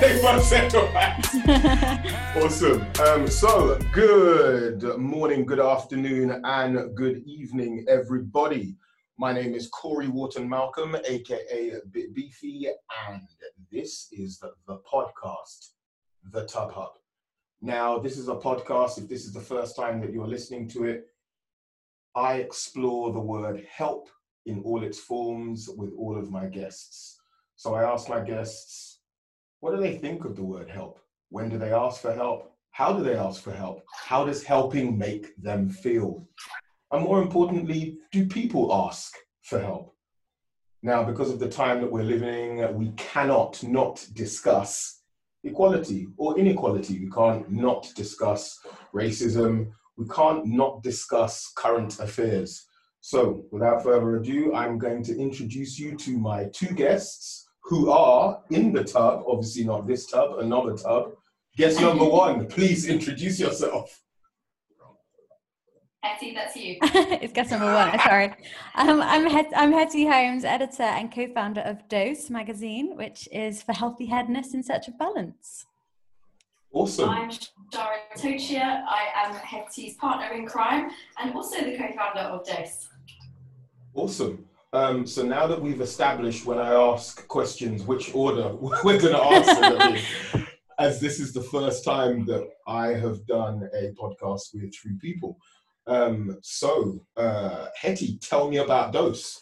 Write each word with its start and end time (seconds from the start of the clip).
awesome. 2.42 2.86
Um, 3.06 3.26
so, 3.26 3.78
good 3.92 4.82
morning, 4.96 5.44
good 5.44 5.60
afternoon, 5.60 6.40
and 6.42 6.96
good 6.96 7.22
evening, 7.26 7.84
everybody. 7.86 8.76
My 9.18 9.34
name 9.34 9.52
is 9.52 9.68
Corey 9.68 10.08
Wharton 10.08 10.48
Malcolm, 10.48 10.96
aka 11.06 11.72
Bit 11.90 12.14
Beefy, 12.14 12.68
and 13.10 13.28
this 13.70 14.08
is 14.10 14.38
the, 14.38 14.52
the 14.66 14.78
podcast, 14.90 15.72
The 16.32 16.46
Tub 16.46 16.72
Hub. 16.72 16.92
Now, 17.60 17.98
this 17.98 18.16
is 18.16 18.28
a 18.28 18.36
podcast. 18.36 18.96
If 18.96 19.06
this 19.06 19.26
is 19.26 19.34
the 19.34 19.40
first 19.40 19.76
time 19.76 20.00
that 20.00 20.14
you're 20.14 20.26
listening 20.26 20.66
to 20.68 20.84
it, 20.84 21.08
I 22.14 22.36
explore 22.36 23.12
the 23.12 23.20
word 23.20 23.66
help 23.70 24.08
in 24.46 24.62
all 24.62 24.82
its 24.82 24.98
forms 24.98 25.68
with 25.68 25.92
all 25.98 26.16
of 26.16 26.30
my 26.30 26.46
guests. 26.46 27.20
So 27.56 27.74
I 27.74 27.82
ask 27.82 28.08
my 28.08 28.20
guests, 28.20 28.89
what 29.60 29.74
do 29.74 29.80
they 29.80 29.96
think 29.96 30.24
of 30.24 30.36
the 30.36 30.42
word 30.42 30.68
help? 30.68 30.98
When 31.28 31.48
do 31.48 31.58
they 31.58 31.72
ask 31.72 32.00
for 32.00 32.12
help? 32.12 32.52
How 32.72 32.92
do 32.92 33.02
they 33.02 33.14
ask 33.14 33.42
for 33.42 33.52
help? 33.52 33.84
How 33.94 34.24
does 34.24 34.42
helping 34.42 34.96
make 34.96 35.36
them 35.36 35.68
feel? 35.68 36.26
And 36.90 37.04
more 37.04 37.22
importantly, 37.22 37.98
do 38.10 38.26
people 38.26 38.74
ask 38.74 39.14
for 39.42 39.60
help? 39.60 39.94
Now, 40.82 41.04
because 41.04 41.30
of 41.30 41.38
the 41.38 41.48
time 41.48 41.80
that 41.82 41.92
we're 41.92 42.02
living, 42.02 42.74
we 42.76 42.92
cannot 42.96 43.62
not 43.62 44.04
discuss 44.14 45.02
equality 45.44 46.08
or 46.16 46.38
inequality. 46.38 46.98
We 46.98 47.10
can't 47.10 47.50
not 47.50 47.90
discuss 47.94 48.58
racism. 48.94 49.72
We 49.98 50.08
can't 50.08 50.46
not 50.46 50.82
discuss 50.82 51.52
current 51.54 52.00
affairs. 52.00 52.66
So, 53.02 53.44
without 53.50 53.82
further 53.82 54.16
ado, 54.16 54.54
I'm 54.54 54.78
going 54.78 55.02
to 55.04 55.18
introduce 55.18 55.78
you 55.78 55.96
to 55.96 56.18
my 56.18 56.48
two 56.52 56.74
guests 56.74 57.49
who 57.64 57.90
are 57.90 58.42
in 58.50 58.72
the 58.72 58.84
tub, 58.84 59.24
obviously 59.26 59.64
not 59.64 59.86
this 59.86 60.06
tub, 60.06 60.38
another 60.38 60.76
tub. 60.76 61.12
Guest 61.56 61.80
number 61.80 62.04
one, 62.04 62.46
please 62.46 62.88
introduce 62.88 63.38
yourself. 63.38 64.02
Hetty, 66.02 66.32
that's 66.34 66.56
you. 66.56 66.78
it's 66.82 67.32
guest 67.32 67.50
number 67.50 67.66
one. 67.66 67.98
Sorry, 68.00 68.32
um, 68.74 69.02
I'm 69.02 69.28
Het- 69.28 69.52
I'm 69.54 69.70
Hetty 69.70 70.06
Holmes, 70.06 70.44
editor 70.44 70.82
and 70.82 71.12
co-founder 71.14 71.60
of 71.60 71.86
Dose 71.88 72.30
magazine, 72.30 72.96
which 72.96 73.28
is 73.30 73.62
for 73.62 73.72
healthy 73.74 74.06
hedonists 74.06 74.54
in 74.54 74.62
search 74.62 74.88
of 74.88 74.98
balance. 74.98 75.66
Awesome. 76.72 77.10
I'm 77.10 77.28
Shara 77.28 77.98
Tochia. 78.16 78.82
I 78.88 79.08
am 79.26 79.34
Hetty's 79.34 79.96
partner 79.96 80.34
in 80.34 80.46
crime 80.46 80.90
and 81.20 81.34
also 81.34 81.56
the 81.62 81.76
co-founder 81.76 82.20
of 82.20 82.46
Dose. 82.46 82.88
Awesome. 83.92 84.46
Um, 84.72 85.04
so 85.06 85.22
now 85.24 85.46
that 85.46 85.60
we've 85.60 85.80
established 85.80 86.46
when 86.46 86.58
I 86.58 86.74
ask 86.74 87.26
questions 87.26 87.82
which 87.82 88.14
order 88.14 88.54
we're 88.84 89.00
going 89.00 89.14
to 89.14 89.22
answer 89.22 89.60
them 89.60 89.96
in, 90.34 90.46
as 90.78 91.00
this 91.00 91.18
is 91.18 91.32
the 91.32 91.42
first 91.42 91.84
time 91.84 92.24
that 92.26 92.48
I 92.66 92.88
have 92.88 93.26
done 93.26 93.68
a 93.74 93.92
podcast 94.00 94.54
with 94.54 94.74
three 94.74 94.96
people. 95.00 95.38
Um, 95.86 96.38
so, 96.42 97.04
uh, 97.16 97.66
Hetty, 97.74 98.18
tell 98.18 98.48
me 98.48 98.58
about 98.58 98.92
Dose. 98.92 99.40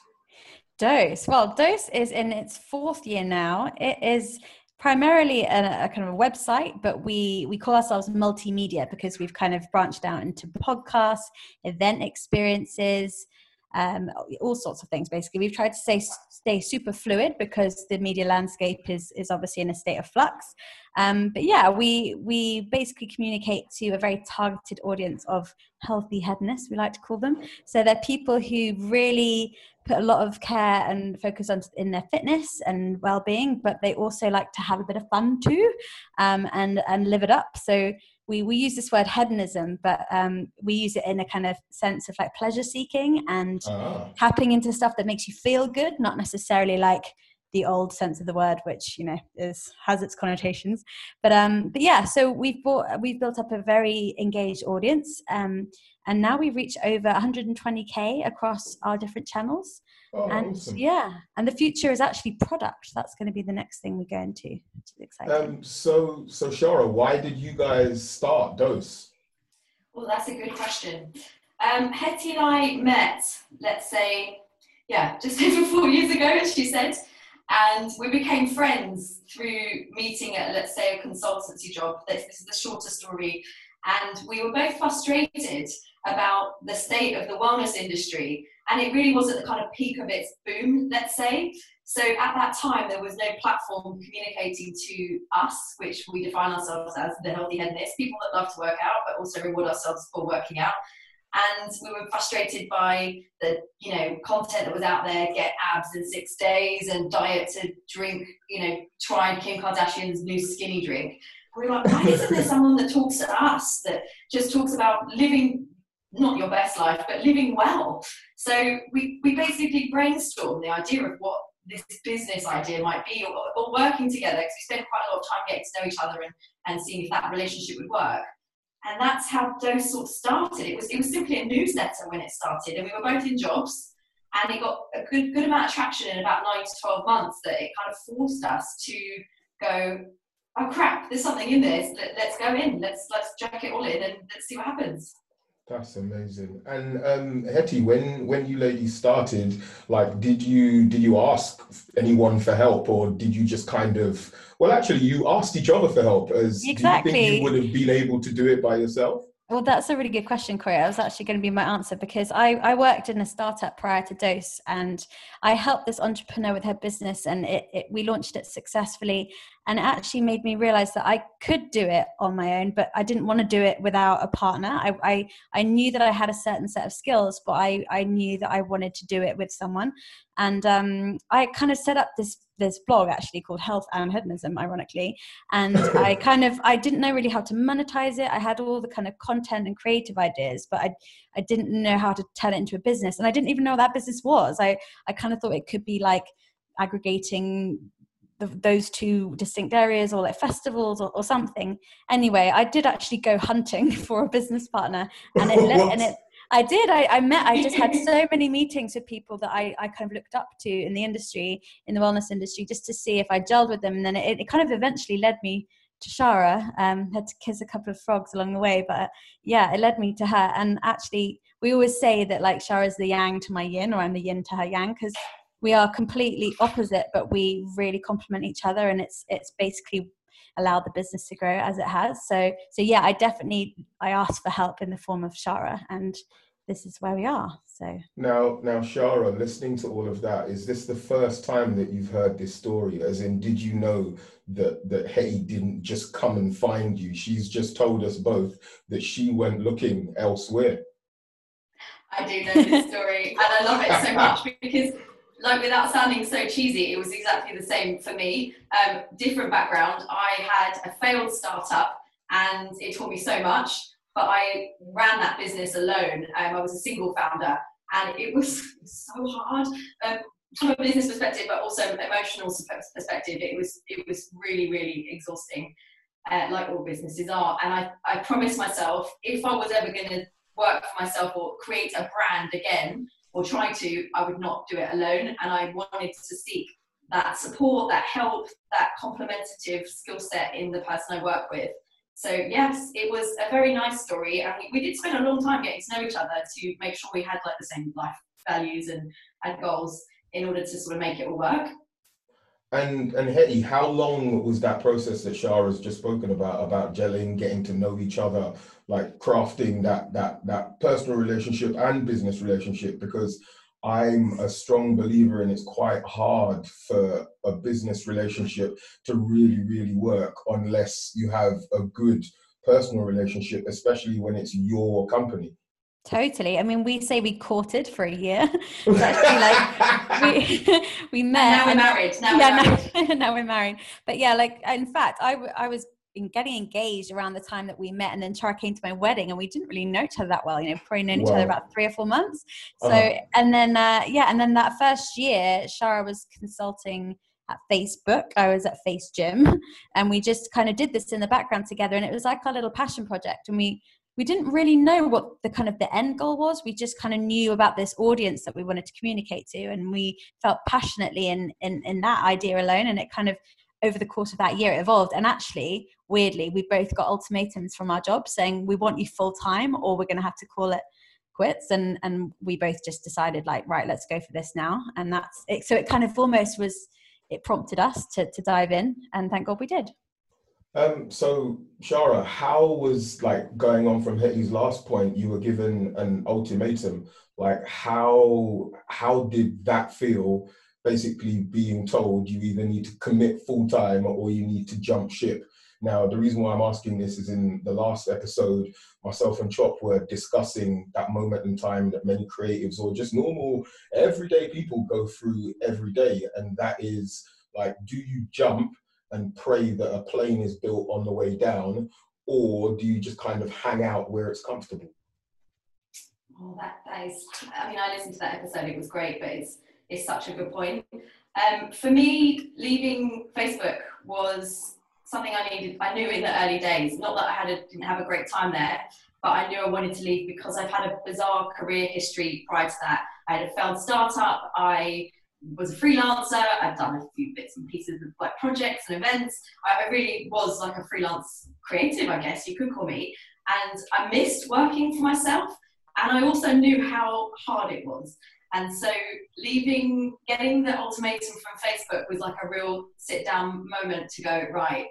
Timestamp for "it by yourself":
158.46-159.27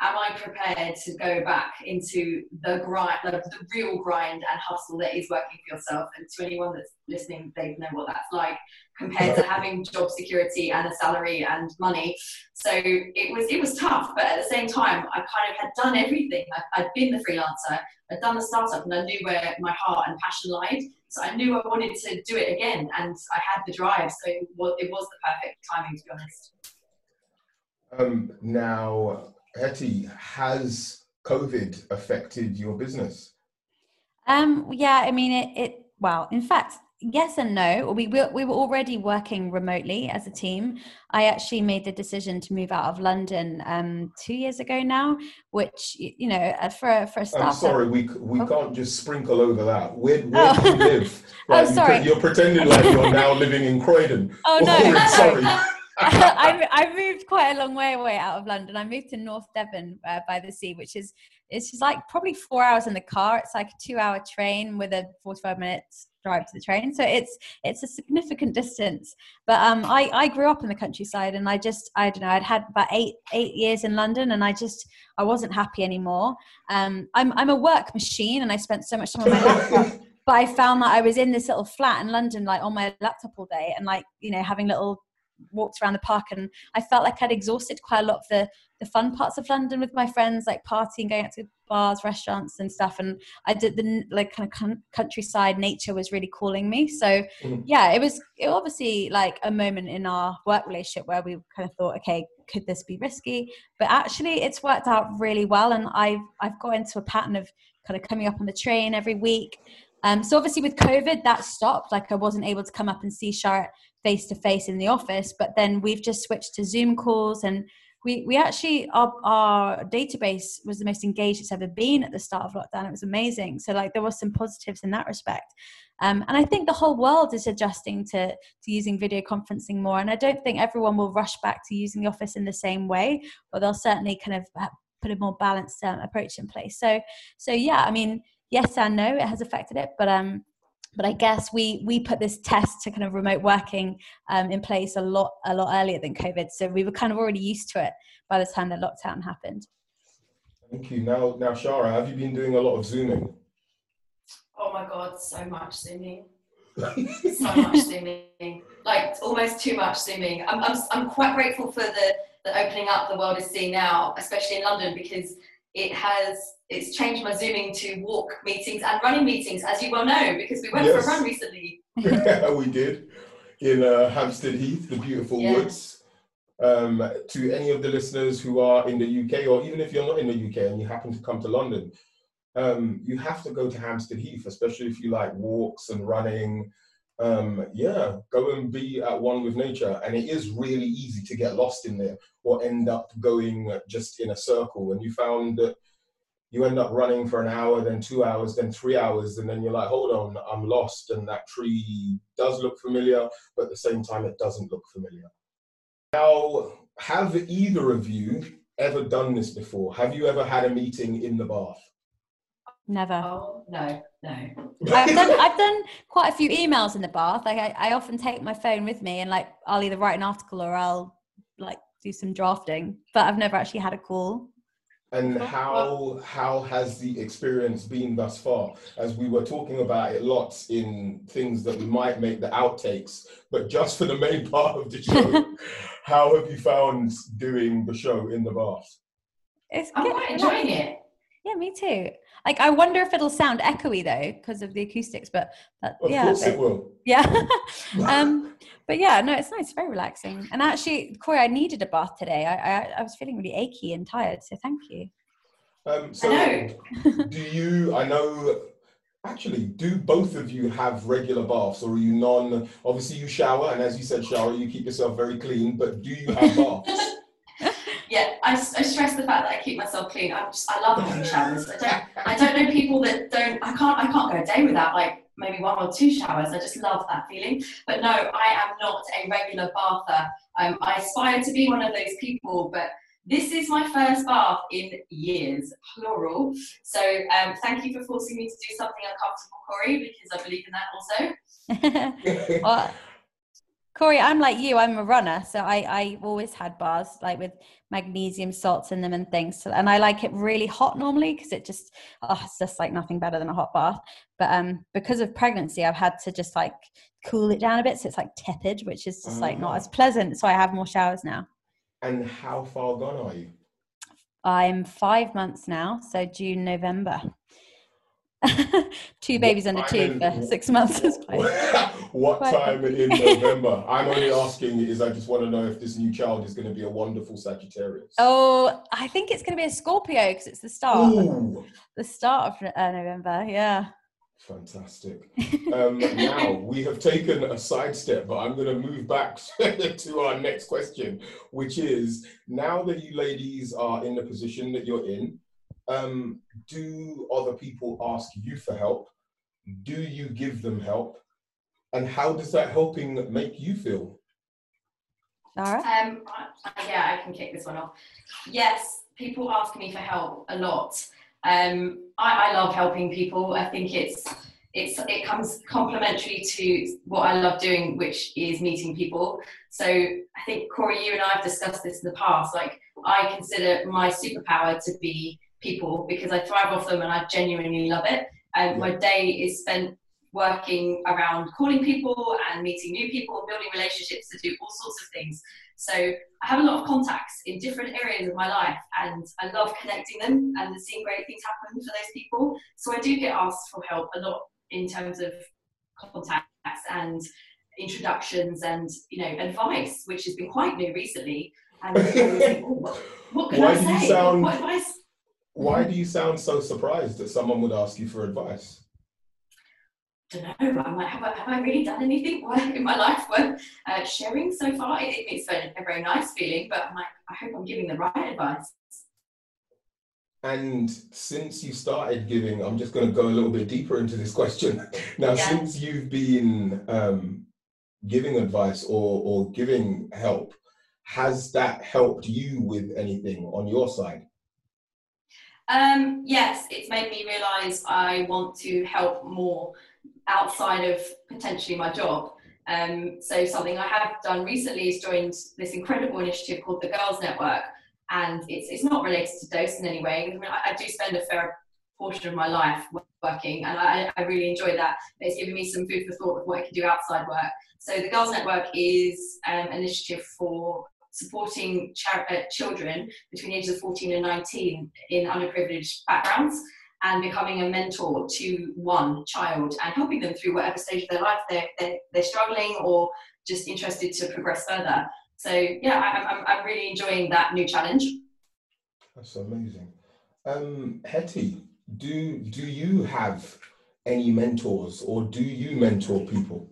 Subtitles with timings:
[0.00, 3.42] am I prepared to go back into the grind, the,
[3.74, 6.10] real grind and hustle that is working for yourself?
[6.16, 8.58] And to anyone that's listening, they know what that's like
[8.98, 12.16] compared to having job security and a salary and money.
[12.54, 15.70] So it was it was tough, but at the same time, I kind of had
[15.76, 16.44] done everything.
[16.54, 17.78] I, had been the freelancer,
[18.10, 20.82] I'd done the startup, and I knew where my heart and passion lied.
[21.08, 24.10] So I knew I wanted to do it again, and I had the drive.
[24.10, 26.52] So it was, it was the perfect timing, to be honest.
[27.98, 33.34] Um, now, Hetty, has COVID affected your business?
[34.26, 37.92] Um, yeah, I mean, it, it, well, in fact, yes and no.
[37.92, 40.78] We were, we were already working remotely as a team.
[41.10, 45.18] I actually made the decision to move out of London um, two years ago now,
[45.50, 47.48] which you know uh, for for a startup.
[47.48, 48.46] I'm sorry, we we oh.
[48.46, 49.96] can't just sprinkle over that.
[49.96, 50.62] Where, where oh.
[50.62, 51.22] do you live?
[51.48, 52.04] Right, oh, sorry.
[52.04, 54.34] You, are pretending like you're now living in Croydon.
[54.46, 55.44] Oh no, sorry.
[55.98, 58.76] I, I moved quite a long way away out of London.
[58.76, 61.12] I moved to North Devon uh, by the sea, which is
[61.50, 63.38] it's just like probably four hours in the car.
[63.38, 67.36] It's like a two-hour train with a forty-five minutes drive to the train, so it's
[67.62, 69.14] it's a significant distance.
[69.46, 72.28] But um, I I grew up in the countryside, and I just I don't know.
[72.28, 76.34] I'd had about eight eight years in London, and I just I wasn't happy anymore.
[76.70, 80.00] Um, I'm I'm a work machine, and I spent so much time on my laptop.
[80.24, 82.94] but I found that I was in this little flat in London, like on my
[83.02, 85.02] laptop all day, and like you know having little
[85.50, 88.48] walked around the park and I felt like I'd exhausted quite a lot of the
[88.82, 92.58] the fun parts of London with my friends, like partying, going out to bars, restaurants,
[92.58, 92.96] and stuff.
[92.98, 96.88] And I did the like kind of countryside nature was really calling me.
[96.88, 97.62] So mm-hmm.
[97.64, 101.70] yeah, it was it obviously like a moment in our work relationship where we kind
[101.70, 103.52] of thought, okay, could this be risky?
[103.78, 107.48] But actually, it's worked out really well, and I've I've got into a pattern of
[107.86, 109.58] kind of coming up on the train every week.
[110.04, 111.92] Um, so obviously with COVID, that stopped.
[111.92, 113.70] Like I wasn't able to come up and see Charlotte
[114.02, 117.64] face to face in the office, but then we've just switched to Zoom calls and
[118.04, 122.18] we, we actually our, our database was the most engaged it's ever been at the
[122.18, 122.88] start of lockdown.
[122.88, 123.60] It was amazing.
[123.60, 125.54] So like there was some positives in that respect.
[126.00, 130.00] Um, and I think the whole world is adjusting to, to using video conferencing more.
[130.00, 132.88] And I don't think everyone will rush back to using the office in the same
[132.88, 134.68] way, but they'll certainly kind of
[135.00, 136.78] put a more balanced um, approach in place.
[136.80, 137.00] So,
[137.38, 140.44] so yeah, I mean, yes and no, it has affected it, but um,
[140.94, 143.98] but I guess we we put this test to kind of remote working
[144.30, 147.18] um, in place a lot a lot earlier than COVID, so we were kind of
[147.18, 147.92] already used to it
[148.28, 149.66] by the time the lockdown happened.
[150.70, 151.00] Thank you.
[151.00, 153.34] Now, now, Shara, have you been doing a lot of zooming?
[154.58, 156.26] Oh my god, so much zooming.
[156.76, 160.42] so much zooming, like almost too much zooming.
[160.48, 164.14] I'm, I'm, I'm quite grateful for the, the opening up the world is seeing now,
[164.16, 165.36] especially in London, because
[165.74, 166.38] it has
[166.68, 170.62] it's changed my zooming to walk meetings and running meetings, as you well know, because
[170.62, 171.04] we went yes.
[171.04, 171.80] for a run recently.
[171.96, 173.08] we did
[173.60, 175.52] in uh, Hampstead Heath, the beautiful yeah.
[175.52, 175.98] woods.
[176.60, 180.06] Um, to any of the listeners who are in the UK, or even if you're
[180.06, 181.90] not in the UK and you happen to come to London,
[182.54, 186.70] um, you have to go to Hampstead Heath, especially if you like walks and running.
[187.22, 190.00] Um, yeah, go and be at one with nature.
[190.04, 194.18] And it is really easy to get lost in there or end up going just
[194.18, 194.90] in a circle.
[194.90, 195.76] And you found that
[196.50, 199.62] you end up running for an hour, then two hours, then three hours, and then
[199.62, 201.10] you're like, hold on, I'm lost.
[201.10, 205.28] And that tree does look familiar, but at the same time, it doesn't look familiar.
[206.12, 208.44] Now, have either of you
[208.78, 209.94] ever done this before?
[209.94, 211.80] Have you ever had a meeting in the bath?
[212.86, 213.14] Never.
[213.14, 214.30] Oh, no, no.
[214.94, 217.44] I've done, I've done quite a few emails in the bath.
[217.44, 220.22] Like I, I often take my phone with me and like I'll either write an
[220.22, 221.16] article or I'll
[221.58, 224.48] like do some drafting, but I've never actually had a call.
[225.12, 228.74] And how how has the experience been thus far?
[228.96, 233.26] As we were talking about it lots in things that we might make the outtakes,
[233.50, 235.44] but just for the main part of the show,
[236.04, 238.88] how have you found doing the show in the bath?
[239.70, 240.98] It's I'm quite enjoying it.
[241.44, 242.10] Yeah, me too.
[242.44, 246.10] Like, I wonder if it'll sound echoey though because of the acoustics, but that, of
[246.10, 246.90] yeah, course but, it will.
[247.04, 247.24] Yeah.
[248.06, 248.56] um,
[248.88, 250.48] but yeah, no, it's nice, very relaxing.
[250.52, 252.44] And actually, Corey, I needed a bath today.
[252.46, 255.08] I, I, I was feeling really achy and tired, so thank you.
[255.86, 256.28] Um, so,
[257.28, 257.94] do you?
[257.94, 258.62] I know.
[259.24, 262.68] Actually, do both of you have regular baths, or are you non?
[262.84, 265.76] Obviously, you shower, and as you said, shower, you keep yourself very clean.
[265.76, 267.11] But do you have baths?
[268.42, 270.32] Yeah, I, I, stress the fact that I keep myself clean.
[270.32, 271.68] I just I love having showers.
[271.68, 273.58] I don't I don't know people that don't.
[273.62, 276.48] I can't I can't go a day without like maybe one or two showers.
[276.48, 277.62] I just love that feeling.
[277.86, 280.28] But no, I am not a regular bather.
[280.58, 282.90] Um, I aspire to be one of those people, but
[283.24, 286.54] this is my first bath in years, plural.
[286.82, 290.64] So um, thank you for forcing me to do something uncomfortable, Corey, because I believe
[290.66, 292.60] in that also.
[292.62, 292.92] well,
[293.94, 294.78] Corey, I'm like you.
[294.78, 297.52] I'm a runner, so I I always had bars like with
[297.90, 299.62] magnesium salts in them and things.
[299.62, 302.92] So, and I like it really hot normally because it just oh, it's just like
[302.92, 304.00] nothing better than a hot bath.
[304.38, 306.74] But um, because of pregnancy, I've had to just like
[307.26, 309.86] cool it down a bit, so it's like tepid, which is just like not as
[309.88, 309.90] ah.
[309.90, 310.38] pleasant.
[310.38, 311.46] So I have more showers now.
[312.00, 313.50] And how far gone are you?
[314.42, 317.20] I'm five months now, so June, November.
[319.20, 321.00] two babies under two for six months.
[322.12, 323.84] what time in November?
[323.88, 326.68] I'm only asking is I just want to know if this new child is going
[326.68, 328.14] to be a wonderful Sagittarius.
[328.18, 331.12] Oh, I think it's going to be a Scorpio because it's the start.
[331.14, 331.64] Ooh.
[331.96, 333.86] The start of uh, November, yeah.
[334.48, 335.30] Fantastic.
[335.72, 340.40] Um, now we have taken a sidestep, but I'm going to move back to our
[340.40, 341.20] next question,
[341.52, 345.38] which is now that you ladies are in the position that you're in,
[345.88, 349.08] um, do other people ask you for help?
[349.82, 351.20] Do you give them help?
[351.92, 354.18] And how does that helping make you feel?
[355.56, 355.76] Shara?
[355.76, 357.92] Um, I, yeah, I can kick this one off.
[358.46, 361.06] Yes, people ask me for help a lot.
[361.44, 363.54] Um, I, I love helping people.
[363.54, 364.24] I think it's
[364.74, 369.40] it's it comes complementary to what I love doing, which is meeting people.
[369.68, 372.54] So I think Corey, you and I have discussed this in the past.
[372.54, 377.24] Like I consider my superpower to be people because I thrive off them and I
[377.30, 378.26] genuinely love it.
[378.54, 379.96] Um, and my day is spent
[380.32, 385.02] working around calling people and meeting new people and building relationships to do all sorts
[385.02, 385.42] of things.
[385.76, 389.50] So I have a lot of contacts in different areas of my life and I
[389.52, 392.56] love connecting them and seeing great things happen for those people.
[392.76, 395.32] So I do get asked for help a lot in terms of
[395.98, 396.46] contacts
[396.90, 397.20] and
[397.78, 401.52] introductions and you know advice, which has been quite new recently.
[401.82, 402.96] And think, oh, what,
[403.32, 404.08] what, can why I say?
[404.08, 405.01] Sound, what advice?
[405.54, 408.84] Why do you sound so surprised that someone would ask you for advice?
[410.34, 412.42] I don't know, I'm like, have I, have I really done anything
[412.74, 415.02] in my life worth uh, sharing so far?
[415.02, 417.96] It, it's a, a very nice feeling, but I'm like, I hope I'm giving the
[417.96, 418.72] right advice.
[420.42, 424.16] And since you started giving, I'm just going to go a little bit deeper into
[424.16, 424.86] this question.
[425.18, 425.48] Now, yeah.
[425.48, 427.46] since you've been um,
[428.08, 430.54] giving advice or, or giving help,
[431.04, 434.26] has that helped you with anything on your side?
[435.68, 439.72] Um, yes, it's made me realize I want to help more
[440.28, 442.32] outside of potentially my job.
[442.68, 447.20] Um, so something I have done recently is joined this incredible initiative called the Girls
[447.20, 447.62] Network,
[448.10, 450.32] and it's it's not related to dose in any way.
[450.32, 451.56] I, mean, I, I do spend a fair
[451.98, 452.84] portion of my life
[453.22, 454.96] working, and I, I really enjoy that.
[455.20, 457.52] It's given me some food for thought of what I can do outside work.
[457.78, 463.76] So the Girls Network is um, an initiative for supporting uh, children between the ages
[463.76, 466.60] of 14 and 19 in underprivileged backgrounds
[467.04, 471.22] and becoming a mentor to one child and helping them through whatever stage of their
[471.22, 473.10] life they're, they're, they're struggling or
[473.46, 475.06] just interested to progress further.
[475.36, 478.04] So yeah, I, I'm, I'm really enjoying that new challenge.
[479.14, 479.92] That's amazing.
[480.46, 481.62] Um, Hetty,
[481.96, 483.58] do, do you have
[484.06, 486.71] any mentors or do you mentor people?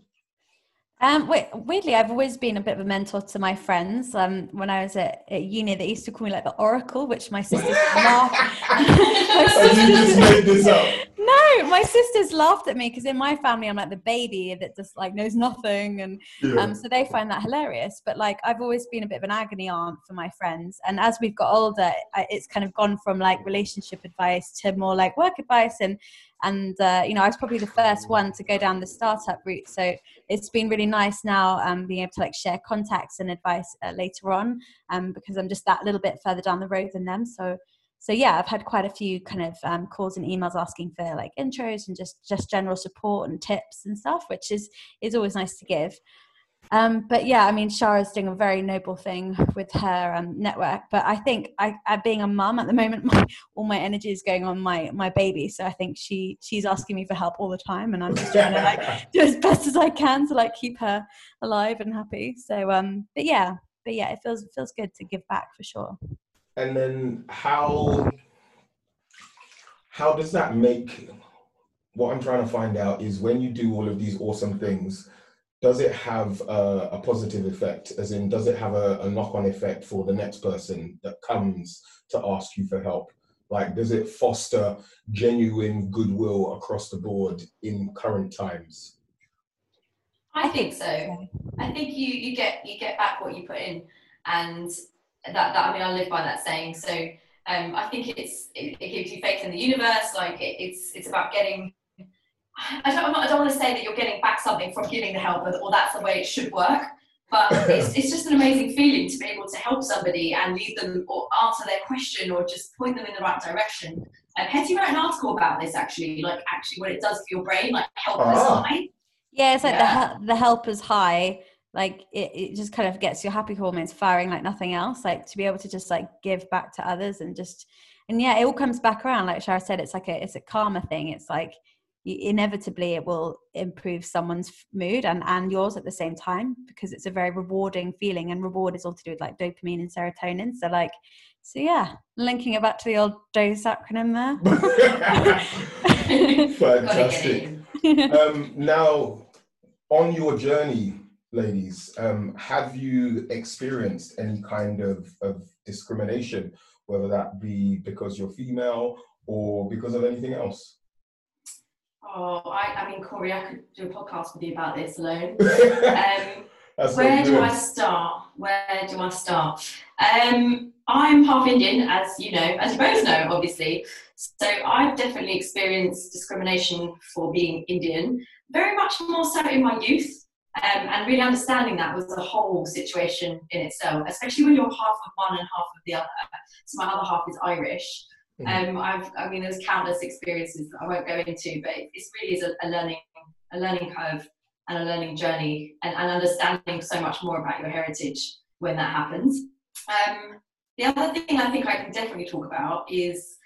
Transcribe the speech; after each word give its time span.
Um, 1.03 1.33
weirdly, 1.55 1.95
I've 1.95 2.11
always 2.11 2.37
been 2.37 2.59
a 2.59 2.61
bit 2.61 2.75
of 2.75 2.81
a 2.81 2.85
mentor 2.85 3.23
to 3.23 3.39
my 3.39 3.55
friends. 3.55 4.15
Um, 4.15 4.49
when 4.53 4.69
I 4.69 4.83
was 4.83 4.97
at, 4.97 5.25
at 5.31 5.43
uni, 5.45 5.75
they 5.75 5.89
used 5.89 6.05
to 6.05 6.13
call 6.13 6.27
me 6.27 6.31
like 6.31 6.45
the 6.45 6.55
Oracle, 6.57 7.07
which 7.07 7.31
my 7.31 7.41
sisters 7.41 7.71
laughed. 7.95 8.35
my 8.71 9.47
sisters, 9.47 9.89
you 9.89 9.97
just 9.97 10.19
made 10.19 10.45
this 10.45 10.67
up. 10.67 10.87
No, 11.31 11.69
my 11.69 11.83
sisters 11.83 12.33
laughed 12.33 12.69
at 12.69 12.77
me 12.77 12.89
because 12.89 13.05
in 13.05 13.17
my 13.17 13.37
family, 13.37 13.69
I'm 13.69 13.77
like 13.77 13.91
the 13.91 13.97
baby 13.97 14.57
that 14.61 14.75
just 14.75 14.97
like 14.97 15.15
knows 15.15 15.35
nothing, 15.35 16.01
and 16.01 16.21
yeah. 16.43 16.61
um, 16.61 16.75
so 16.75 16.89
they 16.89 17.05
find 17.05 17.31
that 17.31 17.43
hilarious. 17.43 18.03
But 18.05 18.17
like, 18.17 18.39
I've 18.45 18.61
always 18.61 18.87
been 18.87 19.03
a 19.03 19.07
bit 19.07 19.19
of 19.19 19.25
an 19.25 19.31
agony 19.31 19.69
aunt 19.69 19.99
for 20.07 20.15
my 20.15 20.31
friends, 20.39 20.81
and 20.87 20.99
as 20.99 21.19
we've 21.21 21.37
got 21.37 21.53
older, 21.53 21.93
it's 22.31 22.47
kind 22.47 22.65
of 22.65 22.73
gone 22.75 22.99
from 23.05 23.19
like 23.19 23.45
relationship 23.45 24.01
advice 24.05 24.53
to 24.63 24.73
more 24.73 24.95
like 24.95 25.17
work 25.17 25.39
advice 25.39 25.77
and 25.81 25.99
and 26.43 26.81
uh, 26.81 27.03
you 27.07 27.15
know 27.15 27.23
i 27.23 27.27
was 27.27 27.37
probably 27.37 27.59
the 27.59 27.67
first 27.67 28.09
one 28.09 28.33
to 28.33 28.43
go 28.43 28.57
down 28.57 28.81
the 28.81 28.87
startup 28.87 29.41
route 29.45 29.69
so 29.69 29.95
it's 30.29 30.49
been 30.51 30.69
really 30.69 30.87
nice 30.87 31.25
now 31.25 31.59
um, 31.67 31.87
being 31.87 32.03
able 32.03 32.13
to 32.13 32.21
like 32.21 32.35
share 32.35 32.59
contacts 32.67 33.21
and 33.21 33.31
advice 33.31 33.77
uh, 33.85 33.91
later 33.93 34.33
on 34.33 34.61
um, 34.91 35.13
because 35.13 35.37
i'm 35.37 35.49
just 35.49 35.65
that 35.67 35.85
little 35.85 36.01
bit 36.01 36.19
further 36.25 36.41
down 36.41 36.61
the 36.61 36.69
road 36.69 36.91
than 36.93 37.05
them 37.05 37.27
so 37.27 37.57
so 38.01 38.13
yeah 38.13 38.39
i've 38.39 38.49
had 38.49 38.65
quite 38.65 38.85
a 38.85 38.91
few 38.91 39.21
kind 39.21 39.43
of 39.43 39.55
um, 39.63 39.87
calls 39.87 40.17
and 40.17 40.27
emails 40.27 40.57
asking 40.57 40.91
for 40.97 41.15
like 41.15 41.31
intros 41.39 41.87
and 41.87 41.97
just 41.97 42.17
just 42.29 42.51
general 42.51 42.77
support 42.77 43.31
and 43.31 43.41
tips 43.41 43.83
and 43.87 43.97
stuff 43.97 44.25
which 44.29 44.51
is 44.51 44.69
is 45.01 45.15
always 45.15 45.37
nice 45.37 45.57
to 45.57 45.65
give 45.65 45.95
um, 46.73 47.07
but 47.09 47.27
yeah, 47.27 47.47
I 47.47 47.53
mean, 47.53 47.69
Shara's 47.69 48.13
doing 48.13 48.29
a 48.29 48.35
very 48.35 48.63
noble 48.63 48.95
thing 48.95 49.37
with 49.57 49.71
her 49.73 50.15
um, 50.15 50.39
network. 50.39 50.83
But 50.91 51.05
I 51.05 51.17
think, 51.17 51.51
I, 51.59 51.75
I 51.87 51.97
being 51.97 52.23
a 52.23 52.29
mum 52.29 52.59
at 52.59 52.69
the 52.69 52.73
moment, 52.73 53.05
my, 53.13 53.25
all 53.55 53.65
my 53.65 53.79
energy 53.79 54.11
is 54.11 54.23
going 54.25 54.45
on 54.45 54.61
my 54.61 54.91
my 54.93 55.11
baby. 55.11 55.49
So 55.49 55.65
I 55.65 55.73
think 55.73 55.97
she 55.99 56.39
she's 56.41 56.65
asking 56.65 56.97
me 56.97 57.07
for 57.07 57.15
help 57.15 57.35
all 57.39 57.49
the 57.49 57.59
time, 57.59 57.95
and 57.95 58.05
I'm 58.05 58.15
just 58.15 58.33
trying 58.33 58.55
to 58.55 58.63
like 58.63 59.11
do 59.13 59.21
as 59.21 59.37
best 59.37 59.67
as 59.67 59.77
I 59.77 59.91
can 59.91 60.29
to 60.29 60.35
like 60.35 60.55
keep 60.55 60.79
her 60.79 61.05
alive 61.43 61.81
and 61.81 61.93
happy. 61.93 62.37
So 62.39 62.71
um, 62.71 63.09
but 63.17 63.25
yeah, 63.25 63.55
but 63.85 63.95
yeah, 63.95 64.11
it 64.11 64.21
feels 64.23 64.43
it 64.43 64.51
feels 64.55 64.73
good 64.77 64.95
to 64.95 65.05
give 65.05 65.27
back 65.29 65.49
for 65.57 65.65
sure. 65.65 65.99
And 66.57 66.77
then 66.77 67.25
how 67.29 68.11
how 69.89 70.15
does 70.15 70.33
that 70.33 70.57
make? 70.57 71.11
What 71.95 72.13
I'm 72.13 72.23
trying 72.23 72.43
to 72.43 72.49
find 72.49 72.77
out 72.77 73.03
is 73.03 73.19
when 73.19 73.41
you 73.41 73.51
do 73.51 73.75
all 73.75 73.89
of 73.89 73.99
these 73.99 74.21
awesome 74.21 74.59
things 74.59 75.11
does 75.61 75.81
it 75.81 75.93
have 75.93 76.41
a, 76.43 76.89
a, 76.93 77.01
positive 77.01 77.45
effect? 77.45 77.93
As 77.99 78.13
in 78.13 78.29
does 78.31 78.47
it 78.47 78.57
have 78.57 78.75
a, 78.75 79.01
a 79.01 79.11
knock-on 79.11 79.45
effect 79.45 79.85
for 79.85 80.05
the 80.05 80.13
next 80.13 80.39
person 80.39 80.99
that 81.03 81.21
comes 81.21 81.83
to 82.11 82.23
ask 82.25 82.57
you 82.57 82.67
for 82.67 82.83
help? 82.83 83.13
Like 83.51 83.75
does 83.75 83.91
it 83.91 84.09
foster 84.09 84.77
genuine 85.11 85.91
goodwill 85.91 86.55
across 86.55 86.89
the 86.89 86.97
board 86.97 87.43
in 87.63 87.93
current 87.95 88.35
times? 88.35 88.97
I 90.35 90.49
think 90.49 90.73
so. 90.73 91.29
I 91.59 91.73
think 91.73 91.97
you 91.97 92.07
you 92.07 92.37
get 92.37 92.65
you 92.65 92.79
get 92.79 92.97
back 92.97 93.21
what 93.21 93.37
you 93.37 93.47
put 93.47 93.59
in. 93.59 93.83
And 94.27 94.71
that, 95.27 95.55
that 95.55 95.69
i 95.69 95.73
mean 95.73 95.83
i 95.83 95.93
live 95.93 96.09
by 96.09 96.23
that 96.23 96.45
saying 96.45 96.75
so 96.75 96.93
um, 97.47 97.75
i 97.75 97.89
think 97.91 98.09
it's 98.19 98.49
it, 98.55 98.77
it, 98.81 98.89
gives 98.91 99.13
you 99.13 99.21
faith 99.21 99.45
in 99.45 99.51
the 99.51 99.59
universe 99.59 100.15
like 100.15 100.41
it, 100.41 100.57
it's 100.61 100.93
it's 100.95 101.09
about 101.09 101.33
getting 101.33 101.73
I 102.85 102.95
don't, 102.95 103.15
I 103.15 103.27
don't 103.27 103.39
want 103.39 103.51
to 103.51 103.57
say 103.57 103.73
that 103.73 103.83
you're 103.83 103.97
getting 103.97 104.21
back 104.21 104.41
something 104.41 104.73
from 104.73 104.89
giving 104.89 105.15
the 105.15 105.19
help 105.19 105.47
or 105.47 105.71
that's 105.71 105.95
the 105.95 106.03
way 106.03 106.21
it 106.21 106.27
should 106.27 106.53
work, 106.53 106.83
but 107.31 107.51
it's, 107.53 107.97
it's 107.97 108.11
just 108.11 108.27
an 108.27 108.35
amazing 108.35 108.75
feeling 108.75 109.09
to 109.09 109.19
be 109.19 109.27
able 109.27 109.49
to 109.49 109.57
help 109.57 109.83
somebody 109.83 110.35
and 110.35 110.55
lead 110.55 110.77
them 110.77 111.05
or 111.09 111.29
answer 111.45 111.65
their 111.67 111.81
question 111.87 112.31
or 112.31 112.45
just 112.45 112.77
point 112.77 112.97
them 112.97 113.07
in 113.07 113.15
the 113.15 113.23
right 113.23 113.41
direction. 113.41 114.05
And 114.37 114.49
Hetty 114.49 114.77
wrote 114.77 114.89
an 114.89 114.97
article 114.97 115.37
about 115.37 115.61
this 115.61 115.75
actually, 115.75 116.23
like 116.23 116.41
actually 116.53 116.81
what 116.81 116.91
it 116.91 117.01
does 117.01 117.19
for 117.19 117.25
your 117.31 117.45
brain, 117.45 117.73
like 117.73 117.87
helpers 117.95 118.39
oh. 118.39 118.63
high. 118.63 118.89
Yeah, 119.33 119.55
it's 119.55 119.65
like 119.65 119.75
yeah. 119.75 120.15
the 120.19 120.27
the 120.27 120.37
helpers 120.37 120.81
high. 120.81 121.41
Like 121.73 122.03
it, 122.13 122.31
it 122.35 122.57
just 122.57 122.73
kind 122.73 122.89
of 122.89 123.01
gets 123.01 123.23
your 123.23 123.33
happy 123.33 123.55
hormones 123.55 123.93
firing 123.93 124.31
like 124.31 124.43
nothing 124.43 124.75
else. 124.75 125.05
Like 125.05 125.27
to 125.27 125.37
be 125.37 125.45
able 125.45 125.59
to 125.59 125.69
just 125.69 125.91
like 125.91 126.09
give 126.23 126.49
back 126.51 126.75
to 126.77 126.89
others 126.89 127.21
and 127.21 127.37
just 127.37 127.67
and 128.09 128.21
yeah, 128.21 128.39
it 128.39 128.45
all 128.45 128.53
comes 128.53 128.81
back 128.81 129.05
around. 129.05 129.27
Like 129.27 129.39
Shara 129.43 129.63
said, 129.63 129.81
it's 129.81 129.95
like 129.95 130.09
a 130.09 130.23
it's 130.23 130.35
a 130.35 130.41
karma 130.41 130.81
thing. 130.83 131.09
It's 131.09 131.31
like 131.31 131.55
inevitably 132.05 132.95
it 132.95 133.05
will 133.05 133.39
improve 133.53 134.05
someone's 134.05 134.51
mood 134.73 135.05
and 135.05 135.23
and 135.27 135.53
yours 135.53 135.77
at 135.77 135.85
the 135.85 135.93
same 135.93 136.15
time 136.15 136.57
because 136.67 136.95
it's 136.95 137.05
a 137.05 137.11
very 137.11 137.31
rewarding 137.31 137.93
feeling 138.01 138.31
and 138.31 138.43
reward 138.43 138.75
is 138.75 138.87
all 138.87 138.95
to 138.95 139.05
do 139.05 139.11
with 139.11 139.21
like 139.21 139.37
dopamine 139.37 139.81
and 139.81 139.95
serotonin 139.95 140.51
so 140.59 140.67
like 140.69 140.93
so 141.43 141.59
yeah 141.59 141.93
linking 142.17 142.55
it 142.55 142.63
back 142.63 142.79
to 142.79 142.87
the 142.87 142.97
old 142.97 143.13
dose 143.35 143.65
acronym 143.65 144.15
there 144.15 144.39
fantastic 146.55 147.61
um, 147.85 148.53
now, 148.57 149.27
on 149.89 150.13
your 150.15 150.37
journey, 150.37 151.00
ladies, 151.33 151.95
um, 151.99 152.35
have 152.37 152.77
you 152.77 153.27
experienced 153.31 154.19
any 154.19 154.43
kind 154.43 154.81
of, 154.81 155.09
of 155.23 155.49
discrimination, 155.65 156.53
whether 156.87 157.09
that 157.09 157.41
be 157.41 157.77
because 157.77 158.19
you're 158.19 158.31
female 158.31 158.97
or 159.27 159.69
because 159.69 159.95
of 159.95 160.05
anything 160.05 160.35
else? 160.35 160.79
Oh, 162.03 162.43
I, 162.47 162.75
I 162.75 162.91
mean, 162.91 163.03
Corey, 163.03 163.33
I 163.33 163.43
could 163.43 163.63
do 163.77 163.87
a 163.87 163.89
podcast 163.89 164.35
with 164.35 164.43
you 164.43 164.53
about 164.53 164.77
this 164.77 164.99
alone. 164.99 165.37
Um, 166.79 166.95
where 166.95 167.23
do 167.23 167.39
I 167.39 167.53
start? 167.53 168.23
Where 168.37 168.87
do 168.89 169.01
I 169.01 169.11
start? 169.11 169.71
Um, 169.99 170.73
I'm 170.89 171.25
half 171.25 171.47
Indian, 171.47 171.87
as 171.89 172.19
you 172.19 172.33
know, 172.33 172.57
as 172.59 172.73
you 172.73 172.79
both 172.79 173.05
know, 173.05 173.27
obviously. 173.31 173.85
So 174.17 174.47
I've 174.47 174.97
definitely 174.97 175.37
experienced 175.37 176.13
discrimination 176.13 176.95
for 177.15 177.33
being 177.33 177.65
Indian, 177.65 178.25
very 178.51 178.75
much 178.77 178.95
more 179.01 179.25
so 179.25 179.47
in 179.47 179.63
my 179.63 179.79
youth. 179.79 180.27
Um, 180.57 180.89
and 180.89 181.07
really 181.07 181.21
understanding 181.21 181.77
that 181.77 181.95
was 181.95 182.13
a 182.17 182.21
whole 182.21 182.67
situation 182.67 183.41
in 183.51 183.61
itself, 183.61 184.03
especially 184.09 184.45
when 184.45 184.57
you're 184.57 184.65
half 184.65 184.97
of 185.07 185.13
one 185.15 185.39
and 185.39 185.49
half 185.57 185.67
of 185.77 185.83
the 185.87 185.95
other. 185.95 186.07
So 186.67 186.85
my 186.85 186.93
other 186.93 187.07
half 187.07 187.23
is 187.29 187.39
Irish. 187.43 188.07
Mm-hmm. 188.41 188.77
Um, 188.77 188.83
I've, 188.83 189.11
I 189.17 189.29
mean, 189.29 189.43
there's 189.43 189.59
countless 189.65 190.03
experiences 190.03 190.69
that 190.71 190.79
I 190.83 190.89
won't 190.89 191.07
go 191.07 191.15
into, 191.15 191.61
but 191.63 191.73
it, 191.77 191.91
really 192.21 192.35
is 192.35 192.43
a, 192.43 192.53
a, 192.67 192.69
learning, 192.69 192.97
a 193.53 193.61
learning 193.61 193.95
curve 193.95 194.29
and 194.69 194.79
a 194.79 194.85
learning 194.85 195.17
journey, 195.17 195.75
and, 195.85 195.95
and, 195.95 196.11
understanding 196.11 196.81
so 196.81 197.01
much 197.01 197.23
more 197.23 197.41
about 197.41 197.61
your 197.61 197.69
heritage 197.69 198.37
when 198.59 198.77
that 198.77 198.95
happens. 198.95 199.41
Um, 199.89 200.41
the 200.79 200.85
other 200.85 201.13
thing 201.13 201.39
I 201.39 201.51
think 201.51 201.67
I 201.67 201.77
can 201.77 201.93
definitely 201.93 202.27
talk 202.27 202.47
about 202.47 202.91
is 202.91 203.37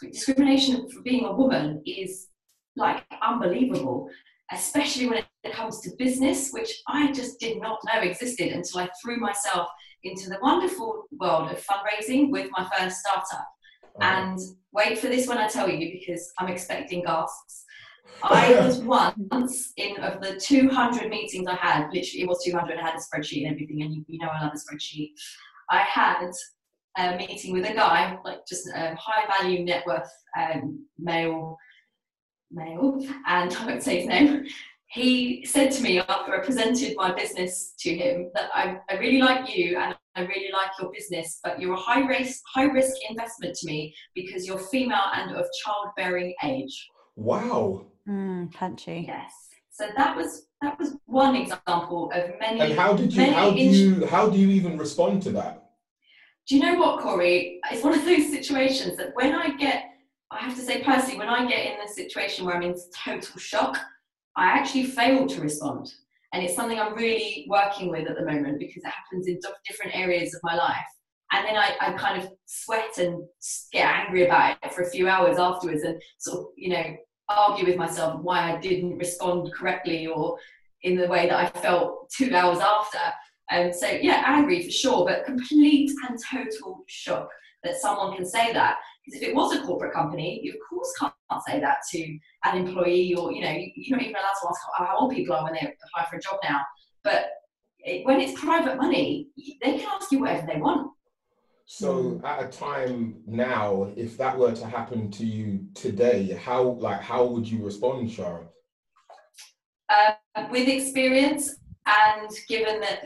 discrimination 0.00 0.88
for 0.88 1.02
being 1.02 1.24
a 1.24 1.32
woman 1.32 1.82
is 1.86 2.28
like 2.76 3.04
unbelievable, 3.22 4.08
especially 4.52 5.08
when 5.08 5.22
it 5.48 5.54
comes 5.54 5.80
to 5.80 5.90
business, 5.98 6.50
which 6.52 6.70
I 6.86 7.12
just 7.12 7.40
did 7.40 7.60
not 7.60 7.78
know 7.86 8.00
existed 8.00 8.52
until 8.52 8.80
I 8.80 8.88
threw 9.02 9.18
myself 9.18 9.68
into 10.04 10.28
the 10.28 10.38
wonderful 10.42 11.04
world 11.18 11.50
of 11.50 11.64
fundraising 11.64 12.30
with 12.30 12.50
my 12.52 12.68
first 12.76 12.98
startup. 12.98 13.48
And 14.00 14.38
wait 14.72 14.98
for 14.98 15.08
this 15.08 15.26
when 15.26 15.38
I 15.38 15.48
tell 15.48 15.68
you 15.68 15.98
because 15.98 16.32
I'm 16.38 16.48
expecting 16.48 17.02
gasps. 17.02 17.64
I 18.22 18.58
was 18.60 18.78
once 18.78 19.72
in 19.76 19.96
of 19.98 20.20
the 20.20 20.40
200 20.40 21.08
meetings 21.08 21.46
I 21.46 21.54
had, 21.54 21.88
literally 21.92 22.22
it 22.22 22.28
was 22.28 22.42
200, 22.44 22.78
I 22.78 22.82
had 22.82 22.94
a 22.94 22.98
spreadsheet 22.98 23.44
and 23.44 23.52
everything, 23.52 23.82
and 23.82 23.94
you, 23.94 24.04
you 24.08 24.18
know 24.18 24.28
I 24.28 24.42
love 24.42 24.52
a 24.54 24.56
spreadsheet. 24.56 25.10
I 25.70 25.80
had 25.80 26.30
a 26.96 27.16
meeting 27.16 27.52
with 27.52 27.68
a 27.68 27.74
guy, 27.74 28.18
like 28.24 28.46
just 28.48 28.66
a 28.68 28.96
high 28.98 29.26
value 29.26 29.64
net 29.64 29.84
worth 29.86 30.10
um, 30.38 30.84
male, 30.98 31.58
male, 32.50 32.98
and 33.26 33.54
I 33.60 33.66
won't 33.66 33.82
say 33.82 33.98
his 33.98 34.08
name. 34.08 34.46
He 34.90 35.44
said 35.44 35.70
to 35.72 35.82
me 35.82 35.98
after 35.98 36.34
I 36.34 36.44
presented 36.44 36.96
my 36.96 37.12
business 37.12 37.74
to 37.80 37.94
him 37.94 38.30
that 38.34 38.48
I, 38.54 38.78
I 38.88 38.94
really 38.94 39.20
like 39.20 39.54
you 39.54 39.76
and 39.76 39.94
I 40.16 40.20
really 40.22 40.50
like 40.50 40.70
your 40.80 40.90
business, 40.90 41.40
but 41.44 41.60
you're 41.60 41.74
a 41.74 41.76
high 41.76 42.06
risk, 42.06 42.40
high 42.54 42.64
risk 42.64 42.94
investment 43.08 43.54
to 43.56 43.66
me 43.66 43.94
because 44.14 44.46
you're 44.46 44.58
female 44.58 45.12
and 45.14 45.36
of 45.36 45.46
childbearing 45.62 46.34
age. 46.42 46.88
Wow. 47.16 47.84
Mm, 48.08 48.50
punchy. 48.52 49.04
Yes. 49.06 49.32
So 49.70 49.86
that 49.96 50.16
was 50.16 50.46
that 50.62 50.78
was 50.78 50.96
one 51.04 51.36
example 51.36 52.10
of 52.12 52.30
many. 52.40 52.60
And 52.60 52.72
how 52.72 52.94
did 52.94 53.14
you 53.14 53.30
how 53.30 53.50
do 53.50 53.58
you 53.58 54.06
how 54.06 54.28
do 54.28 54.38
you 54.38 54.48
even 54.48 54.78
respond 54.78 55.22
to 55.24 55.30
that? 55.32 55.70
Do 56.48 56.56
you 56.56 56.62
know 56.62 56.78
what, 56.78 57.00
Corey? 57.00 57.60
It's 57.70 57.84
one 57.84 57.92
of 57.92 58.04
those 58.06 58.30
situations 58.30 58.96
that 58.96 59.10
when 59.14 59.34
I 59.34 59.54
get, 59.56 59.84
I 60.30 60.38
have 60.38 60.56
to 60.56 60.62
say 60.62 60.82
personally, 60.82 61.18
when 61.18 61.28
I 61.28 61.46
get 61.46 61.74
in 61.74 61.80
a 61.82 61.88
situation 61.88 62.46
where 62.46 62.56
I'm 62.56 62.62
in 62.62 62.74
total 62.96 63.38
shock, 63.38 63.78
I 64.38 64.46
actually 64.46 64.84
fail 64.84 65.26
to 65.26 65.40
respond. 65.40 65.92
And 66.32 66.44
it's 66.44 66.54
something 66.54 66.78
I'm 66.78 66.94
really 66.94 67.46
working 67.48 67.90
with 67.90 68.06
at 68.08 68.16
the 68.16 68.24
moment 68.24 68.58
because 68.58 68.84
it 68.84 68.90
happens 68.90 69.26
in 69.26 69.40
different 69.66 69.96
areas 69.96 70.34
of 70.34 70.40
my 70.44 70.54
life. 70.54 70.76
And 71.32 71.44
then 71.44 71.56
I, 71.56 71.74
I 71.80 71.92
kind 71.92 72.22
of 72.22 72.30
sweat 72.46 72.98
and 72.98 73.22
get 73.72 73.86
angry 73.86 74.26
about 74.26 74.56
it 74.62 74.72
for 74.72 74.82
a 74.82 74.90
few 74.90 75.08
hours 75.08 75.38
afterwards 75.38 75.82
and 75.82 76.00
sort 76.18 76.38
of, 76.38 76.46
you 76.56 76.70
know, 76.70 76.96
argue 77.28 77.66
with 77.66 77.76
myself 77.76 78.22
why 78.22 78.52
I 78.52 78.60
didn't 78.60 78.98
respond 78.98 79.52
correctly 79.52 80.06
or 80.06 80.38
in 80.82 80.96
the 80.96 81.08
way 81.08 81.28
that 81.28 81.36
I 81.36 81.60
felt 81.60 82.10
two 82.10 82.34
hours 82.34 82.60
after. 82.60 82.98
And 83.50 83.72
um, 83.72 83.78
so, 83.78 83.88
yeah, 83.88 84.22
angry 84.26 84.62
for 84.62 84.70
sure, 84.70 85.06
but 85.06 85.24
complete 85.24 85.90
and 86.08 86.18
total 86.30 86.84
shock 86.86 87.28
that 87.64 87.76
someone 87.76 88.14
can 88.14 88.24
say 88.24 88.52
that. 88.52 88.76
Because 89.04 89.20
if 89.20 89.28
it 89.28 89.34
was 89.34 89.56
a 89.56 89.62
corporate 89.62 89.94
company, 89.94 90.40
you 90.42 90.52
of 90.52 90.58
course 90.70 90.92
can't 90.98 91.12
say 91.46 91.60
that 91.60 91.78
to 91.92 92.18
an 92.44 92.66
employee, 92.66 93.14
or 93.14 93.32
you 93.32 93.42
know, 93.42 93.56
you're 93.74 93.96
not 93.96 94.02
even 94.02 94.16
allowed 94.16 94.34
to 94.42 94.48
ask 94.48 94.60
how 94.76 94.98
old 94.98 95.14
people 95.14 95.34
are 95.34 95.44
when 95.44 95.54
they 95.54 95.60
apply 95.60 96.06
for 96.10 96.16
a 96.16 96.20
job 96.20 96.38
now. 96.44 96.62
But 97.04 97.30
it, 97.80 98.04
when 98.06 98.20
it's 98.20 98.38
private 98.40 98.76
money, 98.76 99.28
they 99.36 99.78
can 99.78 99.88
ask 99.94 100.10
you 100.10 100.20
whatever 100.20 100.46
they 100.46 100.60
want. 100.60 100.90
So 101.66 102.20
at 102.24 102.42
a 102.42 102.48
time 102.48 103.16
now, 103.26 103.92
if 103.94 104.16
that 104.16 104.38
were 104.38 104.54
to 104.54 104.66
happen 104.66 105.10
to 105.10 105.26
you 105.26 105.66
today, 105.74 106.32
how 106.32 106.62
like 106.62 107.02
how 107.02 107.26
would 107.26 107.46
you 107.46 107.62
respond, 107.62 108.08
Shara? 108.08 108.46
Uh, 109.90 110.12
with 110.50 110.68
experience 110.68 111.56
and 111.86 112.30
given 112.48 112.80
that 112.80 113.04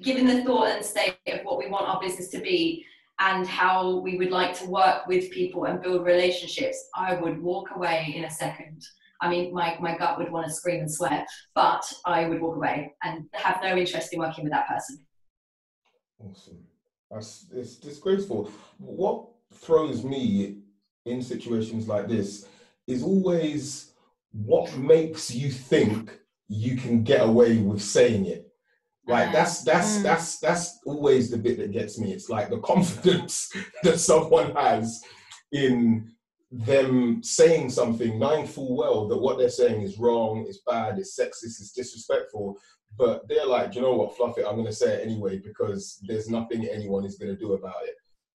given 0.00 0.26
the 0.26 0.42
thought 0.44 0.68
and 0.68 0.84
state 0.84 1.16
of 1.28 1.40
what 1.44 1.58
we 1.58 1.68
want 1.68 1.88
our 1.88 2.00
business 2.00 2.28
to 2.28 2.40
be 2.40 2.84
and 3.24 3.46
how 3.46 3.98
we 3.98 4.16
would 4.18 4.30
like 4.30 4.58
to 4.58 4.66
work 4.66 5.06
with 5.06 5.30
people 5.30 5.64
and 5.64 5.80
build 5.80 6.04
relationships, 6.04 6.88
I 6.94 7.14
would 7.14 7.40
walk 7.40 7.68
away 7.76 8.12
in 8.16 8.24
a 8.24 8.30
second. 8.30 8.84
I 9.20 9.30
mean, 9.30 9.54
my, 9.54 9.76
my 9.80 9.96
gut 9.96 10.18
would 10.18 10.32
want 10.32 10.48
to 10.48 10.52
scream 10.52 10.80
and 10.80 10.92
swear, 10.92 11.24
but 11.54 11.84
I 12.04 12.28
would 12.28 12.40
walk 12.40 12.56
away 12.56 12.94
and 13.04 13.26
have 13.34 13.60
no 13.62 13.76
interest 13.76 14.12
in 14.12 14.18
working 14.18 14.42
with 14.42 14.52
that 14.52 14.66
person. 14.66 15.06
Awesome. 16.18 16.58
That's 17.10 17.46
it's 17.54 17.76
disgraceful. 17.76 18.50
What 18.78 19.28
throws 19.54 20.02
me 20.02 20.58
in 21.04 21.22
situations 21.22 21.86
like 21.86 22.08
this 22.08 22.48
is 22.88 23.04
always 23.04 23.92
what 24.32 24.76
makes 24.76 25.32
you 25.32 25.50
think 25.50 26.18
you 26.48 26.76
can 26.76 27.04
get 27.04 27.20
away 27.20 27.58
with 27.58 27.80
saying 27.80 28.26
it. 28.26 28.51
Like 29.06 29.32
that's 29.32 29.62
that's 29.64 29.98
mm. 29.98 30.02
that's 30.02 30.38
that's 30.38 30.78
always 30.86 31.30
the 31.30 31.36
bit 31.36 31.58
that 31.58 31.72
gets 31.72 31.98
me. 31.98 32.12
It's 32.12 32.28
like 32.28 32.50
the 32.50 32.58
confidence 32.72 33.50
that 33.82 33.98
someone 33.98 34.54
has 34.54 35.02
in 35.52 36.12
them 36.52 37.22
saying 37.22 37.70
something, 37.70 38.18
knowing 38.18 38.46
full 38.46 38.76
well 38.76 39.08
that 39.08 39.16
what 39.16 39.38
they're 39.38 39.48
saying 39.48 39.82
is 39.82 39.98
wrong, 39.98 40.46
is 40.46 40.60
bad, 40.66 40.98
is 40.98 41.16
sexist, 41.18 41.60
is 41.60 41.72
disrespectful, 41.74 42.58
but 42.98 43.26
they're 43.28 43.46
like, 43.46 43.74
you 43.74 43.80
know 43.80 43.94
what, 43.94 44.16
fluff 44.16 44.36
it, 44.38 44.44
I'm 44.46 44.56
going 44.56 44.66
to 44.66 44.72
say 44.72 44.96
it 44.96 45.06
anyway 45.06 45.38
because 45.38 45.98
there's 46.06 46.28
nothing 46.28 46.68
anyone 46.68 47.04
is 47.04 47.16
going 47.16 47.34
to 47.34 47.40
do 47.40 47.54
about 47.54 47.82
it. 47.84 47.94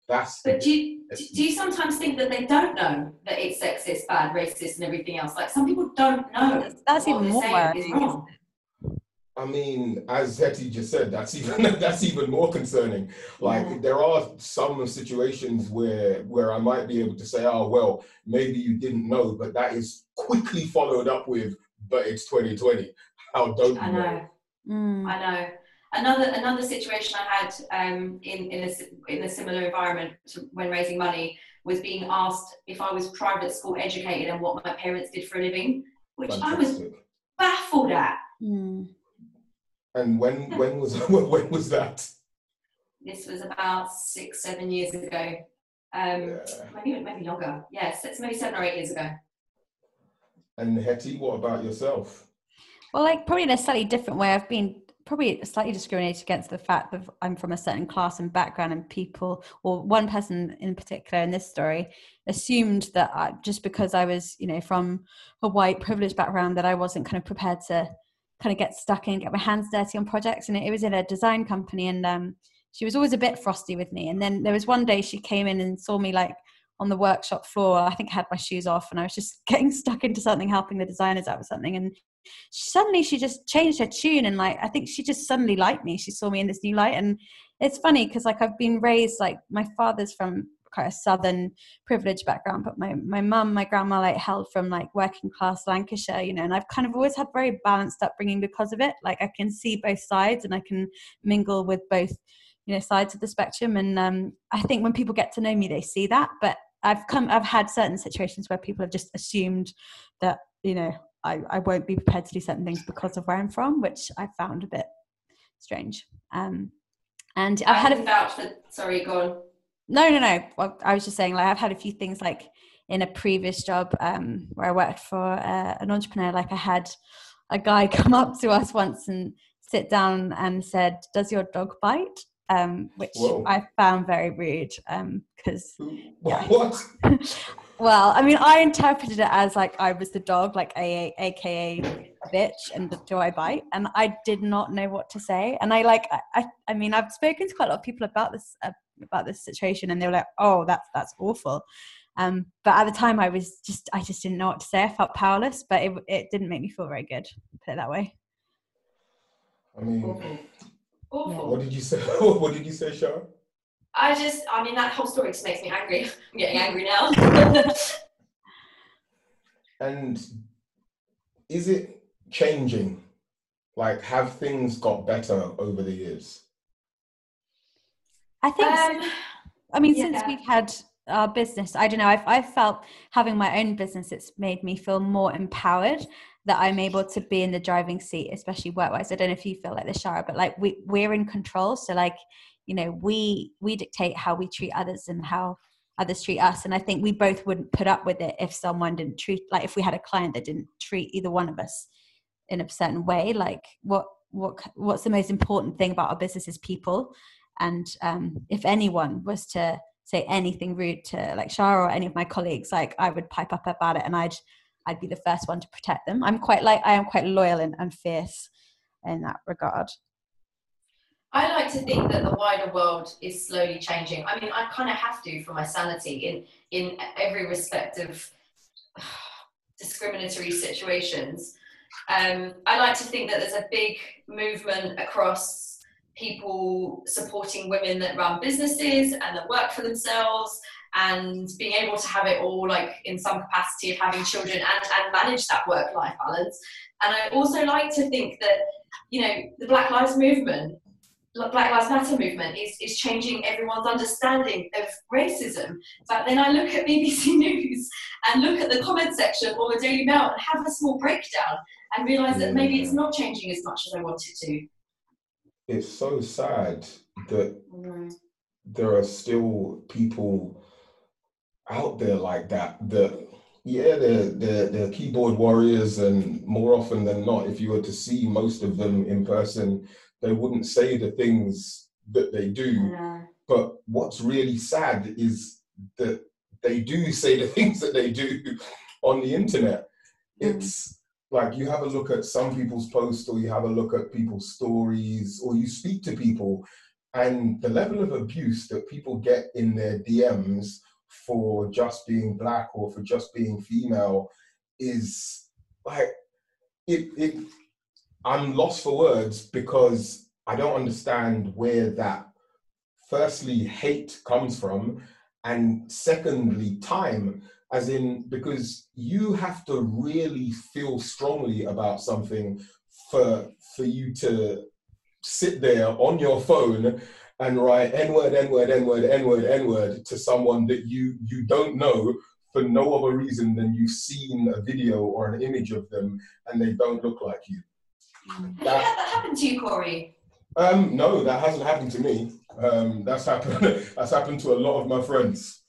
That's. 0.09 0.40
But 0.42 0.61
do 0.61 0.70
you, 0.70 1.02
do 1.11 1.44
you 1.44 1.52
sometimes 1.52 1.98
think 1.98 2.16
that 2.18 2.31
they 2.31 2.46
don't 2.46 2.76
know 2.76 3.12
that 3.26 3.38
it's 3.38 3.62
sexist, 3.62 4.07
bad, 4.07 4.33
racist, 4.33 4.76
and 4.76 4.85
everything 4.85 5.18
else? 5.18 5.35
Like 5.35 5.50
some 5.50 5.66
people 5.66 5.90
don't 5.96 6.33
know. 6.33 6.61
That's, 6.61 6.83
that's 6.87 7.09
even 7.09 7.29
more 7.29 7.42
worrying. 7.42 8.24
I 9.38 9.44
mean, 9.44 10.03
as 10.09 10.38
Hetty 10.38 10.70
just 10.70 10.90
said, 10.90 11.11
that's 11.11 11.35
even 11.35 11.62
that's 11.81 12.03
even 12.03 12.31
more 12.31 12.51
concerning. 12.51 13.11
Like 13.40 13.66
yeah. 13.68 13.79
there 13.81 13.99
are 14.03 14.29
some 14.38 14.87
situations 14.87 15.68
where 15.68 16.22
where 16.22 16.53
I 16.53 16.59
might 16.59 16.88
be 16.88 17.01
able 17.01 17.16
to 17.16 17.27
say, 17.27 17.44
oh 17.44 17.68
well, 17.68 18.05
maybe 18.27 18.59
you 18.59 18.79
didn't 18.79 19.09
know, 19.09 19.33
but 19.33 19.53
that 19.55 19.75
is 19.75 20.05
quickly 20.16 20.64
followed 20.64 21.07
up 21.07 21.29
with, 21.29 21.57
but 21.88 22.07
it's 22.07 22.29
2020. 22.31 22.92
How 23.35 23.53
don't 23.53 23.79
I 23.79 23.90
know? 23.90 23.99
know? 24.01 24.27
Mm. 24.68 25.07
I 25.07 25.20
know. 25.20 25.49
Another 25.92 26.31
another 26.35 26.62
situation 26.62 27.18
I 27.18 27.35
had 27.35 27.55
um, 27.72 28.18
in 28.22 28.51
in 28.51 28.68
a 28.68 29.12
in 29.12 29.22
a 29.25 29.29
similar 29.29 29.66
environment 29.66 30.14
when 30.53 30.70
raising 30.70 30.99
money 30.99 31.38
was 31.64 31.81
being 31.81 32.07
asked 32.09 32.57
if 32.66 32.81
I 32.81 32.92
was 32.92 33.11
private 33.11 33.53
school 33.53 33.77
educated 33.79 34.29
and 34.29 34.40
what 34.40 34.64
my 34.64 34.72
parents 34.75 35.11
did 35.11 35.29
for 35.29 35.40
a 35.40 35.42
living, 35.42 35.85
which 36.14 36.31
Fantastic. 36.31 36.55
I 36.55 36.59
was 36.59 36.83
baffled 37.38 37.92
at. 37.92 38.18
Mm. 38.42 38.88
And 39.96 40.20
when 40.20 40.56
when 40.59 40.78
was 40.78 40.94
when 41.09 41.48
was 41.50 41.70
that? 41.70 42.09
This 43.00 43.26
was 43.26 43.40
about 43.40 43.90
six 43.90 44.42
seven 44.42 44.70
years 44.70 44.94
ago. 44.94 45.37
Um, 45.94 46.20
yeah. 46.20 46.44
maybe 46.74 47.00
maybe 47.00 47.24
longer. 47.24 47.64
Yes, 47.70 48.00
yeah, 48.04 48.11
it's 48.11 48.20
maybe 48.20 48.35
seven 48.35 48.61
or 48.61 48.64
eight 48.64 48.76
years 48.76 48.90
ago. 48.90 49.09
And 50.59 50.78
Hetty, 50.78 51.16
what 51.16 51.37
about 51.37 51.64
yourself? 51.64 52.26
Well, 52.92 53.02
like 53.02 53.26
probably 53.26 53.44
in 53.44 53.50
a 53.50 53.56
slightly 53.56 53.85
different 53.85 54.18
way. 54.18 54.35
I've 54.35 54.48
been 54.48 54.82
probably 55.06 55.42
slightly 55.44 55.72
discriminated 55.72 56.22
against 56.22 56.50
the 56.50 56.59
fact 56.59 56.90
that 56.92 57.02
I'm 57.22 57.37
from 57.37 57.52
a 57.52 57.56
certain 57.56 57.87
class 57.87 58.20
and 58.20 58.30
background, 58.30 58.72
and 58.72 58.88
people, 58.90 59.44
or 59.62 59.82
one 59.82 60.09
person 60.09 60.56
in 60.61 60.74
particular 60.74 61.22
in 61.22 61.30
this 61.30 61.48
story, 61.48 61.88
assumed 62.26 62.90
that 62.92 63.12
I, 63.14 63.32
just 63.42 63.62
because 63.62 63.94
I 63.94 64.04
was, 64.04 64.37
you 64.38 64.46
know, 64.46 64.61
from 64.61 65.04
a 65.42 65.48
white 65.48 65.80
privileged 65.80 66.16
background, 66.16 66.59
that 66.59 66.66
I 66.66 66.74
wasn't 66.74 67.06
kind 67.06 67.16
of 67.16 67.24
prepared 67.24 67.61
to 67.68 67.88
kind 68.42 68.53
of 68.53 68.59
get 68.59 68.75
stuck 68.75 69.09
in, 69.09 69.20
get 69.20 69.33
my 69.33 69.38
hands 69.38 69.68
dirty 69.72 69.99
on 69.99 70.05
projects. 70.05 70.49
And 70.49 70.57
it, 70.57 70.70
was 70.70 70.83
in 70.83 70.94
a 70.94 71.05
design 71.05 71.44
company, 71.44 71.88
and 71.88 72.05
um, 72.05 72.37
she 72.72 72.85
was 72.85 72.94
always 72.94 73.12
a 73.12 73.18
bit 73.18 73.38
frosty 73.38 73.77
with 73.77 73.92
me. 73.92 74.09
And 74.09 74.20
then 74.20 74.42
there 74.42 74.53
was 74.53 74.66
one 74.66 74.85
day 74.85 75.03
she 75.03 75.18
came 75.18 75.46
in 75.46 75.61
and 75.61 75.81
saw 75.81 75.99
me 75.99 76.12
like 76.12 76.35
on 76.79 76.88
the 76.88 76.96
workshop 76.96 77.46
floor. 77.46 77.79
I 77.79 77.94
think 77.94 78.11
I 78.11 78.16
had 78.16 78.27
my 78.31 78.37
shoes 78.37 78.66
off 78.66 78.88
and 78.90 79.01
I 79.01 79.05
was 79.05 79.14
just 79.14 79.40
getting 79.46 79.70
stuck 79.70 80.05
into 80.05 80.20
something, 80.20 80.49
helping 80.49 80.79
the 80.79 80.85
designers 80.85 81.27
out 81.27 81.38
with 81.38 81.46
something. 81.46 81.77
And 81.77 81.96
suddenly 82.51 83.03
she 83.03 83.18
just 83.18 83.46
changed 83.46 83.79
her 83.79 83.87
tune 83.87 84.27
and 84.27 84.37
like 84.37 84.59
I 84.62 84.68
think 84.68 84.88
she 84.88 85.03
just 85.03 85.27
suddenly 85.27 85.57
liked 85.57 85.85
me. 85.85 85.96
She 85.96 86.11
saw 86.11 86.29
me 86.29 86.40
in 86.40 86.46
this 86.46 86.61
new 86.62 86.75
light. 86.75 86.94
And 86.94 87.18
it's 87.61 87.79
funny 87.79 88.07
because 88.07 88.25
like 88.25 88.42
I've 88.42 88.59
been 88.59 88.81
raised 88.81 89.16
like 89.20 89.38
my 89.51 89.66
father's 89.77 90.12
from 90.12 90.49
quite 90.76 90.88
a 90.88 90.92
southern 90.92 91.50
privileged 91.86 92.26
background, 92.26 92.64
but 92.64 92.78
my 92.78 92.94
my 92.94 93.22
mum, 93.22 93.54
my 93.54 93.64
grandma 93.64 94.00
like 94.00 94.16
held 94.16 94.46
from 94.52 94.68
like 94.68 94.94
working 94.94 95.30
class 95.30 95.62
Lancashire, 95.66 96.20
you 96.20 96.34
know, 96.34 96.44
and 96.44 96.54
I've 96.54 96.68
kind 96.68 96.86
of 96.86 96.94
always 96.94 97.16
had 97.16 97.28
very 97.32 97.58
balanced 97.64 98.02
upbringing 98.02 98.40
because 98.40 98.72
of 98.72 98.80
it. 98.80 98.94
Like 99.02 99.20
I 99.22 99.30
can 99.34 99.50
see 99.50 99.76
both 99.76 100.00
sides 100.00 100.44
and 100.44 100.54
I 100.54 100.60
can 100.60 100.88
mingle 101.24 101.64
with 101.64 101.80
both 101.90 102.12
you 102.66 102.74
know 102.74 102.80
sides 102.80 103.14
of 103.14 103.20
the 103.20 103.26
spectrum. 103.26 103.76
And 103.76 103.98
um, 103.98 104.32
i 104.52 104.60
think 104.60 104.82
when 104.82 104.92
people 104.92 105.14
get 105.14 105.32
to 105.32 105.40
know 105.40 105.54
me 105.54 105.68
they 105.68 105.80
see 105.80 106.06
that. 106.08 106.28
But 106.42 106.58
i've 106.82 107.06
come 107.06 107.30
i've 107.30 107.44
had 107.44 107.70
certain 107.70 107.96
situations 107.96 108.48
where 108.50 108.58
people 108.58 108.82
have 108.84 108.92
just 108.92 109.10
assumed 109.14 109.72
that 110.20 110.38
you 110.62 110.74
know 110.74 110.92
i, 111.24 111.40
I 111.48 111.58
won't 111.60 111.86
be 111.86 111.96
prepared 111.96 112.26
to 112.26 112.34
do 112.34 112.40
certain 112.40 112.66
things 112.66 112.82
because 112.84 113.16
of 113.16 113.24
where 113.24 113.38
i'm 113.38 113.48
from 113.48 113.80
which 113.80 114.10
i 114.18 114.28
found 114.36 114.62
a 114.62 114.66
bit 114.66 114.84
strange. 115.58 116.06
Um, 116.34 116.70
and 117.34 117.62
i've 117.66 117.76
had 117.76 117.92
a 117.92 118.02
vouch 118.02 118.32
for 118.32 118.50
sorry 118.68 119.04
go 119.04 119.20
on 119.20 119.45
no 119.88 120.09
no 120.09 120.18
no 120.18 120.44
well, 120.57 120.79
i 120.85 120.94
was 120.94 121.05
just 121.05 121.16
saying 121.16 121.35
like 121.35 121.46
i've 121.46 121.59
had 121.59 121.72
a 121.72 121.77
few 121.77 121.92
things 121.92 122.20
like 122.20 122.49
in 122.88 123.03
a 123.03 123.07
previous 123.07 123.64
job 123.64 123.94
um, 124.01 124.46
where 124.55 124.68
i 124.68 124.72
worked 124.72 125.01
for 125.01 125.22
uh, 125.22 125.77
an 125.81 125.90
entrepreneur 125.90 126.33
like 126.33 126.53
i 126.53 126.57
had 126.57 126.88
a 127.51 127.59
guy 127.59 127.87
come 128.01 128.14
up 128.14 128.38
to 128.40 128.51
us 128.51 128.72
once 128.72 129.09
and 129.09 129.33
sit 129.61 129.90
down 129.90 130.33
and 130.35 130.64
said 130.64 130.99
does 131.12 131.33
your 131.33 131.46
dog 131.53 131.75
bite 131.83 132.20
um, 132.49 132.90
which 132.96 133.11
Whoa. 133.16 133.42
I 133.44 133.66
found 133.77 134.07
very 134.07 134.31
rude 134.31 134.70
because 135.37 135.75
um, 135.81 136.14
yeah. 136.25 136.46
what? 136.46 136.81
well, 137.78 138.12
I 138.14 138.22
mean, 138.22 138.38
I 138.38 138.60
interpreted 138.60 139.18
it 139.18 139.28
as 139.30 139.56
like 139.56 139.78
I 139.80 139.92
was 139.92 140.10
the 140.10 140.20
dog, 140.20 140.56
like 140.56 140.72
a 140.76 141.14
aka 141.18 141.80
a 141.80 142.28
bitch, 142.34 142.74
and 142.74 142.96
do 143.06 143.18
I 143.18 143.30
bite? 143.30 143.64
And 143.72 143.88
I 143.94 144.16
did 144.24 144.42
not 144.42 144.72
know 144.72 144.88
what 144.88 145.10
to 145.10 145.20
say. 145.20 145.58
And 145.60 145.72
I 145.72 145.82
like, 145.82 146.06
I, 146.34 146.46
I 146.68 146.74
mean, 146.74 146.94
I've 146.94 147.12
spoken 147.12 147.48
to 147.48 147.54
quite 147.54 147.66
a 147.66 147.70
lot 147.70 147.78
of 147.78 147.84
people 147.84 148.06
about 148.06 148.32
this 148.32 148.56
uh, 148.62 148.72
about 149.02 149.26
this 149.26 149.44
situation, 149.44 149.90
and 149.90 150.00
they 150.00 150.06
were 150.06 150.12
like, 150.12 150.26
"Oh, 150.38 150.64
that's 150.64 150.88
that's 150.94 151.14
awful." 151.18 151.62
Um, 152.18 152.46
but 152.64 152.74
at 152.76 152.84
the 152.84 152.92
time, 152.92 153.20
I 153.20 153.28
was 153.28 153.60
just, 153.60 153.90
I 153.92 154.00
just 154.00 154.22
didn't 154.22 154.38
know 154.38 154.46
what 154.46 154.60
to 154.60 154.66
say. 154.66 154.82
I 154.82 154.88
felt 154.88 155.12
powerless, 155.14 155.64
but 155.68 155.82
it, 155.82 155.92
it 156.08 156.28
didn't 156.30 156.48
make 156.48 156.62
me 156.62 156.70
feel 156.70 156.88
very 156.88 157.02
good. 157.02 157.26
Put 157.64 157.72
it 157.72 157.76
that 157.76 157.90
way. 157.90 158.16
I 159.78 159.84
mean, 159.84 160.38
Awful. 161.10 161.50
What 161.50 161.60
did 161.60 161.72
you 161.72 161.80
say? 161.80 161.98
what 162.20 162.52
did 162.52 162.66
you 162.66 162.72
say, 162.72 162.94
Sharon? 162.94 163.22
I 163.96 164.14
just, 164.14 164.44
I 164.52 164.62
mean, 164.62 164.74
that 164.74 164.92
whole 164.92 165.06
story 165.06 165.30
just 165.30 165.44
makes 165.44 165.62
me 165.62 165.70
angry. 165.70 166.04
I'm 166.32 166.38
getting 166.38 166.59
angry 166.59 166.85
now. 166.85 167.11
and 169.80 170.22
is 171.48 171.68
it 171.68 172.02
changing? 172.30 173.02
Like, 173.74 174.02
have 174.02 174.35
things 174.35 174.78
got 174.78 175.06
better 175.06 175.50
over 175.59 175.82
the 175.82 175.92
years? 175.92 176.42
I 178.42 178.50
think. 178.50 178.70
Um, 178.70 179.11
I 179.72 179.80
mean, 179.80 179.94
yeah. 179.96 180.04
since 180.04 180.22
we've 180.26 180.46
had 180.46 180.74
our 181.09 181.28
business, 181.28 181.74
I 181.76 181.88
don't 181.88 181.98
know. 181.98 182.06
I've, 182.06 182.26
I've 182.26 182.52
felt 182.52 182.82
having 183.11 183.37
my 183.37 183.59
own 183.59 183.76
business. 183.76 184.12
It's 184.12 184.32
made 184.38 184.62
me 184.62 184.76
feel 184.76 185.00
more 185.00 185.35
empowered 185.35 186.06
that 186.46 186.59
I'm 186.61 186.78
able 186.78 187.04
to 187.04 187.20
be 187.20 187.42
in 187.42 187.50
the 187.50 187.61
driving 187.61 188.00
seat, 188.00 188.30
especially 188.32 188.70
work 188.70 188.92
wise. 188.92 189.11
I 189.11 189.16
don't 189.16 189.28
know 189.28 189.32
if 189.32 189.44
you 189.44 189.56
feel 189.56 189.74
like 189.74 189.87
this, 189.87 190.02
Shara, 190.02 190.24
but 190.26 190.37
like 190.37 190.56
we 190.59 190.78
we're 190.87 191.12
in 191.12 191.26
control. 191.26 191.76
So 191.76 191.92
like, 191.92 192.16
you 192.66 192.74
know, 192.74 192.90
we 192.90 193.52
we 193.61 193.76
dictate 193.76 194.16
how 194.16 194.35
we 194.35 194.48
treat 194.48 194.72
others 194.74 195.09
and 195.09 195.24
how 195.24 195.57
others 195.98 196.22
treat 196.22 196.40
us. 196.40 196.64
And 196.64 196.74
I 196.74 196.79
think 196.79 197.02
we 197.02 197.12
both 197.12 197.46
wouldn't 197.46 197.72
put 197.72 197.87
up 197.87 198.05
with 198.05 198.20
it 198.20 198.35
if 198.38 198.52
someone 198.52 198.96
didn't 198.96 199.18
treat 199.18 199.42
like 199.50 199.64
if 199.64 199.76
we 199.76 199.83
had 199.83 199.94
a 199.94 199.98
client 199.98 200.35
that 200.35 200.44
didn't 200.44 200.68
treat 200.81 201.14
either 201.14 201.31
one 201.31 201.48
of 201.48 201.59
us 201.59 201.88
in 202.48 202.61
a 202.61 202.68
certain 202.68 203.05
way. 203.05 203.33
Like 203.33 203.64
what 203.83 204.07
what 204.31 204.59
what's 204.74 205.05
the 205.05 205.11
most 205.11 205.31
important 205.31 205.79
thing 205.79 205.92
about 205.92 206.11
our 206.11 206.16
business 206.16 206.48
is 206.48 206.59
people. 206.59 207.14
And 207.59 207.87
um, 208.02 208.44
if 208.50 208.64
anyone 208.66 209.24
was 209.24 209.46
to 209.46 209.81
say 210.05 210.24
anything 210.29 210.76
rude 210.76 211.05
to 211.07 211.35
like 211.37 211.48
Shara 211.48 211.87
or 211.87 211.90
any 211.90 212.07
of 212.07 212.14
my 212.14 212.24
colleagues, 212.24 212.70
like 212.70 212.94
I 212.98 213.11
would 213.11 213.31
pipe 213.31 213.52
up 213.52 213.66
about 213.66 213.96
it 213.96 214.02
and 214.05 214.14
I'd 214.14 214.35
I'd 214.87 215.00
be 215.00 215.09
the 215.09 215.20
first 215.26 215.48
one 215.48 215.61
to 215.61 215.68
protect 215.68 216.07
them. 216.07 216.22
I'm 216.22 216.38
quite 216.38 216.62
like 216.62 216.81
I 216.85 216.92
am 216.92 217.07
quite 217.07 217.26
loyal 217.26 217.61
and, 217.61 217.74
and 217.79 217.92
fierce 217.92 218.50
in 219.05 219.22
that 219.22 219.40
regard. 219.46 219.88
I 221.32 221.48
like 221.48 221.72
to 221.72 221.78
think 221.80 222.10
that 222.12 222.24
the 222.24 222.34
wider 222.34 222.72
world 222.72 223.14
is 223.20 223.46
slowly 223.46 223.78
changing. 223.78 224.24
I 224.24 224.40
mean, 224.40 224.50
I 224.52 224.68
kind 224.72 224.88
of 224.88 224.96
have 224.96 225.22
to 225.24 225.42
for 225.44 225.52
my 225.52 225.64
sanity 225.64 226.14
in 226.28 226.44
in 226.70 226.98
every 227.20 227.46
respect 227.46 227.98
of 227.98 228.28
discriminatory 229.78 230.50
situations. 230.50 231.54
Um, 232.08 232.54
I 232.66 232.78
like 232.78 232.96
to 232.98 233.04
think 233.04 233.30
that 233.30 233.40
there's 233.40 233.52
a 233.52 233.66
big 233.70 233.98
movement 234.28 234.98
across 234.98 235.80
people 236.16 237.02
supporting 237.06 237.68
women 237.68 237.98
that 237.98 238.16
run 238.16 238.40
businesses 238.40 239.12
and 239.12 239.36
that 239.36 239.48
work 239.48 239.70
for 239.72 239.82
themselves 239.82 240.60
and 240.94 241.48
being 241.58 241.74
able 241.74 241.96
to 241.96 242.08
have 242.08 242.26
it 242.26 242.40
all 242.40 242.66
like 242.66 242.94
in 243.04 243.18
some 243.18 243.42
capacity 243.42 243.92
of 243.92 243.98
having 243.98 244.24
children 244.24 244.56
and, 244.56 244.64
and 244.64 245.12
manage 245.12 245.46
that 245.48 245.68
work 245.68 245.94
life 245.94 246.14
balance. 246.24 246.58
And 247.02 247.14
I 247.14 247.28
also 247.34 247.64
like 247.64 247.94
to 247.96 248.08
think 248.08 248.40
that, 248.40 248.58
you 249.10 249.20
know, 249.20 249.42
the 249.58 249.66
Black 249.66 249.90
Lives 249.90 250.16
Movement, 250.16 250.78
Black 251.37 251.70
Lives 251.70 251.90
Matter 251.90 252.18
movement 252.18 252.57
is, 252.57 252.77
is 252.81 252.99
changing 252.99 253.44
everyone's 253.44 253.87
understanding 253.87 254.70
of 254.79 254.87
racism. 255.12 255.77
But 256.09 256.27
then 256.27 256.38
I 256.38 256.51
look 256.51 256.68
at 256.75 256.87
BBC 256.87 257.27
News 257.37 257.88
and 258.33 258.42
look 258.42 258.61
at 258.61 258.70
the 258.70 258.83
comment 258.83 259.14
section 259.16 259.55
or 259.59 259.72
the 259.72 259.81
Daily 259.81 260.05
Mail 260.05 260.31
and 260.31 260.40
have 260.40 260.66
a 260.66 260.70
small 260.70 260.99
breakdown 260.99 261.59
and 261.96 262.07
realise 262.07 262.38
that 262.38 262.55
maybe 262.55 262.81
it's 262.81 262.92
not 262.92 263.12
changing 263.12 263.51
as 263.51 263.62
much 263.64 263.83
as 263.87 263.94
I 263.94 264.03
want 264.03 264.22
it 264.27 264.46
to. 264.46 264.66
It's 265.68 265.88
so 265.88 266.20
sad 266.20 266.87
that 267.29 267.57
mm. 267.72 268.12
there 268.64 268.94
are 268.96 269.05
still 269.05 269.83
people 269.88 270.62
out 271.70 271.99
there 271.99 272.14
like 272.14 272.49
that 272.49 272.77
that 272.88 273.27
yeah 273.64 273.96
they're, 273.96 274.31
they're, 274.31 274.68
they're 274.68 274.90
keyboard 274.90 275.37
warriors 275.37 275.99
and 275.99 276.40
more 276.46 276.75
often 276.75 277.05
than 277.05 277.27
not 277.27 277.49
if 277.49 277.61
you 277.61 277.70
were 277.70 277.83
to 277.83 277.92
see 277.92 278.29
most 278.29 278.62
of 278.62 278.77
them 278.77 279.05
in 279.07 279.25
person 279.25 279.88
they 280.26 280.32
wouldn't 280.32 280.66
say 280.66 280.96
the 280.96 281.12
things 281.12 281.88
that 282.10 282.32
they 282.32 282.48
do 282.48 282.90
yeah. 282.90 283.22
but 283.48 283.74
what's 283.86 284.20
really 284.20 284.58
sad 284.58 285.14
is 285.16 285.60
that 285.96 286.20
they 286.62 286.80
do 286.80 287.12
say 287.12 287.38
the 287.38 287.46
things 287.56 287.80
that 287.80 287.94
they 287.94 288.10
do 288.10 288.40
on 289.02 289.20
the 289.20 289.34
internet 289.34 289.88
mm. 290.42 290.54
it's 290.54 291.00
like 291.30 291.56
you 291.56 291.68
have 291.68 291.82
a 291.82 291.86
look 291.86 292.10
at 292.10 292.24
some 292.24 292.54
people's 292.54 292.88
posts 292.90 293.28
or 293.28 293.38
you 293.38 293.48
have 293.48 293.64
a 293.64 293.68
look 293.68 293.94
at 293.94 294.12
people's 294.12 294.54
stories 294.54 295.40
or 295.44 295.54
you 295.54 295.66
speak 295.66 296.02
to 296.02 296.16
people 296.16 296.64
and 297.14 297.60
the 297.62 297.68
level 297.68 298.02
of 298.02 298.12
abuse 298.12 298.68
that 298.68 298.88
people 298.88 299.16
get 299.16 299.46
in 299.54 299.74
their 299.74 299.98
dms 300.00 300.78
for 301.08 301.70
just 301.70 302.06
being 302.06 302.36
black 302.36 302.68
or 302.74 302.92
for 302.92 303.02
just 303.02 303.32
being 303.34 303.60
female 303.60 304.30
is 304.78 305.48
like 305.84 306.10
it 306.86 307.08
it 307.16 307.34
I'm 308.26 308.56
lost 308.56 308.82
for 308.82 308.98
words 308.98 309.46
because 309.46 310.30
I 310.48 310.56
don't 310.56 310.74
understand 310.74 311.52
where 311.54 311.90
that 311.90 312.26
firstly 313.08 313.60
hate 313.60 314.18
comes 314.24 314.58
from 314.58 315.00
and 315.44 315.90
secondly 315.90 316.78
time 316.78 317.42
as 317.72 317.88
in 317.88 318.24
because 318.28 318.88
you 318.96 319.32
have 319.34 319.64
to 319.66 319.80
really 319.80 320.50
feel 320.50 320.98
strongly 320.98 321.66
about 321.66 322.00
something 322.00 322.60
for 323.12 323.48
for 323.76 323.84
you 323.84 324.12
to 324.14 324.64
sit 325.22 325.60
there 325.60 325.90
on 325.90 326.18
your 326.18 326.40
phone 326.40 327.00
and 327.38 327.62
write 327.62 327.94
N 327.94 328.12
word, 328.12 328.34
N 328.34 328.50
word, 328.50 328.70
N 328.70 328.86
word, 328.86 329.04
N 329.04 329.24
word, 329.24 329.44
N 329.44 329.68
word 329.68 330.04
to 330.04 330.18
someone 330.18 330.66
that 330.66 330.84
you 330.84 331.16
you 331.24 331.46
don't 331.46 331.76
know 331.76 332.12
for 332.52 332.62
no 332.62 332.92
other 332.94 333.16
reason 333.16 333.54
than 333.54 333.72
you've 333.72 333.90
seen 333.90 334.52
a 334.52 334.60
video 334.62 335.04
or 335.04 335.32
an 335.32 335.42
image 335.42 335.70
of 335.70 335.88
them 335.90 336.18
and 336.48 336.60
they 336.60 336.72
don't 336.72 337.04
look 337.04 337.22
like 337.22 337.42
you. 337.46 337.62
Have 338.30 338.56
that, 338.58 338.64
that 338.64 339.08
happen 339.14 339.36
to 339.36 339.46
you, 339.46 339.60
Corey? 339.60 340.16
Um, 340.56 340.96
no, 340.96 341.22
that 341.24 341.40
hasn't 341.40 341.64
happened 341.64 341.90
to 341.92 342.00
me. 342.00 342.32
Um, 342.58 343.04
that's 343.04 343.26
happened. 343.26 343.86
that's 343.96 344.10
happened 344.10 344.40
to 344.40 344.52
a 344.52 344.58
lot 344.58 344.80
of 344.80 344.88
my 344.88 345.02
friends. 345.02 345.62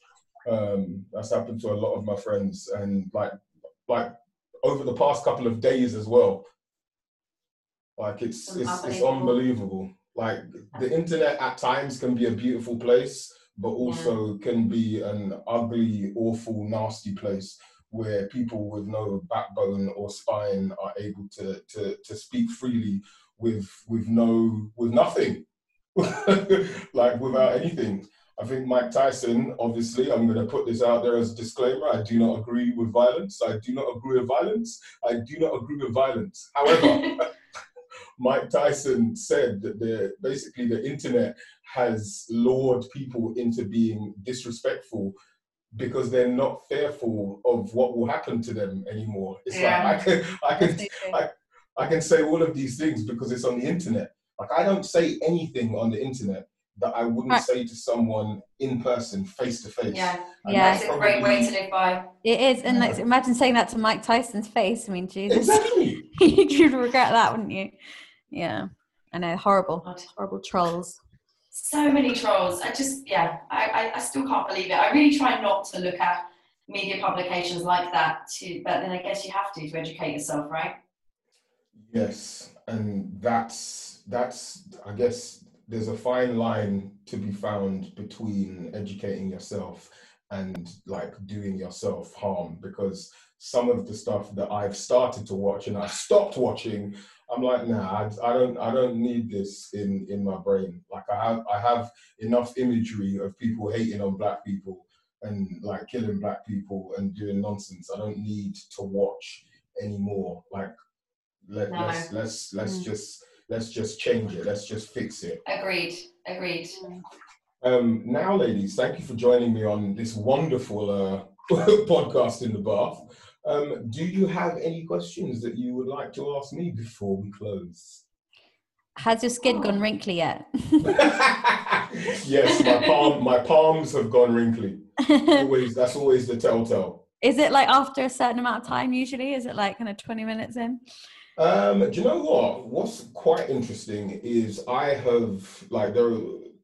Um, 0.49 1.05
that's 1.11 1.33
happened 1.33 1.59
to 1.61 1.71
a 1.71 1.73
lot 1.73 1.95
of 1.95 2.05
my 2.05 2.15
friends, 2.15 2.69
and 2.69 3.11
like, 3.13 3.33
like 3.87 4.13
over 4.63 4.83
the 4.83 4.93
past 4.93 5.23
couple 5.23 5.47
of 5.47 5.59
days 5.59 5.93
as 5.93 6.07
well. 6.07 6.45
Like 7.97 8.21
it's 8.21 8.55
it's, 8.55 8.83
it's 8.85 9.01
unbelievable 9.01 9.91
like 10.17 10.39
the 10.79 10.93
internet 10.93 11.39
at 11.39 11.57
times 11.57 11.99
can 11.99 12.15
be 12.15 12.25
a 12.25 12.31
beautiful 12.31 12.75
place 12.75 13.31
but 13.59 13.69
also 13.69 14.33
yeah. 14.33 14.43
can 14.43 14.67
be 14.67 15.01
an 15.01 15.39
ugly 15.47 16.11
awful 16.15 16.67
nasty 16.67 17.13
place 17.13 17.57
where 17.97 18.27
people 18.27 18.69
with 18.69 18.85
no 18.85 19.21
backbone 19.29 19.91
or 19.95 20.09
spine 20.09 20.71
are 20.81 20.93
able 20.97 21.27
to 21.31 21.61
to, 21.67 21.97
to 22.05 22.15
speak 22.15 22.49
freely 22.51 23.01
with 23.37 23.69
with 23.87 24.07
no 24.07 24.69
with 24.75 24.91
nothing 24.91 25.45
like 26.93 27.19
without 27.19 27.57
anything 27.57 28.05
I 28.39 28.45
think 28.45 28.67
Mike 28.67 28.91
Tyson, 28.91 29.55
obviously, 29.59 30.11
I'm 30.11 30.27
going 30.27 30.37
to 30.37 30.51
put 30.51 30.67
this 30.67 30.83
out 30.83 31.01
there 31.01 31.17
as 31.17 31.31
a 31.31 31.35
disclaimer. 31.35 31.87
I 31.91 32.03
do 32.03 32.19
not 32.19 32.39
agree 32.39 32.71
with 32.71 32.91
violence. 32.91 33.41
I 33.41 33.57
do 33.57 33.73
not 33.73 33.87
agree 33.95 34.19
with 34.19 34.27
violence. 34.27 34.79
I 35.03 35.13
do 35.25 35.39
not 35.39 35.55
agree 35.55 35.77
with 35.77 35.91
violence. 35.91 36.51
However, 36.53 37.17
Mike 38.19 38.49
Tyson 38.49 39.15
said 39.15 39.61
that 39.63 39.79
the 39.79 40.13
basically 40.21 40.67
the 40.67 40.85
internet 40.87 41.35
has 41.73 42.25
lured 42.29 42.85
people 42.93 43.33
into 43.37 43.65
being 43.65 44.13
disrespectful 44.23 45.13
because 45.77 46.09
they're 46.09 46.27
not 46.27 46.67
fearful 46.67 47.39
of 47.45 47.73
what 47.73 47.97
will 47.97 48.07
happen 48.07 48.41
to 48.41 48.53
them 48.53 48.83
anymore. 48.89 49.37
It's 49.45 49.59
Yeah. 49.59 49.83
like 49.83 50.01
I 50.01 50.03
can 50.03 50.23
I 50.43 50.55
can 50.55 50.87
I, 51.13 51.29
I 51.77 51.87
can 51.87 52.01
say 52.01 52.23
all 52.23 52.41
of 52.41 52.53
these 52.55 52.77
things 52.77 53.03
because 53.03 53.31
it's 53.31 53.45
on 53.45 53.59
the 53.59 53.65
internet. 53.67 54.11
Like 54.39 54.51
I 54.51 54.63
don't 54.63 54.85
say 54.85 55.19
anything 55.25 55.75
on 55.75 55.91
the 55.91 56.01
internet 56.03 56.47
that 56.79 56.95
I 56.95 57.03
wouldn't 57.05 57.31
Right. 57.31 57.41
say 57.41 57.63
to 57.65 57.75
someone 57.75 58.41
in 58.59 58.81
person, 58.81 59.25
face 59.25 59.63
to 59.63 59.69
face. 59.69 59.95
yeah, 59.95 60.17
And 60.45 60.53
Yeah. 60.53 60.73
that's 60.77 60.83
a 60.83 60.97
great 60.97 61.23
way 61.23 61.43
to 61.45 61.51
live 61.51 61.71
by. 61.71 62.05
It 62.23 62.39
is, 62.39 62.61
and 62.63 62.79
like, 62.79 62.99
imagine 62.99 63.33
saying 63.33 63.55
that 63.55 63.69
to 63.69 63.79
Mike 63.79 64.03
Tyson's 64.03 64.47
face. 64.47 64.87
I 64.87 64.91
mean, 64.91 65.07
Jesus, 65.07 65.37
Exactly. 65.49 66.11
you'd 66.21 66.73
regret 66.73 67.11
that, 67.13 67.31
wouldn't 67.31 67.51
you? 67.51 67.71
Yeah, 68.29 68.67
I 69.11 69.17
know, 69.17 69.35
horrible, 69.37 69.79
horrible 70.15 70.39
trolls. 70.39 70.99
So 71.63 71.91
many 71.91 72.13
trolls. 72.13 72.61
I 72.61 72.71
just, 72.71 73.09
yeah, 73.09 73.39
I, 73.49 73.65
I, 73.65 73.91
I 73.95 73.99
still 73.99 74.27
can't 74.27 74.47
believe 74.47 74.67
it. 74.67 74.73
I 74.73 74.91
really 74.91 75.17
try 75.17 75.41
not 75.41 75.65
to 75.71 75.79
look 75.79 75.99
at 75.99 76.27
media 76.67 77.01
publications 77.01 77.63
like 77.63 77.91
that, 77.93 78.27
to, 78.37 78.61
but 78.63 78.81
then 78.81 78.91
I 78.91 79.01
guess 79.01 79.25
you 79.25 79.31
have 79.31 79.51
to 79.53 79.67
to 79.67 79.77
educate 79.77 80.13
yourself, 80.13 80.51
right? 80.51 80.75
Yes, 81.91 82.51
and 82.67 83.11
that's 83.19 84.03
that's 84.07 84.69
I 84.85 84.93
guess 84.93 85.45
there's 85.67 85.87
a 85.87 85.97
fine 85.97 86.37
line 86.37 86.91
to 87.07 87.17
be 87.17 87.31
found 87.31 87.95
between 87.95 88.71
educating 88.73 89.29
yourself 89.29 89.89
and 90.31 90.69
like 90.85 91.13
doing 91.25 91.57
yourself 91.57 92.13
harm 92.13 92.57
because 92.61 93.11
some 93.39 93.69
of 93.69 93.87
the 93.87 93.93
stuff 93.93 94.33
that 94.35 94.51
I've 94.51 94.77
started 94.77 95.25
to 95.27 95.33
watch 95.33 95.67
and 95.67 95.77
I 95.77 95.87
stopped 95.87 96.37
watching, 96.37 96.95
I'm 97.33 97.43
like, 97.43 97.67
nah, 97.67 97.91
I, 97.91 98.29
I 98.29 98.33
don't 98.33 98.57
I 98.57 98.73
don't 98.73 98.95
need 98.95 99.29
this 99.29 99.69
in 99.73 100.07
in 100.09 100.23
my 100.23 100.37
brain. 100.37 100.81
Like 100.91 101.03
I 101.11 101.23
have 101.23 101.43
I 101.53 101.59
have 101.59 101.91
enough 102.19 102.57
imagery 102.57 103.17
of 103.17 103.37
people 103.37 103.69
hating 103.69 104.01
on 104.01 104.17
black 104.17 104.45
people 104.45 104.85
and 105.23 105.47
like 105.61 105.87
killing 105.87 106.19
black 106.19 106.45
people 106.47 106.93
and 106.97 107.13
doing 107.13 107.41
nonsense. 107.41 107.89
I 107.93 107.97
don't 107.97 108.17
need 108.17 108.55
to 108.75 108.81
watch 108.83 109.45
anymore. 109.81 110.43
Like 110.51 110.73
let, 111.49 111.71
No. 111.71 111.79
let's 111.85 112.11
let's 112.11 112.53
let's 112.53 112.77
Mm. 112.79 112.83
just 112.83 113.23
let's 113.49 113.69
just 113.69 113.99
change 113.99 114.33
it. 114.35 114.45
Let's 114.45 114.65
just 114.65 114.89
fix 114.93 115.23
it. 115.23 115.41
Agreed, 115.47 115.95
agreed. 116.25 116.69
Um, 117.63 118.03
now, 118.05 118.35
ladies, 118.35 118.75
thank 118.75 118.99
you 118.99 119.05
for 119.05 119.15
joining 119.15 119.53
me 119.53 119.63
on 119.65 119.95
this 119.95 120.15
wonderful 120.15 120.89
uh, 120.89 121.23
podcast 121.87 122.41
in 122.43 122.53
the 122.53 122.59
bath. 122.59 123.01
Um, 123.47 123.89
do 123.89 124.03
you 124.05 124.27
have 124.27 124.57
any 124.61 124.83
questions 124.83 125.41
that 125.41 125.57
you 125.57 125.73
would 125.75 125.87
like 125.87 126.11
to 126.13 126.35
ask 126.37 126.51
me 126.53 126.71
before 126.71 127.15
we 127.15 127.31
close? 127.31 128.03
Has 128.97 129.23
your 129.23 129.29
skin 129.29 129.57
Oh. 129.57 129.61
gone 129.61 129.79
wrinkly 129.79 130.15
yet? 130.15 130.47
yes, 132.25 132.63
my 132.63 132.85
palm 132.85 133.23
my 133.23 133.39
palms 133.39 133.93
have 133.93 134.09
gone 134.09 134.33
wrinkly. 134.33 134.79
Always 135.09 135.75
that's 135.75 135.95
always 135.95 136.27
the 136.27 136.35
telltale. 136.35 137.05
is 137.21 137.37
it 137.37 137.51
like 137.51 137.67
after 137.69 138.03
a 138.05 138.09
certain 138.09 138.39
amount 138.39 138.63
of 138.63 138.67
time? 138.67 138.91
Usually, 138.93 139.33
is 139.33 139.45
it 139.45 139.55
like 139.55 139.77
kind 139.77 139.89
of 139.89 139.97
twenty 139.97 140.25
minutes 140.25 140.57
in? 140.57 140.79
Um, 141.37 141.79
do 141.91 142.01
you 142.01 142.03
know 142.03 142.21
what? 142.23 142.67
What's 142.67 143.05
quite 143.13 143.49
interesting 143.49 144.09
is 144.23 144.63
I 144.67 144.85
have 144.95 145.63
like 145.69 145.93
there 145.93 146.07
are, 146.07 146.19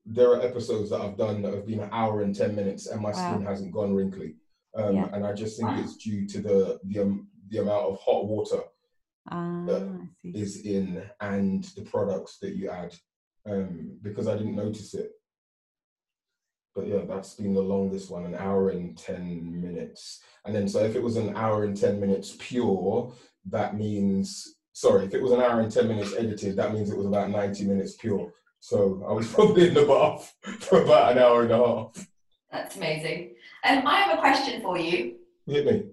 there 0.06 0.30
are 0.32 0.42
episodes 0.42 0.90
that 0.90 1.00
I've 1.02 1.16
done 1.18 1.44
that 1.44 1.54
have 1.54 1.68
been 1.68 1.80
an 1.82 1.90
hour 1.92 2.24
and 2.24 2.36
ten 2.36 2.56
minutes, 2.56 2.88
and 2.88 3.00
my 3.00 3.12
Wow. 3.12 3.16
skin 3.16 3.46
hasn't 3.46 3.72
gone 3.72 3.94
wrinkly. 3.94 4.36
Um, 4.76 4.96
Yeah. 4.96 5.10
And 5.14 5.26
I 5.26 5.34
just 5.34 5.58
think 5.58 5.70
Wow. 5.70 5.80
it's 5.82 5.98
due 5.98 6.28
to 6.28 6.42
the 6.42 6.80
the 6.86 7.00
um, 7.02 7.28
the 7.50 7.60
amount 7.60 7.86
of 7.92 8.00
hot 8.00 8.26
water 8.26 8.62
Ah, 9.30 9.66
Uh, 9.68 9.90
I 10.02 10.10
see. 10.22 10.32
is 10.40 10.62
in 10.66 11.04
and 11.22 11.64
the 11.76 11.84
products 11.84 12.40
that 12.40 12.56
you 12.56 12.70
add. 12.70 12.94
Um, 13.46 13.98
because 14.02 14.28
I 14.28 14.38
didn't 14.38 14.56
notice 14.56 14.94
it. 14.94 15.12
But 16.76 16.88
yeah, 16.88 17.04
that's 17.06 17.36
been 17.36 17.54
the 17.54 17.62
longest 17.62 18.10
one, 18.10 18.26
an 18.26 18.36
hour 18.36 18.70
and 18.70 18.98
ten 18.98 19.62
minutes. 19.62 20.22
And 20.46 20.56
then 20.56 20.68
so 20.68 20.80
if 20.84 20.96
it 20.96 21.04
was 21.04 21.18
an 21.18 21.36
hour 21.36 21.66
and 21.66 21.78
ten 21.78 22.00
minutes 22.00 22.36
pure, 22.40 23.14
that 23.52 23.76
means 23.76 24.56
sorry, 24.72 25.06
if 25.06 25.14
it 25.14 25.22
was 25.22 25.32
an 25.34 25.42
hour 25.42 25.60
and 25.60 25.72
ten 25.72 25.88
minutes 25.88 26.14
edited, 26.18 26.56
that 26.56 26.74
means 26.74 26.90
it 26.90 26.98
was 26.98 27.06
about 27.06 27.30
ninety 27.30 27.66
minutes 27.66 27.94
pure. 27.96 28.34
So 28.60 29.06
I 29.08 29.12
was 29.14 29.28
probably 29.34 29.68
in 29.68 29.74
the 29.76 29.86
bath 29.86 30.34
for 30.62 30.82
about 30.82 31.12
an 31.12 31.20
hour 31.20 31.44
and 31.44 31.52
a 31.52 31.58
half. 31.58 32.08
That's 32.52 32.76
amazing. 32.78 33.36
Um, 33.64 33.88
I 33.88 34.02
have 34.02 34.18
a 34.18 34.22
question 34.22 34.62
for 34.62 34.78
you. 34.78 35.16
Hit 35.48 35.66
me. 35.66 35.84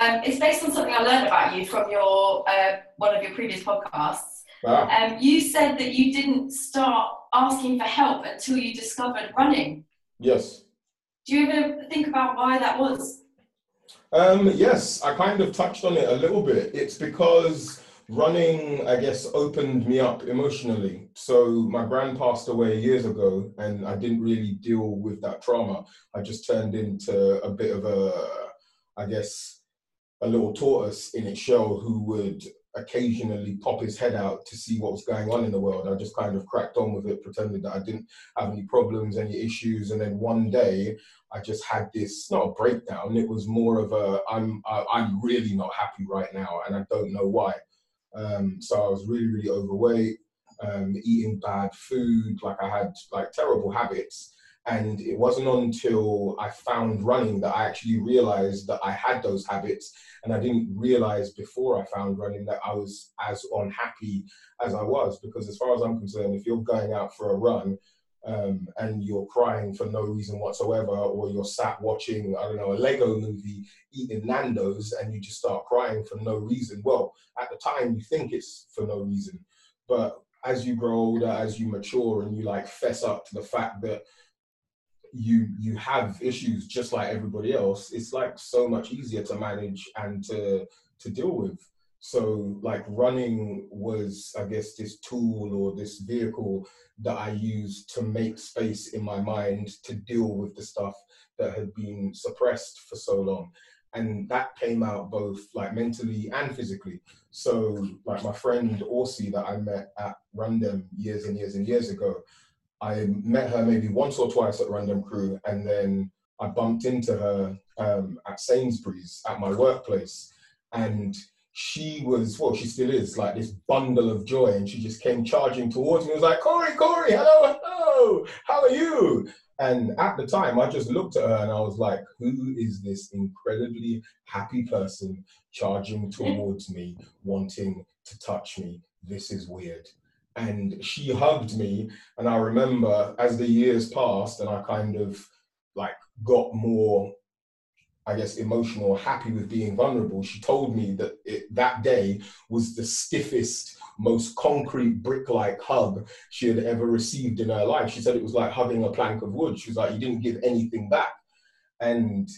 Um, 0.00 0.20
it's 0.24 0.38
based 0.38 0.62
on 0.64 0.72
something 0.72 0.92
I 0.92 1.02
learned 1.02 1.26
about 1.26 1.56
you 1.56 1.64
from 1.64 1.90
your 1.90 2.44
uh, 2.48 2.76
one 2.96 3.14
of 3.16 3.22
your 3.22 3.32
previous 3.32 3.62
podcasts. 3.62 4.42
Ah, 4.66 4.88
Um, 5.06 5.18
you 5.20 5.40
said 5.40 5.78
that 5.78 5.94
you 5.94 6.12
didn't 6.12 6.50
start 6.52 7.12
asking 7.34 7.78
for 7.78 7.84
help 7.84 8.24
until 8.24 8.56
you 8.56 8.74
discovered 8.74 9.32
running. 9.38 9.84
yes. 10.18 10.62
Do 11.26 11.36
you 11.36 11.50
ever 11.50 11.82
think 11.90 12.06
about 12.06 12.36
why 12.36 12.56
that 12.58 12.78
was? 12.78 13.24
Um, 14.12 14.48
yes, 14.54 15.02
I 15.02 15.12
kind 15.16 15.40
of 15.40 15.52
touched 15.52 15.84
on 15.84 15.96
it 15.96 16.08
a 16.08 16.12
little 16.14 16.40
bit. 16.40 16.70
It's 16.72 16.96
because 16.96 17.82
running, 18.08 18.86
I 18.86 19.00
guess, 19.00 19.26
opened 19.34 19.86
me 19.86 20.00
up 20.00 20.22
emotionally. 20.24 21.08
So 21.14 21.50
my 21.50 21.84
grand 21.84 22.18
passed 22.18 22.48
away 22.48 22.78
years 22.78 23.04
ago, 23.04 23.52
and 23.58 23.86
I 23.86 23.96
didn't 23.96 24.20
really 24.20 24.52
deal 24.52 24.96
with 24.96 25.20
that 25.22 25.42
trauma. 25.42 25.84
I 26.14 26.22
just 26.22 26.46
turned 26.46 26.74
into 26.74 27.42
a 27.42 27.50
bit 27.50 27.74
of 27.76 27.84
a, 27.84 28.12
I 28.96 29.06
guess, 29.06 29.62
a 30.22 30.28
little 30.28 30.52
tortoise 30.52 31.14
in 31.14 31.26
its 31.26 31.40
shell 31.40 31.78
who 31.78 32.02
would 32.04 32.42
occasionally 32.76 33.56
pop 33.56 33.80
his 33.80 33.98
head 33.98 34.14
out 34.14 34.44
to 34.46 34.56
see 34.56 34.78
what 34.78 34.92
was 34.92 35.04
going 35.04 35.30
on 35.30 35.44
in 35.44 35.50
the 35.50 35.60
world. 35.60 35.88
I 35.88 35.94
just 35.94 36.14
kind 36.14 36.36
of 36.36 36.46
cracked 36.46 36.76
on 36.76 36.92
with 36.92 37.06
it, 37.06 37.22
pretended 37.22 37.62
that 37.62 37.74
I 37.74 37.78
didn't 37.80 38.06
have 38.36 38.52
any 38.52 38.64
problems, 38.64 39.16
any 39.16 39.36
issues, 39.40 39.90
and 39.90 40.00
then 40.00 40.18
one 40.18 40.50
day 40.50 40.96
I 41.32 41.40
just 41.40 41.64
had 41.64 41.90
this 41.92 42.30
not 42.30 42.48
a 42.48 42.52
breakdown. 42.52 43.16
It 43.16 43.28
was 43.28 43.48
more 43.48 43.80
of 43.80 43.92
a 43.92 44.20
I'm 44.30 44.62
I'm 44.66 45.20
really 45.22 45.54
not 45.54 45.74
happy 45.74 46.06
right 46.08 46.32
now, 46.32 46.60
and 46.66 46.76
I 46.76 46.84
don't 46.90 47.12
know 47.12 47.26
why. 47.26 47.54
Um, 48.16 48.56
so 48.60 48.82
I 48.82 48.88
was 48.88 49.06
really 49.06 49.26
really 49.26 49.50
overweight, 49.50 50.18
um, 50.62 50.94
eating 51.04 51.38
bad 51.38 51.74
food, 51.74 52.38
like 52.42 52.56
I 52.62 52.68
had 52.68 52.92
like 53.12 53.32
terrible 53.32 53.70
habits. 53.70 54.32
And 54.68 55.00
it 55.00 55.16
wasn't 55.16 55.46
until 55.46 56.34
I 56.40 56.50
found 56.50 57.04
running 57.04 57.40
that 57.40 57.54
I 57.54 57.66
actually 57.66 58.00
realized 58.00 58.66
that 58.66 58.80
I 58.82 58.90
had 58.90 59.22
those 59.22 59.46
habits, 59.46 59.92
and 60.24 60.34
I 60.34 60.40
didn't 60.40 60.74
realize 60.74 61.30
before 61.30 61.80
I 61.80 61.84
found 61.94 62.18
running 62.18 62.44
that 62.46 62.58
I 62.64 62.74
was 62.74 63.12
as 63.28 63.46
unhappy 63.54 64.24
as 64.64 64.74
I 64.74 64.82
was. 64.82 65.20
Because 65.20 65.48
as 65.48 65.56
far 65.56 65.72
as 65.76 65.82
I'm 65.82 65.98
concerned, 65.98 66.34
if 66.34 66.44
you're 66.46 66.62
going 66.62 66.92
out 66.92 67.16
for 67.16 67.30
a 67.30 67.36
run 67.36 67.78
um, 68.26 68.66
and 68.78 69.04
you're 69.04 69.26
crying 69.26 69.72
for 69.72 69.86
no 69.86 70.02
reason 70.02 70.40
whatsoever, 70.40 70.90
or 70.90 71.30
you're 71.30 71.44
sat 71.44 71.80
watching, 71.80 72.36
I 72.36 72.42
don't 72.42 72.56
know, 72.56 72.72
a 72.72 72.74
Lego 72.74 73.18
movie, 73.18 73.64
eating 73.92 74.26
Nando's, 74.26 74.92
and 74.92 75.14
you 75.14 75.20
just 75.20 75.38
start 75.38 75.64
crying 75.66 76.04
for 76.04 76.18
no 76.20 76.36
reason. 76.36 76.82
Well, 76.84 77.14
at 77.40 77.50
the 77.50 77.56
time, 77.56 77.94
you 77.94 78.02
think 78.02 78.32
it's 78.32 78.66
for 78.74 78.86
no 78.86 79.02
reason. 79.02 79.38
But 79.88 80.20
as 80.44 80.66
you 80.66 80.74
grow 80.74 80.94
older, 80.94 81.28
as 81.28 81.60
you 81.60 81.68
mature, 81.68 82.22
and 82.22 82.36
you 82.36 82.44
like 82.44 82.66
fess 82.66 83.04
up 83.04 83.26
to 83.26 83.34
the 83.34 83.42
fact 83.42 83.80
that 83.82 84.02
you 85.12 85.48
you 85.58 85.76
have 85.76 86.18
issues 86.20 86.66
just 86.66 86.92
like 86.92 87.08
everybody 87.08 87.54
else, 87.54 87.92
it's 87.92 88.12
like 88.12 88.38
so 88.38 88.68
much 88.68 88.90
easier 88.90 89.22
to 89.22 89.36
manage 89.36 89.88
and 89.96 90.24
to 90.24 90.66
to 90.98 91.10
deal 91.10 91.30
with. 91.30 91.58
So 92.00 92.58
like 92.62 92.84
running 92.88 93.68
was, 93.70 94.34
I 94.38 94.44
guess, 94.44 94.74
this 94.74 94.98
tool 95.00 95.54
or 95.54 95.74
this 95.74 96.00
vehicle 96.00 96.66
that 97.00 97.18
I 97.18 97.30
used 97.30 97.92
to 97.94 98.02
make 98.02 98.38
space 98.38 98.88
in 98.94 99.02
my 99.02 99.20
mind 99.20 99.68
to 99.84 99.94
deal 99.94 100.36
with 100.36 100.54
the 100.54 100.62
stuff 100.62 100.94
that 101.38 101.56
had 101.56 101.74
been 101.74 102.12
suppressed 102.14 102.80
for 102.88 102.96
so 102.96 103.20
long. 103.20 103.50
And 103.94 104.28
that 104.28 104.56
came 104.56 104.82
out 104.82 105.10
both 105.10 105.40
like 105.54 105.74
mentally 105.74 106.30
and 106.34 106.54
physically. 106.54 107.00
So 107.30 107.86
like 108.04 108.22
my 108.22 108.32
friend 108.32 108.82
Orsi 108.86 109.30
that 109.30 109.46
I 109.46 109.56
met 109.56 109.92
at 109.98 110.16
Run 110.34 110.58
Dem 110.60 110.88
years 110.96 111.24
and 111.24 111.36
years 111.36 111.54
and 111.54 111.66
years 111.66 111.90
ago, 111.90 112.22
I 112.80 113.06
met 113.08 113.50
her 113.50 113.64
maybe 113.64 113.88
once 113.88 114.18
or 114.18 114.30
twice 114.30 114.60
at 114.60 114.68
Run 114.68 114.86
Dem 114.86 115.02
Crew, 115.02 115.40
and 115.46 115.66
then 115.66 116.10
I 116.40 116.48
bumped 116.48 116.84
into 116.84 117.16
her 117.16 117.58
um, 117.78 118.18
at 118.28 118.38
Sainsbury's 118.38 119.22
at 119.28 119.40
my 119.40 119.50
workplace, 119.50 120.32
and 120.72 121.16
she 121.58 122.02
was 122.04 122.38
well, 122.38 122.54
she 122.54 122.66
still 122.66 122.90
is 122.90 123.16
like 123.16 123.34
this 123.34 123.52
bundle 123.66 124.10
of 124.10 124.26
joy, 124.26 124.48
and 124.48 124.68
she 124.68 124.78
just 124.78 125.00
came 125.00 125.24
charging 125.24 125.70
towards 125.70 126.04
me. 126.06 126.12
was 126.12 126.22
like, 126.22 126.40
Corey, 126.40 126.74
Corey, 126.76 127.12
hello, 127.12 127.58
hello, 127.64 128.26
how 128.44 128.60
are 128.60 128.70
you? 128.70 129.26
And 129.58 129.98
at 129.98 130.18
the 130.18 130.26
time, 130.26 130.60
I 130.60 130.68
just 130.68 130.90
looked 130.90 131.16
at 131.16 131.26
her 131.26 131.36
and 131.36 131.50
I 131.50 131.58
was 131.58 131.78
like, 131.78 132.00
who 132.18 132.54
is 132.58 132.82
this 132.82 133.08
incredibly 133.14 134.02
happy 134.26 134.64
person 134.64 135.24
charging 135.50 136.10
towards 136.10 136.68
me, 136.68 136.94
wanting 137.24 137.86
to 138.04 138.18
touch 138.18 138.58
me? 138.58 138.82
This 139.02 139.30
is 139.30 139.48
weird. 139.48 139.88
and 140.36 140.84
she 140.84 141.10
hugged 141.10 141.56
me. 141.56 141.88
And 142.18 142.28
I 142.28 142.36
remember 142.36 143.14
as 143.18 143.38
the 143.38 143.46
years 143.48 143.88
passed 143.88 144.40
and 144.40 144.48
I 144.50 144.60
kind 144.62 144.96
of 144.96 145.26
like 145.74 145.96
got 146.22 146.54
more, 146.54 147.12
I 148.08 148.16
guess, 148.16 148.36
emotional, 148.36 148.94
happy 148.94 149.32
with 149.32 149.48
being 149.50 149.74
vulnerable, 149.74 150.22
she 150.22 150.40
told 150.40 150.76
me 150.76 150.94
that 150.94 151.18
it, 151.24 151.52
that 151.54 151.82
day 151.82 152.20
was 152.48 152.76
the 152.76 152.84
stiffest, 152.84 153.78
most 153.98 154.36
concrete 154.36 155.02
brick 155.02 155.28
like 155.28 155.60
hug 155.60 156.08
she 156.30 156.46
had 156.46 156.58
ever 156.60 156.86
received 156.86 157.40
in 157.40 157.48
her 157.48 157.64
life. 157.64 157.90
She 157.90 158.00
said 158.00 158.14
it 158.14 158.22
was 158.22 158.34
like 158.34 158.52
hugging 158.52 158.84
a 158.84 158.90
plank 158.90 159.22
of 159.22 159.32
wood. 159.32 159.58
She 159.58 159.70
was 159.70 159.76
like, 159.76 159.92
you 159.92 159.98
didn't 159.98 160.20
give 160.20 160.38
anything 160.44 160.88
back. 160.88 161.14
And 161.80 162.28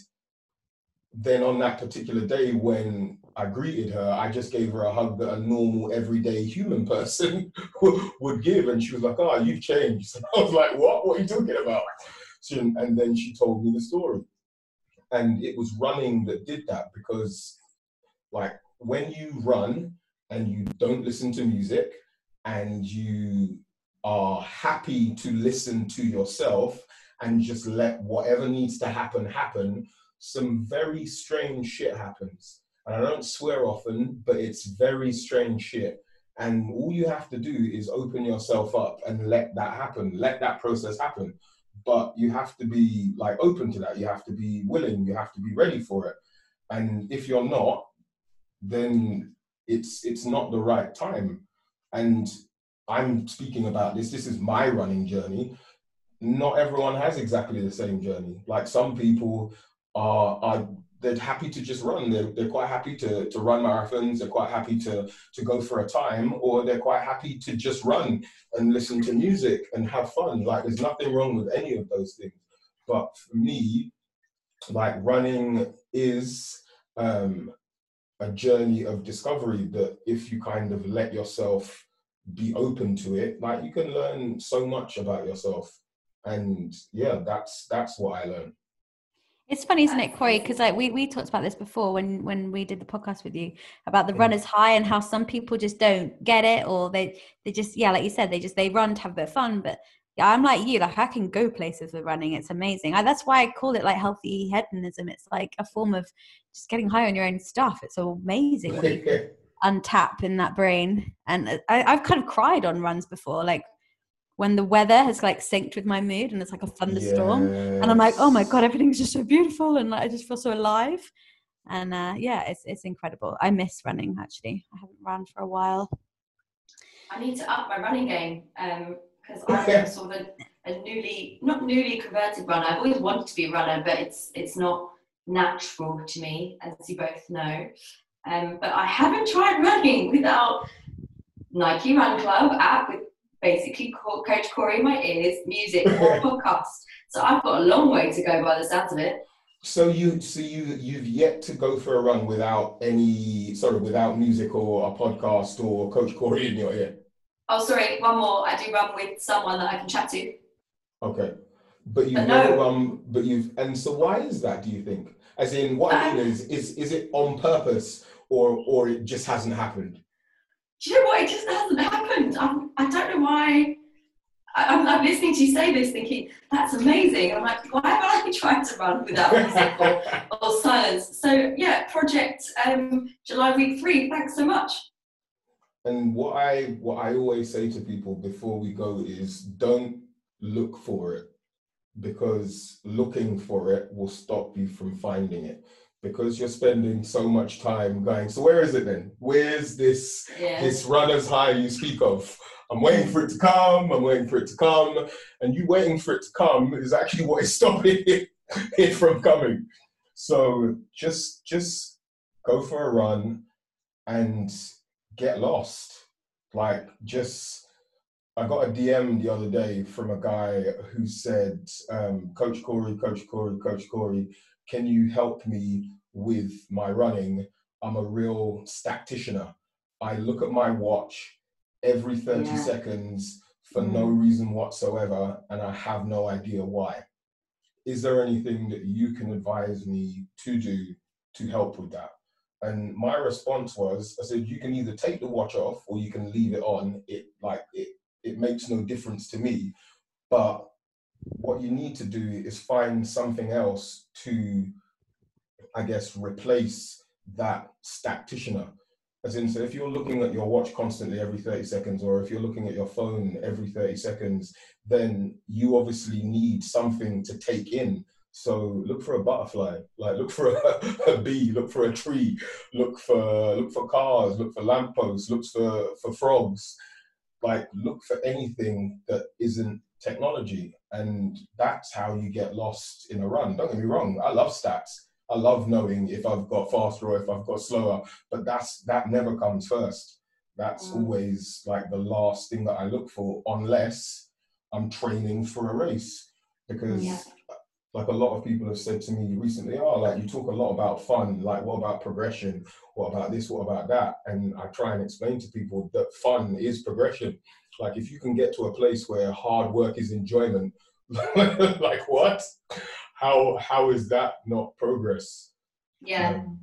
then 1.13 1.43
on 1.43 1.59
that 1.59 1.79
particular 1.79 2.25
day 2.25 2.53
when 2.53 3.17
I 3.35 3.45
greeted 3.45 3.91
her, 3.93 4.11
I 4.11 4.31
just 4.31 4.51
gave 4.51 4.71
her 4.71 4.83
a 4.83 4.93
hug 4.93 5.19
that 5.19 5.33
a 5.33 5.39
normal, 5.39 5.91
everyday 5.93 6.43
human 6.43 6.85
person 6.87 7.51
would 8.21 8.43
give. 8.43 8.67
And 8.67 8.83
she 8.83 8.93
was 8.93 9.03
like, 9.03 9.15
Oh, 9.19 9.39
you've 9.39 9.61
changed. 9.61 10.15
I 10.35 10.41
was 10.41 10.53
like, 10.53 10.77
What? 10.77 11.05
What 11.05 11.19
are 11.19 11.21
you 11.21 11.27
talking 11.27 11.57
about? 11.61 11.83
And 12.51 12.97
then 12.97 13.15
she 13.15 13.35
told 13.35 13.63
me 13.63 13.71
the 13.71 13.81
story. 13.81 14.21
And 15.11 15.43
it 15.43 15.57
was 15.57 15.73
running 15.79 16.25
that 16.25 16.45
did 16.45 16.63
that 16.67 16.87
because, 16.93 17.57
like, 18.31 18.53
when 18.77 19.11
you 19.11 19.39
run 19.43 19.93
and 20.29 20.47
you 20.47 20.65
don't 20.77 21.03
listen 21.03 21.31
to 21.33 21.45
music 21.45 21.93
and 22.45 22.85
you 22.85 23.57
are 24.03 24.41
happy 24.41 25.13
to 25.15 25.31
listen 25.31 25.87
to 25.89 26.03
yourself 26.03 26.85
and 27.21 27.41
just 27.41 27.65
let 27.65 28.01
whatever 28.03 28.47
needs 28.47 28.77
to 28.79 28.87
happen 28.87 29.25
happen, 29.25 29.87
some 30.19 30.65
very 30.69 31.05
strange 31.05 31.67
shit 31.67 31.95
happens. 31.95 32.61
And 32.85 32.95
I 32.95 33.01
don't 33.01 33.25
swear 33.25 33.65
often, 33.65 34.21
but 34.25 34.37
it's 34.37 34.67
very 34.67 35.11
strange 35.11 35.63
shit. 35.63 36.03
And 36.39 36.71
all 36.71 36.91
you 36.93 37.05
have 37.07 37.29
to 37.29 37.37
do 37.37 37.69
is 37.73 37.89
open 37.89 38.23
yourself 38.23 38.73
up 38.73 38.99
and 39.05 39.27
let 39.27 39.53
that 39.55 39.73
happen, 39.73 40.13
let 40.15 40.39
that 40.39 40.61
process 40.61 40.97
happen. 40.97 41.33
But 41.85 42.13
you 42.17 42.31
have 42.31 42.57
to 42.57 42.65
be 42.65 43.13
like 43.17 43.37
open 43.39 43.71
to 43.73 43.79
that. 43.79 43.97
You 43.97 44.07
have 44.07 44.23
to 44.25 44.31
be 44.31 44.63
willing. 44.65 45.05
You 45.05 45.15
have 45.15 45.31
to 45.33 45.41
be 45.41 45.53
ready 45.53 45.79
for 45.79 46.07
it. 46.07 46.15
And 46.69 47.11
if 47.11 47.27
you're 47.27 47.47
not, 47.47 47.85
then 48.61 49.35
it's 49.67 50.05
it's 50.05 50.25
not 50.25 50.51
the 50.51 50.59
right 50.59 50.93
time. 50.93 51.41
And 51.93 52.27
I'm 52.87 53.27
speaking 53.27 53.67
about 53.67 53.95
this. 53.95 54.11
This 54.11 54.27
is 54.27 54.39
my 54.39 54.67
running 54.67 55.07
journey. 55.07 55.57
Not 56.21 56.57
everyone 56.57 56.95
has 56.95 57.17
exactly 57.17 57.61
the 57.61 57.71
same 57.71 58.01
journey. 58.01 58.41
Like 58.47 58.67
some 58.67 58.97
people 58.97 59.53
are, 59.95 60.39
are 60.41 60.67
they're 61.01 61.15
happy 61.15 61.49
to 61.49 61.61
just 61.61 61.83
run. 61.83 62.09
They're, 62.09 62.31
they're 62.31 62.49
quite 62.49 62.67
happy 62.67 62.95
to, 62.97 63.29
to 63.29 63.39
run 63.39 63.63
marathons. 63.63 64.19
They're 64.19 64.27
quite 64.27 64.49
happy 64.49 64.77
to, 64.79 65.09
to 65.33 65.41
go 65.43 65.61
for 65.61 65.79
a 65.79 65.87
time, 65.87 66.33
or 66.41 66.63
they're 66.65 66.79
quite 66.79 67.03
happy 67.03 67.37
to 67.39 67.55
just 67.55 67.83
run 67.85 68.23
and 68.53 68.73
listen 68.73 69.01
to 69.03 69.13
music 69.13 69.67
and 69.73 69.89
have 69.89 70.13
fun. 70.13 70.43
Like 70.43 70.63
there's 70.63 70.81
nothing 70.81 71.13
wrong 71.13 71.35
with 71.35 71.53
any 71.53 71.75
of 71.77 71.87
those 71.89 72.15
things. 72.15 72.33
But 72.87 73.09
for 73.17 73.37
me, 73.37 73.91
like 74.71 74.95
running 74.99 75.73
is 75.93 76.61
um, 76.97 77.53
a 78.19 78.31
journey 78.31 78.83
of 78.83 79.03
discovery 79.03 79.65
that 79.71 79.97
if 80.05 80.31
you 80.31 80.41
kind 80.41 80.71
of 80.71 80.85
let 80.85 81.13
yourself 81.13 81.85
be 82.33 82.53
open 82.55 82.95
to 82.97 83.15
it, 83.15 83.41
like 83.41 83.63
you 83.63 83.71
can 83.71 83.93
learn 83.93 84.39
so 84.39 84.65
much 84.65 84.97
about 84.97 85.25
yourself. 85.25 85.71
And 86.25 86.73
yeah, 86.91 87.19
that's 87.25 87.67
that's 87.69 87.97
what 87.97 88.21
I 88.21 88.25
learned. 88.25 88.53
It's 89.49 89.65
funny, 89.65 89.83
isn't 89.83 89.99
it, 89.99 90.15
Corey? 90.15 90.37
Because 90.39 90.59
like 90.59 90.75
we 90.75 90.91
we 90.91 91.07
talked 91.07 91.29
about 91.29 91.41
this 91.41 91.55
before 91.55 91.91
when 91.91 92.23
when 92.23 92.51
we 92.51 92.63
did 92.63 92.79
the 92.79 92.85
podcast 92.85 93.23
with 93.23 93.35
you 93.35 93.51
about 93.87 94.05
the 94.05 94.13
runners 94.13 94.43
high 94.43 94.73
and 94.73 94.85
how 94.85 94.99
some 94.99 95.25
people 95.25 95.57
just 95.57 95.79
don't 95.79 96.23
get 96.23 96.45
it 96.45 96.67
or 96.67 96.91
they 96.91 97.19
they 97.43 97.51
just 97.51 97.75
yeah, 97.75 97.91
like 97.91 98.03
you 98.03 98.11
said, 98.11 98.29
they 98.29 98.39
just 98.39 98.55
they 98.55 98.69
run 98.69 98.93
to 98.93 99.01
have 99.01 99.13
a 99.13 99.15
bit 99.15 99.23
of 99.23 99.33
fun. 99.33 99.61
But 99.61 99.79
yeah, 100.17 100.29
I'm 100.29 100.43
like 100.43 100.67
you, 100.67 100.77
like 100.77 100.99
I 100.99 101.07
can 101.07 101.29
go 101.29 101.49
places 101.49 101.93
with 101.93 102.03
running. 102.03 102.33
It's 102.33 102.51
amazing. 102.51 102.93
I, 102.93 103.01
that's 103.01 103.23
why 103.23 103.41
I 103.41 103.51
call 103.51 103.75
it 103.75 103.83
like 103.83 103.97
healthy 103.97 104.49
hedonism. 104.49 105.09
It's 105.09 105.27
like 105.31 105.55
a 105.57 105.65
form 105.65 105.95
of 105.95 106.05
just 106.53 106.69
getting 106.69 106.87
high 106.87 107.07
on 107.07 107.15
your 107.15 107.25
own 107.25 107.39
stuff. 107.39 107.79
It's 107.81 107.97
amazing 107.97 108.79
untap 109.63 110.23
in 110.23 110.37
that 110.37 110.55
brain. 110.55 111.13
And 111.27 111.49
uh, 111.49 111.57
I, 111.69 111.83
I've 111.83 112.03
kind 112.03 112.21
of 112.21 112.27
cried 112.27 112.65
on 112.65 112.81
runs 112.81 113.05
before, 113.05 113.43
like 113.43 113.63
when 114.39 114.55
the 114.55 114.63
weather 114.63 115.03
has 115.03 115.21
like 115.21 115.41
synced 115.41 115.75
with 115.75 115.85
my 115.85 115.99
mood 115.99 116.31
and 116.31 116.41
it's 116.41 116.53
like 116.53 116.63
a 116.63 116.67
thunderstorm. 116.67 117.53
Yes. 117.53 117.81
and 117.81 117.91
i'm 117.91 117.97
like 117.97 118.15
oh 118.19 118.31
my 118.31 118.45
god 118.45 118.63
everything's 118.63 118.97
just 118.97 119.11
so 119.11 119.21
beautiful 119.21 119.75
and 119.75 119.89
like, 119.89 120.01
i 120.01 120.07
just 120.07 120.25
feel 120.27 120.37
so 120.37 120.53
alive. 120.53 121.01
And 121.67 121.93
uh, 121.93 122.13
yeah 122.17 122.41
it's 122.49 122.61
it's 122.65 122.85
incredible. 122.85 123.35
I 123.41 123.51
miss 123.51 123.81
running 123.85 124.15
actually. 124.17 124.65
I 124.73 124.77
haven't 124.79 125.03
run 125.05 125.25
for 125.25 125.41
a 125.41 125.47
while. 125.55 125.91
I 127.11 127.19
need 127.19 127.35
to 127.35 127.51
up 127.51 127.67
my 127.67 127.79
running 127.79 128.07
game 128.07 128.43
because 128.55 129.43
um, 129.49 129.55
i'm 129.55 129.87
sort 129.97 130.15
of 130.15 130.21
a, 130.21 130.71
a, 130.71 130.81
newly 130.83 131.39
not 131.41 131.65
newly 131.65 131.97
converted 131.97 132.47
runner. 132.47 132.65
I've 132.69 132.77
always 132.77 132.99
wanted 132.99 133.27
to 133.27 133.35
be 133.35 133.45
a 133.45 133.51
runner 133.51 133.83
but 133.85 133.99
it's 133.99 134.31
it's 134.35 134.55
not 134.55 134.89
natural 135.27 136.01
to 136.07 136.21
me 136.21 136.57
as 136.61 136.73
you 136.87 136.95
both 136.95 137.29
know. 137.29 137.67
Um, 138.25 138.57
but 138.61 138.71
i 138.83 138.85
haven't 138.85 139.27
tried 139.27 139.61
running 139.69 140.11
without 140.11 140.67
nike 141.51 141.95
run 141.95 142.19
club 142.19 142.51
app 142.59 142.89
with 142.89 143.08
basically 143.41 143.93
Coach 144.03 144.51
Corey 144.53 144.79
in 144.79 144.83
my 144.83 145.01
ears, 145.01 145.37
music 145.45 145.85
or 145.85 145.91
podcast. 146.21 146.65
So 147.09 147.21
I've 147.21 147.43
got 147.43 147.61
a 147.61 147.65
long 147.65 147.89
way 147.89 148.11
to 148.11 148.23
go 148.23 148.43
by 148.43 148.59
the 148.59 148.65
sounds 148.65 148.93
of 148.93 148.99
it. 148.99 149.25
So 149.61 149.89
you, 149.89 150.21
so 150.21 150.39
you, 150.39 150.63
you've 150.79 151.07
yet 151.07 151.41
to 151.43 151.53
go 151.53 151.77
for 151.77 151.95
a 151.95 152.01
run 152.01 152.25
without 152.25 152.77
any, 152.81 153.53
sorry, 153.55 153.79
without 153.79 154.17
music 154.17 154.55
or 154.55 154.87
a 154.87 154.97
podcast 154.97 155.61
or 155.63 155.91
Coach 155.91 156.15
Corey 156.15 156.47
in 156.47 156.55
your 156.55 156.73
ear. 156.73 156.95
Oh, 157.49 157.63
sorry, 157.63 157.99
one 157.99 158.17
more. 158.17 158.47
I 158.47 158.55
do 158.55 158.71
run 158.71 158.91
with 158.95 159.21
someone 159.21 159.59
that 159.59 159.73
I 159.73 159.77
can 159.77 159.87
chat 159.87 160.09
to. 160.09 160.33
Okay, 161.01 161.33
but 161.85 162.05
you've 162.05 162.27
never 162.27 162.55
no. 162.55 162.57
run, 162.57 162.99
but 163.07 163.23
you've, 163.23 163.51
and 163.57 163.77
so 163.77 163.93
why 163.93 164.19
is 164.19 164.41
that? 164.41 164.63
Do 164.63 164.69
you 164.69 164.83
think? 164.83 165.15
As 165.37 165.53
in, 165.53 165.77
what 165.77 165.93
um, 165.93 165.99
I 165.99 166.13
mean 166.13 166.25
um, 166.25 166.31
is, 166.31 166.41
is 166.41 166.73
is 166.73 166.91
it 166.91 167.09
on 167.13 167.39
purpose 167.39 168.05
or 168.27 168.63
or 168.67 168.89
it 168.89 169.05
just 169.05 169.25
hasn't 169.25 169.55
happened? 169.55 169.99
do 170.81 170.91
you 170.91 170.99
know 170.99 171.07
what? 171.07 171.23
It 171.23 171.29
just 171.29 171.47
hasn't 171.47 171.79
happened. 171.79 172.37
I'm, 172.37 172.68
I 172.79 172.89
don't 172.89 173.09
know 173.09 173.25
why. 173.25 173.75
I, 174.55 174.73
am 174.73 174.87
I'm 174.87 175.05
listening 175.05 175.35
to 175.35 175.45
you 175.45 175.53
say 175.53 175.73
this, 175.73 175.91
thinking 175.91 176.29
that's 176.49 176.73
amazing. 176.73 177.35
I'm 177.35 177.43
like, 177.43 177.71
why 177.73 177.81
haven't 177.83 178.33
I 178.33 178.39
tried 178.39 178.63
to 178.63 178.77
run 178.77 179.03
without 179.03 179.33
music 179.33 179.73
or, 179.79 180.01
or, 180.41 180.61
silence? 180.61 181.19
So 181.21 181.53
yeah, 181.57 181.91
project 181.91 182.41
um, 182.65 183.13
July 183.25 183.55
week 183.55 183.81
three. 183.81 184.09
Thanks 184.09 184.33
so 184.35 184.45
much. 184.45 184.71
And 185.83 186.15
what 186.15 186.37
I 186.37 186.77
what 186.79 187.05
I 187.05 187.15
always 187.15 187.51
say 187.51 187.69
to 187.69 187.81
people 187.81 188.15
before 188.15 188.57
we 188.57 188.71
go 188.71 189.03
is 189.05 189.41
don't 189.41 189.99
look 190.41 190.77
for 190.77 191.15
it 191.15 191.25
because 191.99 192.79
looking 192.85 193.37
for 193.37 193.73
it 193.73 193.89
will 193.93 194.07
stop 194.07 194.57
you 194.57 194.67
from 194.67 194.95
finding 194.95 195.45
it 195.45 195.65
because 196.01 196.39
you're 196.39 196.47
spending 196.47 197.03
so 197.03 197.27
much 197.27 197.61
time 197.61 198.05
going 198.05 198.29
so 198.29 198.41
where 198.41 198.61
is 198.61 198.73
it 198.73 198.85
then 198.85 199.11
where's 199.19 199.75
this 199.75 200.29
yeah. 200.39 200.61
this 200.61 200.85
runner's 200.85 201.27
high 201.27 201.51
you 201.51 201.69
speak 201.69 202.01
of 202.01 202.37
i'm 202.71 202.81
waiting 202.81 203.07
for 203.07 203.23
it 203.23 203.29
to 203.29 203.37
come 203.37 203.91
i'm 203.91 204.03
waiting 204.03 204.27
for 204.27 204.37
it 204.37 204.47
to 204.47 204.55
come 204.55 205.07
and 205.41 205.55
you 205.55 205.65
waiting 205.67 205.97
for 205.97 206.15
it 206.15 206.21
to 206.21 206.29
come 206.35 206.73
is 206.73 206.93
actually 206.93 207.25
what 207.25 207.43
is 207.43 207.53
stopping 207.59 208.03
it, 208.05 208.29
it 208.77 208.93
from 208.93 209.21
coming 209.21 209.65
so 210.13 210.75
just 210.93 211.45
just 211.45 211.99
go 212.45 212.61
for 212.61 212.89
a 212.89 212.93
run 212.93 213.43
and 214.07 214.51
get 215.15 215.39
lost 215.39 216.05
like 216.53 216.87
just 217.03 217.67
I 218.39 218.47
got 218.47 218.69
a 218.69 218.71
DM 218.71 219.21
the 219.21 219.27
other 219.27 219.49
day 219.49 219.83
from 219.83 220.11
a 220.11 220.17
guy 220.17 220.61
who 220.93 221.05
said, 221.05 221.67
um, 221.89 222.31
Coach 222.35 222.63
Corey, 222.63 222.95
Coach 222.95 223.27
Corey, 223.27 223.59
Coach 223.59 223.89
Corey, 223.89 224.29
can 224.69 224.87
you 224.87 225.09
help 225.09 225.45
me 225.45 225.91
with 226.13 226.53
my 226.69 226.89
running? 226.89 227.45
I'm 227.83 227.97
a 227.97 228.03
real 228.03 228.61
statistician. 228.65 229.41
I 230.01 230.15
look 230.15 230.41
at 230.41 230.51
my 230.51 230.71
watch 230.71 231.38
every 231.83 232.17
30 232.17 232.45
yeah. 232.45 232.55
seconds 232.57 233.41
for 233.63 233.81
mm. 233.81 233.91
no 233.91 234.05
reason 234.05 234.51
whatsoever, 234.51 235.41
and 235.49 235.61
I 235.61 235.71
have 235.73 236.05
no 236.05 236.27
idea 236.27 236.63
why. 236.63 237.03
Is 237.85 238.01
there 238.01 238.25
anything 238.25 238.69
that 238.69 238.85
you 238.85 239.13
can 239.13 239.31
advise 239.33 239.85
me 239.85 240.25
to 240.43 240.59
do 240.59 240.95
to 241.35 241.47
help 241.47 241.79
with 241.79 241.91
that? 241.91 242.11
And 242.61 242.95
my 242.95 243.15
response 243.15 243.77
was, 243.77 244.17
I 244.21 244.25
said, 244.25 244.47
you 244.47 244.59
can 244.59 244.73
either 244.73 244.93
take 244.93 245.21
the 245.21 245.27
watch 245.27 245.55
off 245.55 245.83
or 245.87 245.97
you 245.97 246.11
can 246.11 246.31
leave 246.31 246.53
it 246.53 246.61
on. 246.61 247.01
It 247.07 247.27
like 247.41 247.63
it, 247.73 247.89
it 248.23 248.37
makes 248.37 248.69
no 248.69 248.81
difference 248.81 249.29
to 249.29 249.37
me. 249.37 249.73
But 250.29 250.67
what 251.21 251.61
you 251.61 251.71
need 251.71 251.95
to 251.97 252.05
do 252.05 252.43
is 252.45 252.59
find 252.59 253.07
something 253.07 253.51
else 253.51 254.07
to, 254.23 254.67
I 255.75 255.83
guess, 255.83 256.17
replace 256.17 257.03
that 257.35 257.71
statistician. 257.81 258.67
As 259.25 259.35
in, 259.35 259.49
so 259.49 259.59
if 259.59 259.73
you're 259.73 259.89
looking 259.89 260.23
at 260.23 260.33
your 260.33 260.47
watch 260.47 260.73
constantly 260.73 261.19
every 261.19 261.39
30 261.39 261.63
seconds, 261.63 262.03
or 262.03 262.23
if 262.23 262.29
you're 262.29 262.39
looking 262.39 262.69
at 262.69 262.73
your 262.73 262.87
phone 262.87 263.37
every 263.43 263.69
30 263.69 263.97
seconds, 263.97 264.53
then 264.87 265.35
you 265.47 265.77
obviously 265.77 266.23
need 266.23 266.63
something 266.63 267.23
to 267.25 267.37
take 267.37 267.73
in. 267.73 268.05
So 268.31 268.81
look 268.85 269.03
for 269.03 269.15
a 269.15 269.23
butterfly, 269.23 269.79
like 269.97 270.15
look 270.15 270.31
for 270.31 270.55
a, 270.55 271.11
a 271.11 271.17
bee, 271.17 271.51
look 271.51 271.69
for 271.69 271.85
a 271.85 271.93
tree, 271.93 272.37
look 272.73 272.97
for 272.99 273.55
look 273.55 273.73
for 273.73 273.89
cars, 273.89 274.39
look 274.39 274.53
for 274.53 274.63
lampposts, 274.63 275.29
look 275.29 275.43
for 275.45 275.89
for 276.01 276.13
frogs, 276.13 276.77
like 277.41 277.67
look 277.73 278.01
for 278.03 278.23
anything 278.23 279.01
that 279.07 279.25
isn't 279.41 279.81
technology, 280.01 280.73
and 280.93 281.37
that's 281.57 281.93
how 281.93 282.13
you 282.13 282.29
get 282.29 282.55
lost 282.55 283.11
in 283.11 283.21
a 283.21 283.27
run. 283.27 283.57
Don't 283.57 283.71
get 283.71 283.79
me 283.79 283.85
wrong, 283.85 284.21
I 284.23 284.31
love 284.31 284.53
stats. 284.53 285.08
I 285.29 285.37
love 285.37 285.67
knowing 285.67 286.09
if 286.09 286.25
I've 286.25 286.49
got 286.49 286.71
faster 286.71 287.07
or 287.07 287.21
if 287.21 287.29
I've 287.29 287.45
got 287.45 287.61
slower, 287.61 288.01
but 288.31 288.45
that's 288.45 288.81
that 288.83 289.09
never 289.09 289.37
comes 289.37 289.67
first. 289.67 290.19
That's 290.57 290.89
mm. 290.89 290.95
always 290.95 291.61
like 291.65 291.89
the 291.89 291.97
last 291.97 292.49
thing 292.49 292.65
that 292.65 292.79
I 292.79 292.85
look 292.85 293.09
for, 293.09 293.41
unless 293.45 294.29
I'm 294.73 294.89
training 294.89 295.45
for 295.45 295.69
a 295.69 295.75
race. 295.75 296.31
Because 296.67 297.03
yeah 297.03 297.17
like 297.93 298.07
a 298.07 298.11
lot 298.11 298.37
of 298.37 298.43
people 298.43 298.67
have 298.67 298.77
said 298.77 299.01
to 299.01 299.11
me 299.11 299.35
recently, 299.35 299.77
oh, 299.79 299.99
like 299.99 300.21
you 300.21 300.27
talk 300.27 300.47
a 300.47 300.55
lot 300.55 300.71
about 300.71 301.05
fun, 301.05 301.41
like 301.41 301.63
what 301.63 301.77
about 301.77 302.01
progression? 302.01 302.63
What 302.93 303.09
about 303.09 303.31
this? 303.31 303.49
What 303.49 303.61
about 303.61 303.87
that? 303.87 304.17
And 304.27 304.53
I 304.55 304.67
try 304.67 304.93
and 304.93 305.03
explain 305.03 305.39
to 305.39 305.47
people 305.47 305.89
that 305.93 306.13
fun 306.21 306.55
is 306.59 306.83
progression. 306.83 307.39
Like 307.79 307.97
if 307.97 308.11
you 308.11 308.19
can 308.19 308.35
get 308.35 308.53
to 308.55 308.65
a 308.65 308.73
place 308.73 309.09
where 309.09 309.31
hard 309.31 309.73
work 309.73 309.97
is 309.97 310.11
enjoyment, 310.11 310.73
like 311.35 312.07
what? 312.07 312.43
How 313.19 313.57
how 313.59 313.89
is 313.89 314.07
that 314.09 314.35
not 314.45 314.77
progress? 314.77 315.51
Yeah, 316.01 316.29
um, 316.29 316.59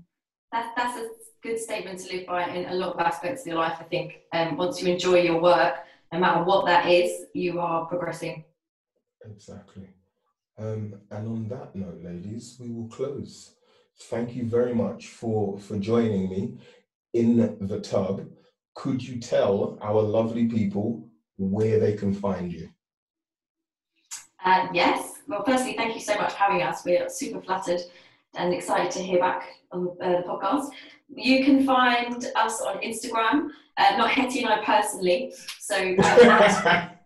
that's 0.50 0.68
that's 0.76 0.98
a 0.98 1.08
good 1.42 1.58
statement 1.58 1.98
to 2.00 2.16
live 2.16 2.26
by 2.26 2.48
in 2.48 2.66
a 2.66 2.74
lot 2.74 2.94
of 2.94 3.00
aspects 3.00 3.42
of 3.42 3.48
your 3.48 3.56
life. 3.56 3.76
I 3.78 3.84
think 3.84 4.20
um, 4.32 4.56
once 4.56 4.82
you 4.82 4.90
enjoy 4.90 5.20
your 5.20 5.40
work, 5.40 5.74
no 6.12 6.18
matter 6.18 6.44
what 6.44 6.64
that 6.66 6.86
is, 6.90 7.26
you 7.34 7.60
are 7.60 7.84
progressing. 7.86 8.44
Exactly. 9.30 9.88
Um, 10.58 10.94
and 11.10 11.28
on 11.28 11.48
that 11.48 11.76
note, 11.76 12.00
ladies, 12.02 12.56
we 12.58 12.70
will 12.70 12.88
close. 12.88 13.56
Thank 14.04 14.34
you 14.34 14.44
very 14.44 14.74
much 14.74 15.08
for, 15.08 15.58
for 15.58 15.78
joining 15.78 16.30
me 16.30 16.58
in 17.12 17.58
the 17.60 17.80
tub. 17.80 18.26
Could 18.74 19.06
you 19.06 19.20
tell 19.20 19.78
our 19.82 20.00
lovely 20.00 20.46
people 20.46 21.08
where 21.36 21.78
they 21.78 21.94
can 21.94 22.14
find 22.14 22.50
you? 22.50 22.70
Uh, 24.42 24.68
yes. 24.72 25.15
Well, 25.28 25.42
firstly, 25.44 25.74
thank 25.76 25.94
you 25.94 26.00
so 26.00 26.16
much 26.16 26.32
for 26.32 26.38
having 26.38 26.62
us. 26.62 26.84
We're 26.84 27.08
super 27.08 27.40
flattered 27.40 27.80
and 28.36 28.52
excited 28.54 28.90
to 28.92 29.00
hear 29.00 29.18
back 29.18 29.48
on 29.72 29.88
uh, 30.00 30.08
the 30.08 30.22
podcast. 30.22 30.68
You 31.08 31.44
can 31.44 31.64
find 31.64 32.24
us 32.36 32.60
on 32.60 32.78
Instagram, 32.78 33.48
uh, 33.76 33.96
not 33.96 34.10
Hettie 34.10 34.42
and 34.42 34.52
I 34.52 34.64
personally. 34.64 35.32
So 35.58 35.76
um, 35.76 36.00
at, 36.00 36.98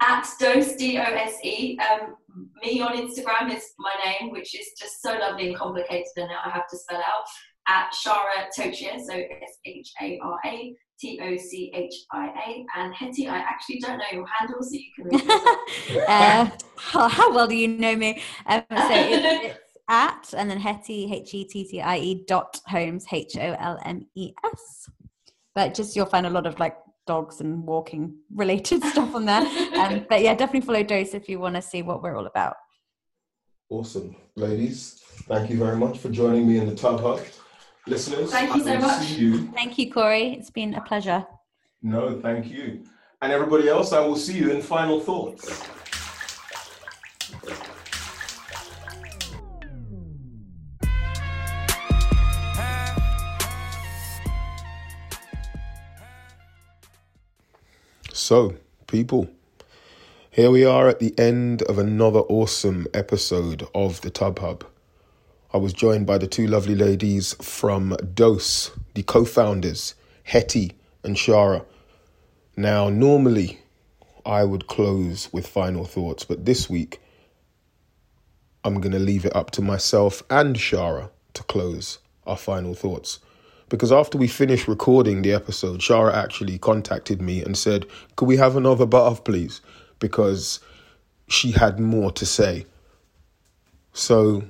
at 0.00 0.26
Dose, 0.40 0.74
D 0.74 0.98
O 0.98 1.02
S 1.02 1.34
E. 1.44 1.78
Um, 1.78 2.16
me 2.62 2.80
on 2.80 2.96
Instagram 2.96 3.54
is 3.54 3.72
my 3.78 3.92
name, 4.04 4.30
which 4.30 4.58
is 4.58 4.72
just 4.78 5.02
so 5.02 5.12
lovely 5.14 5.48
and 5.48 5.56
complicated, 5.56 6.06
and 6.16 6.28
now 6.28 6.40
I 6.44 6.50
have 6.50 6.68
to 6.68 6.76
spell 6.76 6.98
out 6.98 7.26
at 7.68 7.92
Shara 7.92 8.48
Tochia, 8.56 9.00
so 9.00 9.12
S 9.12 9.58
H 9.64 9.92
A 10.00 10.18
R 10.22 10.38
A 10.46 10.76
T 11.00 11.20
O 11.22 11.36
C 11.36 11.70
H 11.74 11.94
I 12.12 12.26
A. 12.26 12.66
And 12.76 12.94
Hettie, 12.94 13.28
I 13.28 13.38
actually 13.38 13.80
don't 13.80 13.98
know 13.98 14.04
your 14.12 14.26
handle, 14.26 14.62
so 14.62 14.70
you 14.72 14.84
can 14.96 15.04
read 15.96 16.08
uh, 16.08 16.50
how, 16.76 17.08
how, 17.08 17.32
well 17.32 17.46
do 17.46 17.56
you 17.56 17.68
know 17.68 17.94
me? 17.96 18.22
Um, 18.46 18.62
so 18.70 18.76
it's, 18.90 19.46
it's 19.46 19.78
at 19.88 20.34
and 20.36 20.50
then 20.50 20.58
Hettie 20.58 21.12
H 21.12 21.34
E 21.34 21.44
T 21.44 21.64
T 21.64 21.80
I 21.80 21.98
E 21.98 22.24
dot 22.26 22.60
Holmes 22.66 23.06
H 23.10 23.36
O 23.36 23.56
L 23.58 23.78
M 23.84 24.06
E 24.14 24.32
S. 24.44 24.90
But 25.54 25.74
just 25.74 25.96
you'll 25.96 26.06
find 26.06 26.26
a 26.26 26.30
lot 26.30 26.46
of 26.46 26.58
like 26.58 26.76
dogs 27.06 27.40
and 27.40 27.64
walking 27.64 28.14
related 28.34 28.84
stuff 28.92 29.14
on 29.14 29.24
there. 29.24 29.46
Um, 29.76 30.06
but 30.08 30.22
yeah, 30.22 30.34
definitely 30.34 30.66
follow 30.66 30.82
Dose 30.82 31.14
if 31.14 31.28
you 31.28 31.40
want 31.40 31.56
to 31.56 31.62
see 31.62 31.82
what 31.82 32.02
we're 32.02 32.16
all 32.16 32.26
about. 32.26 32.56
Awesome. 33.70 34.14
Ladies, 34.36 35.02
thank 35.26 35.50
you 35.50 35.58
very 35.58 35.76
much 35.76 35.98
for 35.98 36.10
joining 36.10 36.46
me 36.46 36.58
in 36.58 36.66
the 36.66 36.74
Tub 36.74 37.00
Hut. 37.00 37.26
Listeners, 37.88 38.30
thank 38.30 38.54
you 38.54 38.62
so 38.62 38.78
much. 38.78 39.10
You. 39.12 39.46
Thank 39.52 39.78
you, 39.78 39.90
Corey. 39.90 40.34
It's 40.34 40.50
been 40.50 40.74
a 40.74 40.80
pleasure. 40.82 41.26
No, 41.82 42.20
thank 42.20 42.50
you. 42.50 42.84
And 43.22 43.32
everybody 43.32 43.66
else, 43.68 43.94
I 43.94 44.00
will 44.00 44.16
see 44.16 44.36
you 44.36 44.50
in 44.50 44.60
final 44.60 45.00
thoughts. 45.00 45.62
So, 58.12 58.56
people, 58.86 59.30
here 60.30 60.50
we 60.50 60.66
are 60.66 60.88
at 60.88 60.98
the 60.98 61.18
end 61.18 61.62
of 61.62 61.78
another 61.78 62.20
awesome 62.20 62.86
episode 62.92 63.66
of 63.74 64.02
the 64.02 64.10
Tub 64.10 64.40
Hub. 64.40 64.64
I 65.50 65.56
was 65.56 65.72
joined 65.72 66.06
by 66.06 66.18
the 66.18 66.26
two 66.26 66.46
lovely 66.46 66.74
ladies 66.74 67.32
from 67.40 67.96
Dose, 68.12 68.70
the 68.92 69.02
co 69.02 69.24
founders, 69.24 69.94
Hettie 70.24 70.72
and 71.02 71.16
Shara. 71.16 71.64
Now, 72.54 72.90
normally 72.90 73.60
I 74.26 74.44
would 74.44 74.66
close 74.66 75.32
with 75.32 75.46
final 75.46 75.86
thoughts, 75.86 76.22
but 76.24 76.44
this 76.44 76.68
week 76.68 77.00
I'm 78.62 78.78
going 78.78 78.92
to 78.92 78.98
leave 78.98 79.24
it 79.24 79.34
up 79.34 79.50
to 79.52 79.62
myself 79.62 80.22
and 80.28 80.54
Shara 80.54 81.08
to 81.32 81.42
close 81.44 81.98
our 82.26 82.36
final 82.36 82.74
thoughts. 82.74 83.18
Because 83.70 83.90
after 83.90 84.18
we 84.18 84.28
finished 84.28 84.68
recording 84.68 85.22
the 85.22 85.32
episode, 85.32 85.80
Shara 85.80 86.12
actually 86.12 86.58
contacted 86.58 87.22
me 87.22 87.42
and 87.42 87.56
said, 87.56 87.86
Could 88.16 88.28
we 88.28 88.36
have 88.36 88.54
another 88.54 88.84
bath, 88.84 89.24
please? 89.24 89.62
Because 89.98 90.60
she 91.26 91.52
had 91.52 91.80
more 91.80 92.12
to 92.12 92.26
say. 92.26 92.66
So 93.94 94.44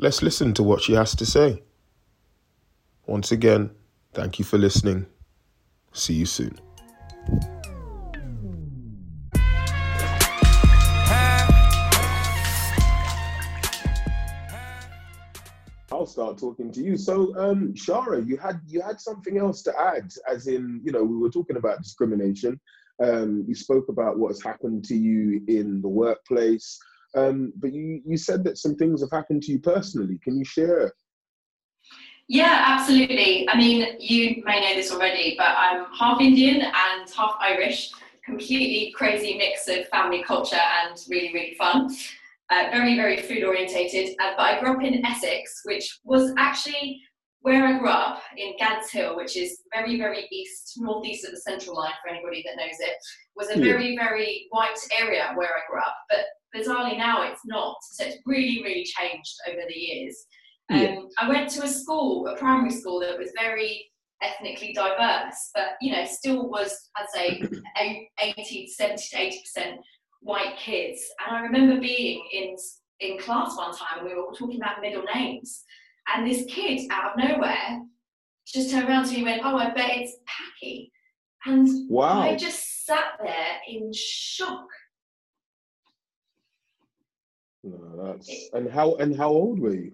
let's 0.00 0.22
listen 0.22 0.54
to 0.54 0.62
what 0.62 0.80
she 0.80 0.94
has 0.94 1.14
to 1.14 1.26
say. 1.26 1.62
Once 3.06 3.30
again, 3.30 3.70
thank 4.14 4.38
you 4.38 4.44
for 4.44 4.56
listening. 4.56 5.06
See 5.92 6.14
you 6.14 6.26
soon. 6.26 6.58
I'll 15.92 16.06
start 16.06 16.38
talking 16.38 16.72
to 16.72 16.80
you. 16.80 16.96
So, 16.96 17.36
um, 17.36 17.74
Shara, 17.74 18.26
you 18.26 18.38
had 18.38 18.60
you 18.66 18.80
had 18.80 18.98
something 19.00 19.36
else 19.36 19.60
to 19.64 19.78
add, 19.78 20.10
as 20.26 20.46
in, 20.46 20.80
you 20.82 20.92
know, 20.92 21.02
we 21.04 21.18
were 21.18 21.28
talking 21.28 21.56
about 21.56 21.82
discrimination. 21.82 22.58
Um, 23.02 23.44
you 23.46 23.54
spoke 23.54 23.88
about 23.88 24.18
what 24.18 24.28
has 24.28 24.42
happened 24.42 24.84
to 24.84 24.94
you 24.94 25.42
in 25.46 25.82
the 25.82 25.88
workplace, 25.88 26.78
um, 27.14 27.52
but 27.56 27.72
you 27.72 28.00
you 28.04 28.16
said 28.16 28.44
that 28.44 28.58
some 28.58 28.74
things 28.76 29.00
have 29.00 29.10
happened 29.10 29.42
to 29.44 29.52
you 29.52 29.58
personally. 29.58 30.18
Can 30.22 30.36
you 30.36 30.44
share? 30.44 30.92
Yeah, 32.28 32.64
absolutely. 32.66 33.48
I 33.48 33.56
mean, 33.56 33.96
you 33.98 34.42
may 34.44 34.60
know 34.60 34.74
this 34.76 34.92
already, 34.92 35.34
but 35.36 35.48
I'm 35.58 35.86
half 35.98 36.20
Indian 36.20 36.62
and 36.62 37.10
half 37.16 37.36
Irish. 37.40 37.90
Completely 38.24 38.92
crazy 38.94 39.36
mix 39.36 39.66
of 39.66 39.88
family 39.88 40.22
culture 40.22 40.54
and 40.54 40.96
really, 41.08 41.32
really 41.32 41.54
fun 41.54 41.90
uh, 42.50 42.68
very, 42.70 42.96
very 42.96 43.22
food 43.22 43.44
orientated. 43.44 44.16
Uh, 44.20 44.32
but 44.36 44.42
I 44.42 44.60
grew 44.60 44.72
up 44.76 44.82
in 44.82 45.04
Essex, 45.04 45.62
which 45.64 46.00
was 46.04 46.32
actually 46.36 47.00
where 47.42 47.64
I 47.64 47.78
grew 47.78 47.88
up 47.88 48.20
in 48.36 48.54
Gants 48.58 48.90
Hill, 48.90 49.16
which 49.16 49.36
is 49.36 49.62
very, 49.72 49.96
very 49.96 50.26
east, 50.30 50.74
northeast 50.76 51.24
of 51.24 51.30
the 51.30 51.40
central 51.40 51.76
line 51.76 51.92
for 52.02 52.10
anybody 52.10 52.44
that 52.44 52.56
knows 52.56 52.76
it, 52.80 52.96
was 53.34 53.50
a 53.50 53.58
very, 53.58 53.96
very 53.96 54.46
white 54.50 54.78
area 54.98 55.32
where 55.36 55.48
I 55.48 55.60
grew 55.70 55.80
up. 55.80 55.94
But 56.10 56.26
bizarrely 56.54 56.96
now 56.96 57.30
it's 57.30 57.42
not. 57.44 57.76
So 57.92 58.04
it's 58.04 58.18
really, 58.26 58.62
really 58.62 58.84
changed 58.84 59.34
over 59.48 59.60
the 59.68 59.78
years. 59.78 60.16
Um, 60.70 60.80
yeah. 60.80 60.98
I 61.18 61.28
went 61.28 61.50
to 61.50 61.64
a 61.64 61.68
school, 61.68 62.26
a 62.28 62.36
primary 62.36 62.70
school 62.70 63.00
that 63.00 63.18
was 63.18 63.32
very 63.38 63.86
ethnically 64.22 64.72
diverse, 64.72 65.50
but 65.54 65.70
you 65.80 65.92
know, 65.92 66.04
still 66.04 66.48
was, 66.48 66.90
I'd 66.96 67.06
say, 67.12 67.42
80, 68.20 68.68
70 68.68 69.02
to 69.10 69.18
80 69.18 69.40
percent 69.40 69.80
white 70.20 70.56
kids. 70.56 71.00
And 71.26 71.36
I 71.36 71.40
remember 71.40 71.80
being 71.80 72.22
in 72.32 72.56
in 73.00 73.18
class 73.18 73.56
one 73.56 73.74
time 73.74 73.98
and 73.98 74.06
we 74.06 74.14
were 74.14 74.22
all 74.22 74.32
talking 74.32 74.60
about 74.60 74.80
middle 74.80 75.04
names. 75.14 75.64
And 76.14 76.26
this 76.26 76.44
kid 76.48 76.82
out 76.90 77.12
of 77.12 77.18
nowhere 77.18 77.80
just 78.46 78.70
turned 78.70 78.88
around 78.88 79.06
to 79.06 79.12
me 79.12 79.16
and 79.18 79.24
went, 79.24 79.42
Oh, 79.44 79.56
I 79.56 79.70
bet 79.70 79.90
it's 79.92 80.16
Paki. 80.28 80.90
And 81.46 81.88
wow. 81.88 82.20
I 82.20 82.36
just 82.36 82.84
sat 82.84 83.18
there 83.22 83.56
in 83.66 83.90
shock. 83.94 84.66
No, 87.62 88.14
that's 88.14 88.48
and 88.52 88.70
how 88.70 88.94
and 88.96 89.16
how 89.16 89.28
old 89.28 89.58
were 89.58 89.74
you? 89.74 89.92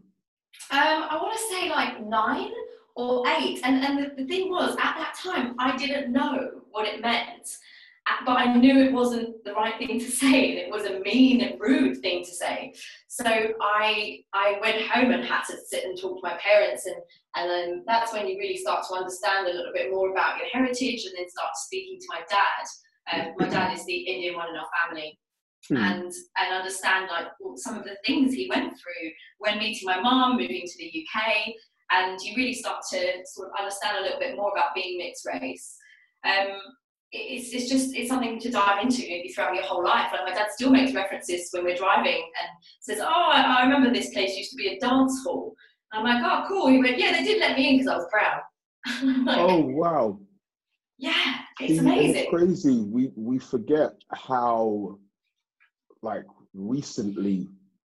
Um, 0.70 1.06
I 1.10 1.18
want 1.20 1.34
to 1.34 1.54
say 1.54 1.68
like 1.68 2.04
nine 2.06 2.52
or 2.94 3.26
eight. 3.38 3.60
And 3.64 3.84
and 3.84 3.98
the, 3.98 4.22
the 4.22 4.28
thing 4.28 4.50
was, 4.50 4.72
at 4.72 4.96
that 4.96 5.14
time, 5.22 5.54
I 5.58 5.76
didn't 5.76 6.12
know 6.12 6.62
what 6.70 6.86
it 6.86 7.00
meant 7.00 7.48
but 8.24 8.38
I 8.38 8.54
knew 8.54 8.78
it 8.78 8.92
wasn't 8.92 9.42
the 9.44 9.52
right 9.52 9.76
thing 9.78 9.98
to 9.98 10.10
say, 10.10 10.50
and 10.50 10.58
it 10.58 10.70
was 10.70 10.84
a 10.84 11.00
mean 11.00 11.40
and 11.40 11.60
rude 11.60 11.98
thing 11.98 12.24
to 12.24 12.30
say. 12.30 12.74
So 13.08 13.24
I 13.26 14.20
I 14.32 14.58
went 14.60 14.86
home 14.88 15.10
and 15.10 15.24
had 15.24 15.42
to 15.44 15.56
sit 15.66 15.84
and 15.84 16.00
talk 16.00 16.16
to 16.16 16.22
my 16.22 16.38
parents, 16.38 16.86
and 16.86 16.96
and 17.36 17.50
then 17.50 17.84
that's 17.86 18.12
when 18.12 18.28
you 18.28 18.38
really 18.38 18.56
start 18.56 18.84
to 18.88 18.94
understand 18.94 19.48
a 19.48 19.52
little 19.52 19.72
bit 19.72 19.90
more 19.90 20.10
about 20.10 20.38
your 20.38 20.48
heritage, 20.52 21.04
and 21.04 21.14
then 21.16 21.28
start 21.28 21.50
speaking 21.56 21.98
to 22.00 22.06
my 22.08 22.20
dad. 22.30 22.66
Um, 23.12 23.34
my 23.38 23.48
dad 23.48 23.76
is 23.76 23.84
the 23.86 23.96
Indian 23.96 24.36
one 24.36 24.48
in 24.48 24.56
our 24.56 24.68
family, 24.84 25.18
hmm. 25.68 25.76
and 25.76 26.12
and 26.36 26.54
understand 26.54 27.08
like 27.10 27.26
some 27.56 27.76
of 27.76 27.84
the 27.84 27.96
things 28.06 28.34
he 28.34 28.48
went 28.48 28.72
through 28.72 29.10
when 29.38 29.58
meeting 29.58 29.86
my 29.86 30.00
mom, 30.00 30.36
moving 30.36 30.62
to 30.64 30.78
the 30.78 31.06
UK, 31.06 31.54
and 31.90 32.18
you 32.20 32.34
really 32.36 32.54
start 32.54 32.82
to 32.90 33.12
sort 33.26 33.48
of 33.48 33.54
understand 33.58 33.98
a 33.98 34.02
little 34.02 34.18
bit 34.18 34.36
more 34.36 34.52
about 34.52 34.74
being 34.74 34.98
mixed 34.98 35.26
race. 35.26 35.76
Um, 36.24 36.58
it's, 37.12 37.52
it's 37.52 37.70
just 37.70 37.94
it's 37.94 38.08
something 38.08 38.38
to 38.40 38.50
dive 38.50 38.82
into 38.82 39.02
maybe 39.02 39.28
throughout 39.28 39.54
your 39.54 39.64
whole 39.64 39.84
life. 39.84 40.10
Like 40.12 40.26
my 40.26 40.34
dad 40.34 40.48
still 40.50 40.70
makes 40.70 40.92
references 40.92 41.48
when 41.52 41.64
we're 41.64 41.76
driving 41.76 42.22
and 42.40 42.48
says, 42.80 42.98
"Oh, 43.00 43.28
I, 43.30 43.58
I 43.60 43.64
remember 43.64 43.92
this 43.92 44.10
place 44.10 44.36
used 44.36 44.50
to 44.50 44.56
be 44.56 44.68
a 44.68 44.80
dance 44.80 45.22
hall." 45.24 45.54
And 45.92 46.06
I'm 46.06 46.22
like, 46.22 46.24
"Oh, 46.24 46.44
cool." 46.48 46.68
He 46.68 46.78
went, 46.78 46.98
"Yeah, 46.98 47.12
they 47.12 47.24
did 47.24 47.40
let 47.40 47.56
me 47.56 47.70
in 47.70 47.78
because 47.78 47.92
I 47.92 47.96
was 47.96 48.06
brown." 48.10 49.24
like, 49.24 49.38
oh 49.38 49.60
wow! 49.66 50.20
Yeah, 50.98 51.34
it's 51.60 51.74
See, 51.74 51.78
amazing. 51.78 52.16
It's 52.16 52.30
crazy. 52.30 52.82
We 52.82 53.12
we 53.16 53.38
forget 53.38 53.92
how 54.12 54.98
like 56.06 56.24
recently 56.54 57.48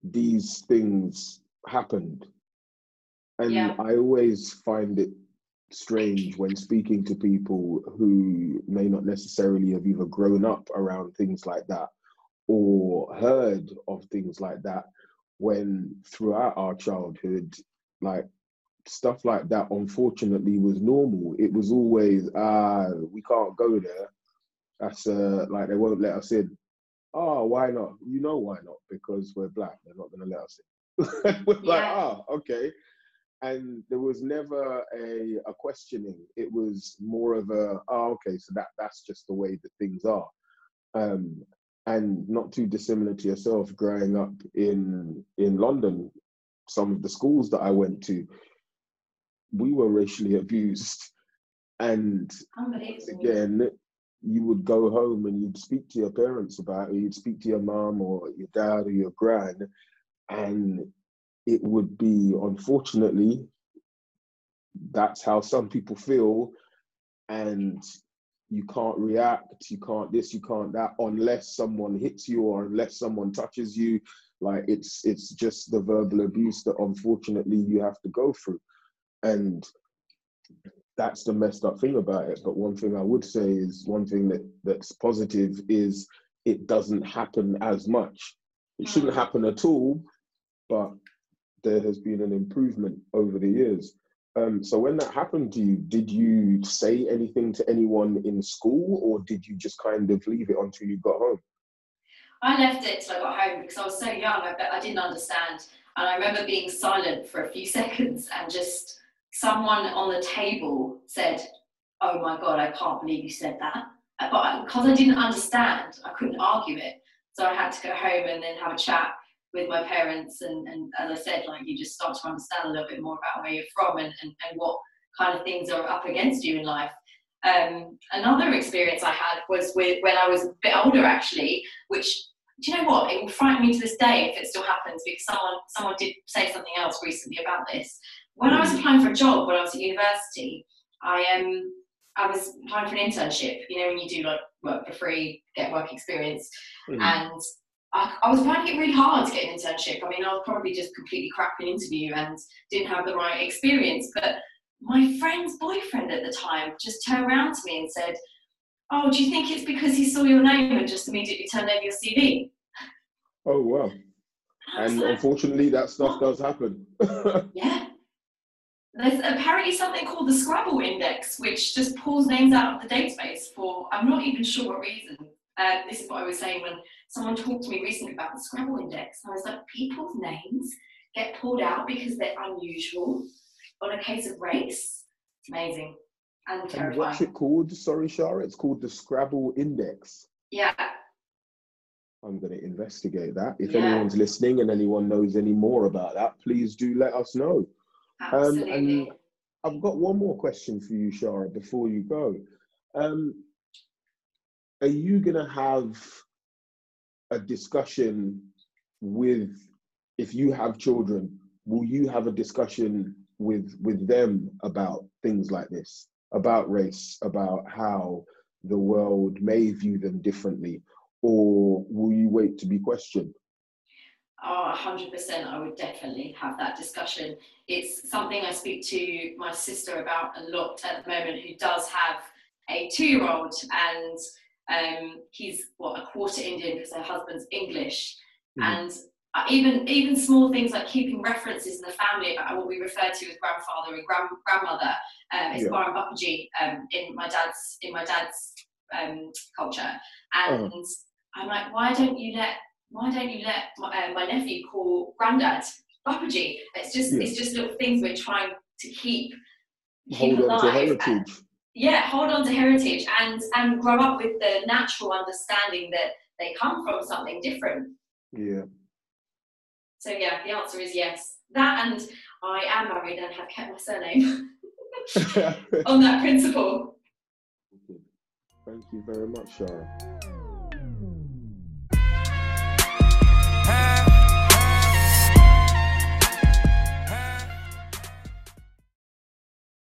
these 0.03 0.65
things 0.67 1.43
happened, 1.67 2.27
and 3.39 3.53
Yeah. 3.53 3.77
I 3.79 3.97
always 3.97 4.55
find 4.69 4.99
it 4.99 5.13
strange 5.71 6.39
when 6.39 6.57
speaking 6.57 7.05
to 7.05 7.15
people 7.15 7.83
who 7.99 8.11
may 8.67 8.89
not 8.89 9.05
necessarily 9.05 9.73
have 9.73 9.87
either 9.87 10.07
grown 10.07 10.43
up 10.45 10.65
around 10.81 11.15
things 11.15 11.45
like 11.45 11.67
that 11.67 11.91
or 12.47 13.15
heard 13.17 13.67
of 13.87 14.05
things 14.07 14.41
like 14.41 14.63
that 14.63 14.85
when 15.37 15.95
throughout 16.13 16.55
our 16.57 16.75
childhood 16.75 17.55
like 18.01 18.27
stuff 18.87 19.27
like 19.27 19.47
that 19.51 19.67
unfortunately 19.71 20.59
was 20.59 20.81
normal. 20.81 21.37
It 21.39 21.53
was 21.53 21.71
always 21.71 22.31
ah 22.35 22.89
we 23.15 23.21
can't 23.31 23.55
go 23.65 23.79
there. 23.79 24.09
That's 24.81 25.07
uh 25.07 25.45
like 25.51 25.69
they 25.69 25.75
won't 25.83 26.01
let 26.01 26.15
us 26.21 26.33
in 26.33 26.57
oh 27.19 27.45
why 27.45 27.67
not? 27.71 27.95
You 28.07 28.21
know 28.21 28.39
why 28.39 28.57
not? 28.65 28.77
Because 28.91 29.33
we're 29.37 29.49
black 29.49 29.79
they're 29.85 29.95
not 30.03 30.11
going 30.13 30.29
to 30.29 30.37
let 30.37 30.45
us 30.47 30.61
in. 30.61 31.45
We're 31.47 31.55
like 31.73 31.83
Yeah. 31.83 31.95
ah 31.97 32.23
okay. 32.37 32.73
And 33.43 33.85
there 33.91 34.01
was 34.01 34.21
never 34.23 34.83
a, 34.95 35.37
a 35.47 35.55
questioning. 35.55 36.19
It 36.37 36.51
was 36.53 36.97
more 37.01 37.35
of 37.35 37.51
a 37.51 37.81
oh 37.89 38.13
okay 38.17 38.37
so 38.39 38.53
that 38.55 38.69
that's 38.79 39.03
just 39.03 39.27
the 39.29 39.35
way 39.35 39.53
that 39.63 39.73
things 39.79 40.05
are. 40.05 40.29
Um 40.95 41.43
and 41.87 42.29
not 42.29 42.53
too 42.53 42.67
dissimilar 42.67 43.15
to 43.15 43.29
yourself 43.29 43.75
growing 43.75 44.15
up 44.17 44.35
in 44.55 45.25
in 45.39 45.57
london 45.57 46.11
some 46.69 46.93
of 46.93 47.01
the 47.03 47.09
schools 47.09 47.49
that 47.51 47.63
i 47.63 47.71
went 47.71 48.03
to 48.05 48.27
we 49.53 49.73
were 49.73 49.89
racially 49.89 50.35
abused. 50.37 51.03
And 51.81 52.31
again 53.21 53.71
you 54.23 54.43
would 54.43 54.65
go 54.65 54.91
home 54.91 55.27
and 55.27 55.41
you'd 55.41 55.59
speak 55.59 55.89
to 55.89 55.99
your 55.99 56.11
parents 56.11 56.59
about 56.59 56.91
it 56.91 56.97
you'd 56.97 57.15
speak 57.15 57.41
to 57.41 57.49
your 57.49 57.61
mom 57.61 58.01
or 58.01 58.31
your 58.37 58.49
dad 58.53 58.87
or 58.87 58.91
your 58.91 59.13
gran 59.17 59.57
and 60.31 60.87
it 61.47 61.63
would 61.63 61.97
be 61.97 62.35
unfortunately 62.43 63.47
that's 64.93 65.23
how 65.23 65.41
some 65.41 65.69
people 65.69 65.97
feel 65.97 66.51
and 67.29 67.83
you 68.51 68.65
can't 68.65 68.99
react 68.99 69.71
you 69.71 69.79
can't 69.79 70.13
this 70.13 70.33
you 70.33 70.41
can't 70.41 70.73
that 70.73 70.95
unless 70.99 71.55
someone 71.55 71.99
hits 71.99 72.29
you 72.29 72.43
or 72.43 72.67
unless 72.67 72.99
someone 72.99 73.33
touches 73.33 73.77
you. 73.77 74.01
Like 74.41 74.65
it's 74.69 75.05
it's 75.05 75.31
just 75.31 75.71
the 75.71 75.81
verbal 75.81 76.21
abuse 76.23 76.63
that 76.65 76.79
unfortunately 76.79 77.57
you 77.57 77.83
have 77.83 78.01
to 78.03 78.09
go 78.09 78.33
through. 78.33 78.61
And 79.23 79.67
that's 80.99 81.23
the 81.25 81.33
messed 81.33 81.65
up 81.65 81.79
thing 81.81 81.97
about 81.97 82.29
it 82.29 82.41
but 82.45 82.57
one 82.57 82.77
thing 82.77 82.97
i 82.97 83.01
would 83.01 83.25
say 83.25 83.49
is 83.49 83.87
one 83.87 84.05
thing 84.05 84.29
that 84.29 84.45
that's 84.65 84.93
positive 84.93 85.61
is 85.69 86.07
it 86.45 86.67
doesn't 86.67 87.03
happen 87.03 87.57
as 87.63 87.89
much 87.89 88.37
it 88.79 88.89
shouldn't 88.89 89.13
Mm. 89.13 89.17
happen 89.23 89.45
at 89.47 89.65
all 89.65 90.03
but 90.69 90.91
there 91.63 91.81
has 91.81 91.99
been 91.99 92.21
an 92.21 92.33
improvement 92.33 92.99
over 93.15 93.39
the 93.39 93.49
years 93.49 93.95
um, 94.37 94.63
so 94.63 94.79
when 94.79 94.97
that 94.99 95.13
happened 95.15 95.53
to 95.55 95.61
you 95.61 95.77
did 95.77 96.11
you 96.11 96.63
say 96.65 97.09
anything 97.09 97.53
to 97.55 97.69
anyone 97.71 98.21
in 98.25 98.43
school 98.43 99.01
or 99.03 99.21
did 99.21 99.47
you 99.47 99.57
just 99.57 99.79
kind 99.83 100.11
of 100.11 100.27
leave 100.27 100.51
it 100.51 100.57
until 100.59 100.87
you 100.89 100.97
got 100.99 101.19
home 101.19 101.41
I 102.41 102.57
left 102.61 102.87
it 102.87 103.01
till 103.01 103.17
I 103.17 103.21
got 103.21 103.41
home 103.41 103.63
because 103.63 103.79
I 103.79 103.85
was 103.85 103.99
so 103.99 104.11
young. 104.13 104.43
I, 104.43 104.53
bet 104.57 104.73
I 104.73 104.79
didn't 104.79 105.01
understand, 105.01 105.65
and 105.97 106.07
I 106.09 106.15
remember 106.15 106.47
being 106.47 106.71
silent 106.71 107.27
for 107.27 107.43
a 107.43 107.49
few 107.49 107.67
seconds, 107.79 108.29
and 108.33 108.49
just 108.49 109.01
someone 109.33 109.87
on 109.87 110.13
the 110.13 110.23
table 110.23 111.01
said, 111.07 111.41
"Oh 112.01 112.21
my 112.21 112.39
god, 112.41 112.59
I 112.59 112.73
can't 112.73 113.01
believe 113.01 113.25
you 113.25 113.31
said 113.31 113.59
that." 113.61 113.85
But 114.21 114.65
because 114.65 114.87
I 114.87 114.95
didn't 114.95 115.19
understand, 115.19 115.99
I 116.05 116.11
couldn't 116.19 116.41
argue 116.41 116.77
it, 116.79 116.97
so 117.33 117.47
I 117.47 117.55
had 117.55 117.71
to 117.73 117.89
go 117.89 117.95
home 117.95 118.27
and 118.29 118.43
then 118.43 118.57
have 118.57 118.73
a 118.73 118.79
chat 118.79 119.13
with 119.55 119.69
my 119.69 119.83
parents. 119.85 120.41
And, 120.43 120.69
and 120.69 120.93
as 120.99 121.11
I 121.11 121.23
said, 121.23 121.45
like 121.47 121.63
you 121.65 121.79
just 121.79 121.95
start 121.95 122.17
to 122.21 122.29
understand 122.29 122.69
a 122.69 122.73
little 122.73 122.89
bit 122.89 123.01
more 123.01 123.19
about 123.19 123.43
where 123.43 123.53
you're 123.53 123.65
from 123.75 123.99
and, 123.99 124.13
and, 124.23 124.33
and 124.49 124.57
what 124.57 124.79
kind 125.17 125.39
of 125.39 125.45
things 125.45 125.71
are 125.71 125.89
up 125.89 126.05
against 126.05 126.45
you 126.45 126.59
in 126.59 126.65
life. 126.65 126.91
Um, 127.45 127.99
another 128.13 128.53
experience 128.53 129.03
I 129.03 129.13
had 129.13 129.41
was 129.49 129.73
with 129.77 129.99
when 130.03 130.17
I 130.17 130.29
was 130.29 130.45
a 130.45 130.53
bit 130.63 130.75
older, 130.85 131.05
actually, 131.05 131.63
which 131.89 132.13
do 132.61 132.73
you 132.73 132.79
know 132.79 132.89
what? 132.89 133.13
It 133.13 133.23
will 133.23 133.29
frighten 133.29 133.65
me 133.65 133.73
to 133.73 133.79
this 133.79 133.97
day 133.97 134.33
if 134.33 134.43
it 134.43 134.49
still 134.49 134.65
happens 134.65 135.03
because 135.05 135.25
someone 135.25 135.59
someone 135.69 135.95
did 135.99 136.15
say 136.27 136.51
something 136.53 136.73
else 136.77 136.99
recently 137.05 137.39
about 137.41 137.67
this. 137.73 138.01
When 138.39 138.53
I 138.53 138.61
was 138.61 138.73
applying 138.75 139.01
for 139.03 139.11
a 139.11 139.15
job 139.15 139.47
when 139.47 139.57
I 139.57 139.63
was 139.63 139.75
at 139.75 139.81
university, 139.81 140.65
I 141.03 141.25
um 141.37 141.73
I 142.17 142.27
was 142.29 142.53
applying 142.65 142.89
for 142.89 142.97
an 142.97 143.11
internship. 143.11 143.61
You 143.69 143.81
know, 143.81 143.89
when 143.89 143.99
you 143.99 144.09
do 144.09 144.23
like 144.23 144.41
work 144.63 144.87
for 144.87 144.93
free, 144.93 145.43
get 145.57 145.73
work 145.73 145.93
experience, 145.93 146.49
Mm. 146.89 147.01
and 147.03 147.41
I, 147.93 148.17
I 148.23 148.31
was 148.31 148.41
finding 148.41 148.75
it 148.75 148.79
really 148.79 148.93
hard 148.93 149.27
to 149.27 149.33
get 149.33 149.45
an 149.45 149.57
internship. 149.59 150.05
I 150.05 150.09
mean, 150.09 150.25
I 150.25 150.33
was 150.33 150.43
probably 150.45 150.73
just 150.73 150.95
completely 150.95 151.31
crap 151.35 151.53
in 151.61 151.69
interview 151.69 152.13
and 152.15 152.37
didn't 152.71 152.89
have 152.89 153.07
the 153.07 153.15
right 153.17 153.43
experience. 153.47 154.11
But 154.15 154.37
my 154.81 155.19
friend's 155.19 155.57
boyfriend 155.59 156.11
at 156.13 156.23
the 156.23 156.33
time 156.33 156.73
just 156.81 157.05
turned 157.07 157.27
around 157.27 157.55
to 157.55 157.61
me 157.67 157.81
and 157.81 157.91
said, 157.91 158.15
"Oh, 158.93 159.11
do 159.11 159.23
you 159.23 159.31
think 159.31 159.51
it's 159.51 159.65
because 159.65 159.97
he 159.97 160.09
saw 160.09 160.23
your 160.23 160.43
name 160.43 160.77
and 160.77 160.87
just 160.89 161.09
immediately 161.09 161.47
turned 161.53 161.71
over 161.71 161.83
your 161.83 161.93
CV?" 161.93 162.51
oh 163.47 163.61
wow 163.63 163.91
and 164.77 165.01
like, 165.01 165.11
unfortunately 165.13 165.71
that 165.71 165.89
stuff 165.89 166.21
does 166.21 166.39
happen 166.39 166.85
Yeah. 167.55 167.88
There's 168.99 169.21
apparently 169.21 169.73
something 169.73 170.05
called 170.07 170.29
the 170.29 170.35
Scrabble 170.35 170.81
Index, 170.81 171.39
which 171.39 171.73
just 171.73 171.95
pulls 171.97 172.27
names 172.27 172.53
out 172.53 172.83
of 172.83 172.89
the 172.89 172.93
database 172.93 173.55
for, 173.55 173.89
I'm 173.93 174.11
not 174.11 174.25
even 174.25 174.43
sure 174.43 174.67
what 174.67 174.81
reason. 174.81 175.17
Uh, 175.57 175.83
this 175.89 176.01
is 176.01 176.11
what 176.11 176.23
I 176.25 176.27
was 176.27 176.37
saying 176.37 176.63
when 176.63 176.73
someone 177.09 177.37
talked 177.37 177.63
to 177.65 177.71
me 177.71 177.81
recently 177.81 178.15
about 178.15 178.35
the 178.35 178.41
Scrabble 178.41 178.79
Index. 178.79 179.21
I 179.25 179.31
was 179.31 179.43
like, 179.45 179.61
people's 179.69 180.17
names 180.17 180.75
get 181.15 181.39
pulled 181.41 181.63
out 181.63 181.87
because 181.87 182.19
they're 182.19 182.35
unusual 182.43 183.23
on 183.83 183.93
a 183.93 184.03
case 184.03 184.29
of 184.29 184.41
race. 184.41 185.05
It's 185.41 185.49
amazing 185.49 185.95
and 186.49 186.75
and 186.75 186.97
what's 186.97 187.21
it 187.21 187.35
called 187.35 187.71
sorry 187.71 188.09
shara 188.09 188.43
it's 188.43 188.55
called 188.55 188.81
the 188.81 188.89
scrabble 188.89 189.53
index 189.57 190.27
Yeah, 190.51 190.73
I'm 192.25 192.41
going 192.41 192.53
to 192.59 192.65
investigate 192.65 193.35
that. 193.35 193.57
If 193.59 193.73
Yeah. 193.73 193.81
anyone's 193.85 194.17
listening 194.17 194.61
and 194.61 194.71
anyone 194.71 195.09
knows 195.09 195.37
any 195.37 195.53
more 195.53 195.85
about 195.85 196.15
that, 196.15 196.39
please 196.41 196.75
do 196.75 196.95
let 196.97 197.13
us 197.15 197.35
know. 197.35 197.67
Um, 198.33 198.63
and 198.63 199.09
I've 199.65 199.81
got 199.81 199.97
one 199.97 200.19
more 200.19 200.37
question 200.37 200.81
for 200.81 200.95
you, 200.95 201.11
Shara, 201.11 201.53
before 201.53 201.89
you 201.89 202.03
go. 202.03 202.37
Um, 202.95 203.45
are 204.81 204.89
you 204.89 205.19
going 205.21 205.37
to 205.37 205.51
have 205.53 205.97
a 207.31 207.39
discussion 207.39 208.43
with, 209.01 209.51
if 210.17 210.35
you 210.35 210.53
have 210.53 210.79
children, 210.79 211.39
will 211.67 211.85
you 211.85 212.09
have 212.09 212.27
a 212.27 212.33
discussion 212.33 213.15
with 213.39 213.79
with 213.81 214.07
them 214.09 214.51
about 214.65 215.05
things 215.23 215.51
like 215.51 215.69
this, 215.69 216.09
about 216.33 216.71
race, 216.71 217.19
about 217.23 217.65
how 217.69 218.25
the 218.65 218.77
world 218.77 219.41
may 219.41 219.71
view 219.71 219.99
them 219.99 220.21
differently, 220.21 220.83
or 221.23 221.85
will 221.89 222.13
you 222.13 222.29
wait 222.29 222.59
to 222.59 222.67
be 222.67 222.79
questioned? 222.79 223.33
Oh, 224.45 224.73
100%. 224.77 225.47
I 225.47 225.59
would 225.59 225.77
definitely 225.77 226.35
have 226.39 226.57
that 226.59 226.77
discussion. 226.77 227.37
It's 227.67 228.09
something 228.09 228.45
I 228.45 228.53
speak 228.53 228.87
to 228.87 229.35
my 229.37 229.53
sister 229.53 230.01
about 230.01 230.39
a 230.39 230.45
lot 230.51 230.81
at 230.85 231.05
the 231.05 231.11
moment, 231.11 231.41
who 231.43 231.57
does 231.57 231.89
have 231.89 232.23
a 232.71 232.89
two 232.93 233.07
year 233.07 233.29
old, 233.29 233.53
and 233.73 234.19
um, 234.71 235.23
he's 235.31 235.71
what 235.79 236.01
a 236.01 236.07
quarter 236.07 236.41
Indian 236.41 236.77
because 236.77 236.93
her 236.93 237.03
husband's 237.03 237.47
English. 237.51 238.17
Mhm. 238.59 238.65
And 238.65 238.93
uh, 239.35 239.45
even 239.51 239.89
even 239.89 240.15
small 240.17 240.53
things 240.53 240.73
like 240.73 240.87
keeping 240.87 241.21
references 241.21 241.77
in 241.77 241.83
the 241.83 241.93
family 241.95 242.37
about 242.37 242.57
what 242.57 242.67
we 242.69 242.79
refer 242.79 243.11
to 243.13 243.27
as 243.31 243.37
grandfather 243.41 243.95
and 243.97 244.07
grand, 244.07 244.29
grandmother 244.47 244.95
um, 245.33 245.53
is 245.53 245.65
Yeah. 245.65 245.71
Baran 245.71 245.95
Bapaji 245.95 246.49
um, 246.61 246.87
in 246.93 247.15
my 247.15 247.29
dad's 247.29 247.79
in 247.83 247.93
my 247.93 248.05
dad's 248.05 248.55
um, 248.99 249.33
culture. 249.57 249.93
And 250.35 250.73
I'm 251.35 251.49
like, 251.49 251.73
why 251.75 251.93
don't 251.93 252.19
you 252.19 252.37
let 252.37 252.57
why 252.91 253.11
don't 253.11 253.29
you 253.31 253.45
let 253.45 253.65
my, 253.79 254.07
uh, 254.09 254.13
my 254.15 254.25
nephew 254.27 254.67
call 254.71 255.15
granddad 255.19 255.65
Babaji? 256.07 256.59
It's 256.75 256.93
just 256.95 257.13
Yeah. 257.13 257.21
it's 257.23 257.37
just 257.37 257.55
little 257.57 257.77
things 257.77 258.03
we're 258.03 258.17
trying 258.17 258.51
to 258.81 258.89
keep 258.91 259.33
keep 260.11 260.39
Hold 260.39 260.51
on 260.51 260.61
to 260.61 260.67
alive. 260.67 260.75
heritage. 260.75 261.35
Yeah, 261.75 262.01
hold 262.03 262.31
on 262.31 262.45
to 262.47 262.53
heritage 262.53 263.07
and 263.21 263.41
and 263.57 263.81
grow 263.81 263.99
up 263.99 264.19
with 264.23 264.39
the 264.41 264.63
natural 264.67 265.13
understanding 265.13 265.91
that 265.91 266.13
they 266.39 266.55
come 266.61 266.85
from 266.85 267.03
something 267.03 267.41
different. 267.43 267.89
Yeah. 268.33 268.63
So 269.99 270.11
yeah, 270.11 270.43
the 270.45 270.53
answer 270.53 270.81
is 270.81 270.95
yes. 270.95 271.37
That 271.53 271.87
and 271.87 272.01
I 272.43 272.61
am 272.69 272.89
married 272.89 273.19
and 273.19 273.33
have 273.35 273.49
kept 273.49 273.73
my 273.73 273.79
surname 273.79 274.51
on 275.87 276.01
that 276.01 276.21
principle. 276.23 276.97
Thank 278.67 278.85
you 278.93 279.03
very 279.07 279.27
much, 279.27 279.57
Sharon. 279.57 279.89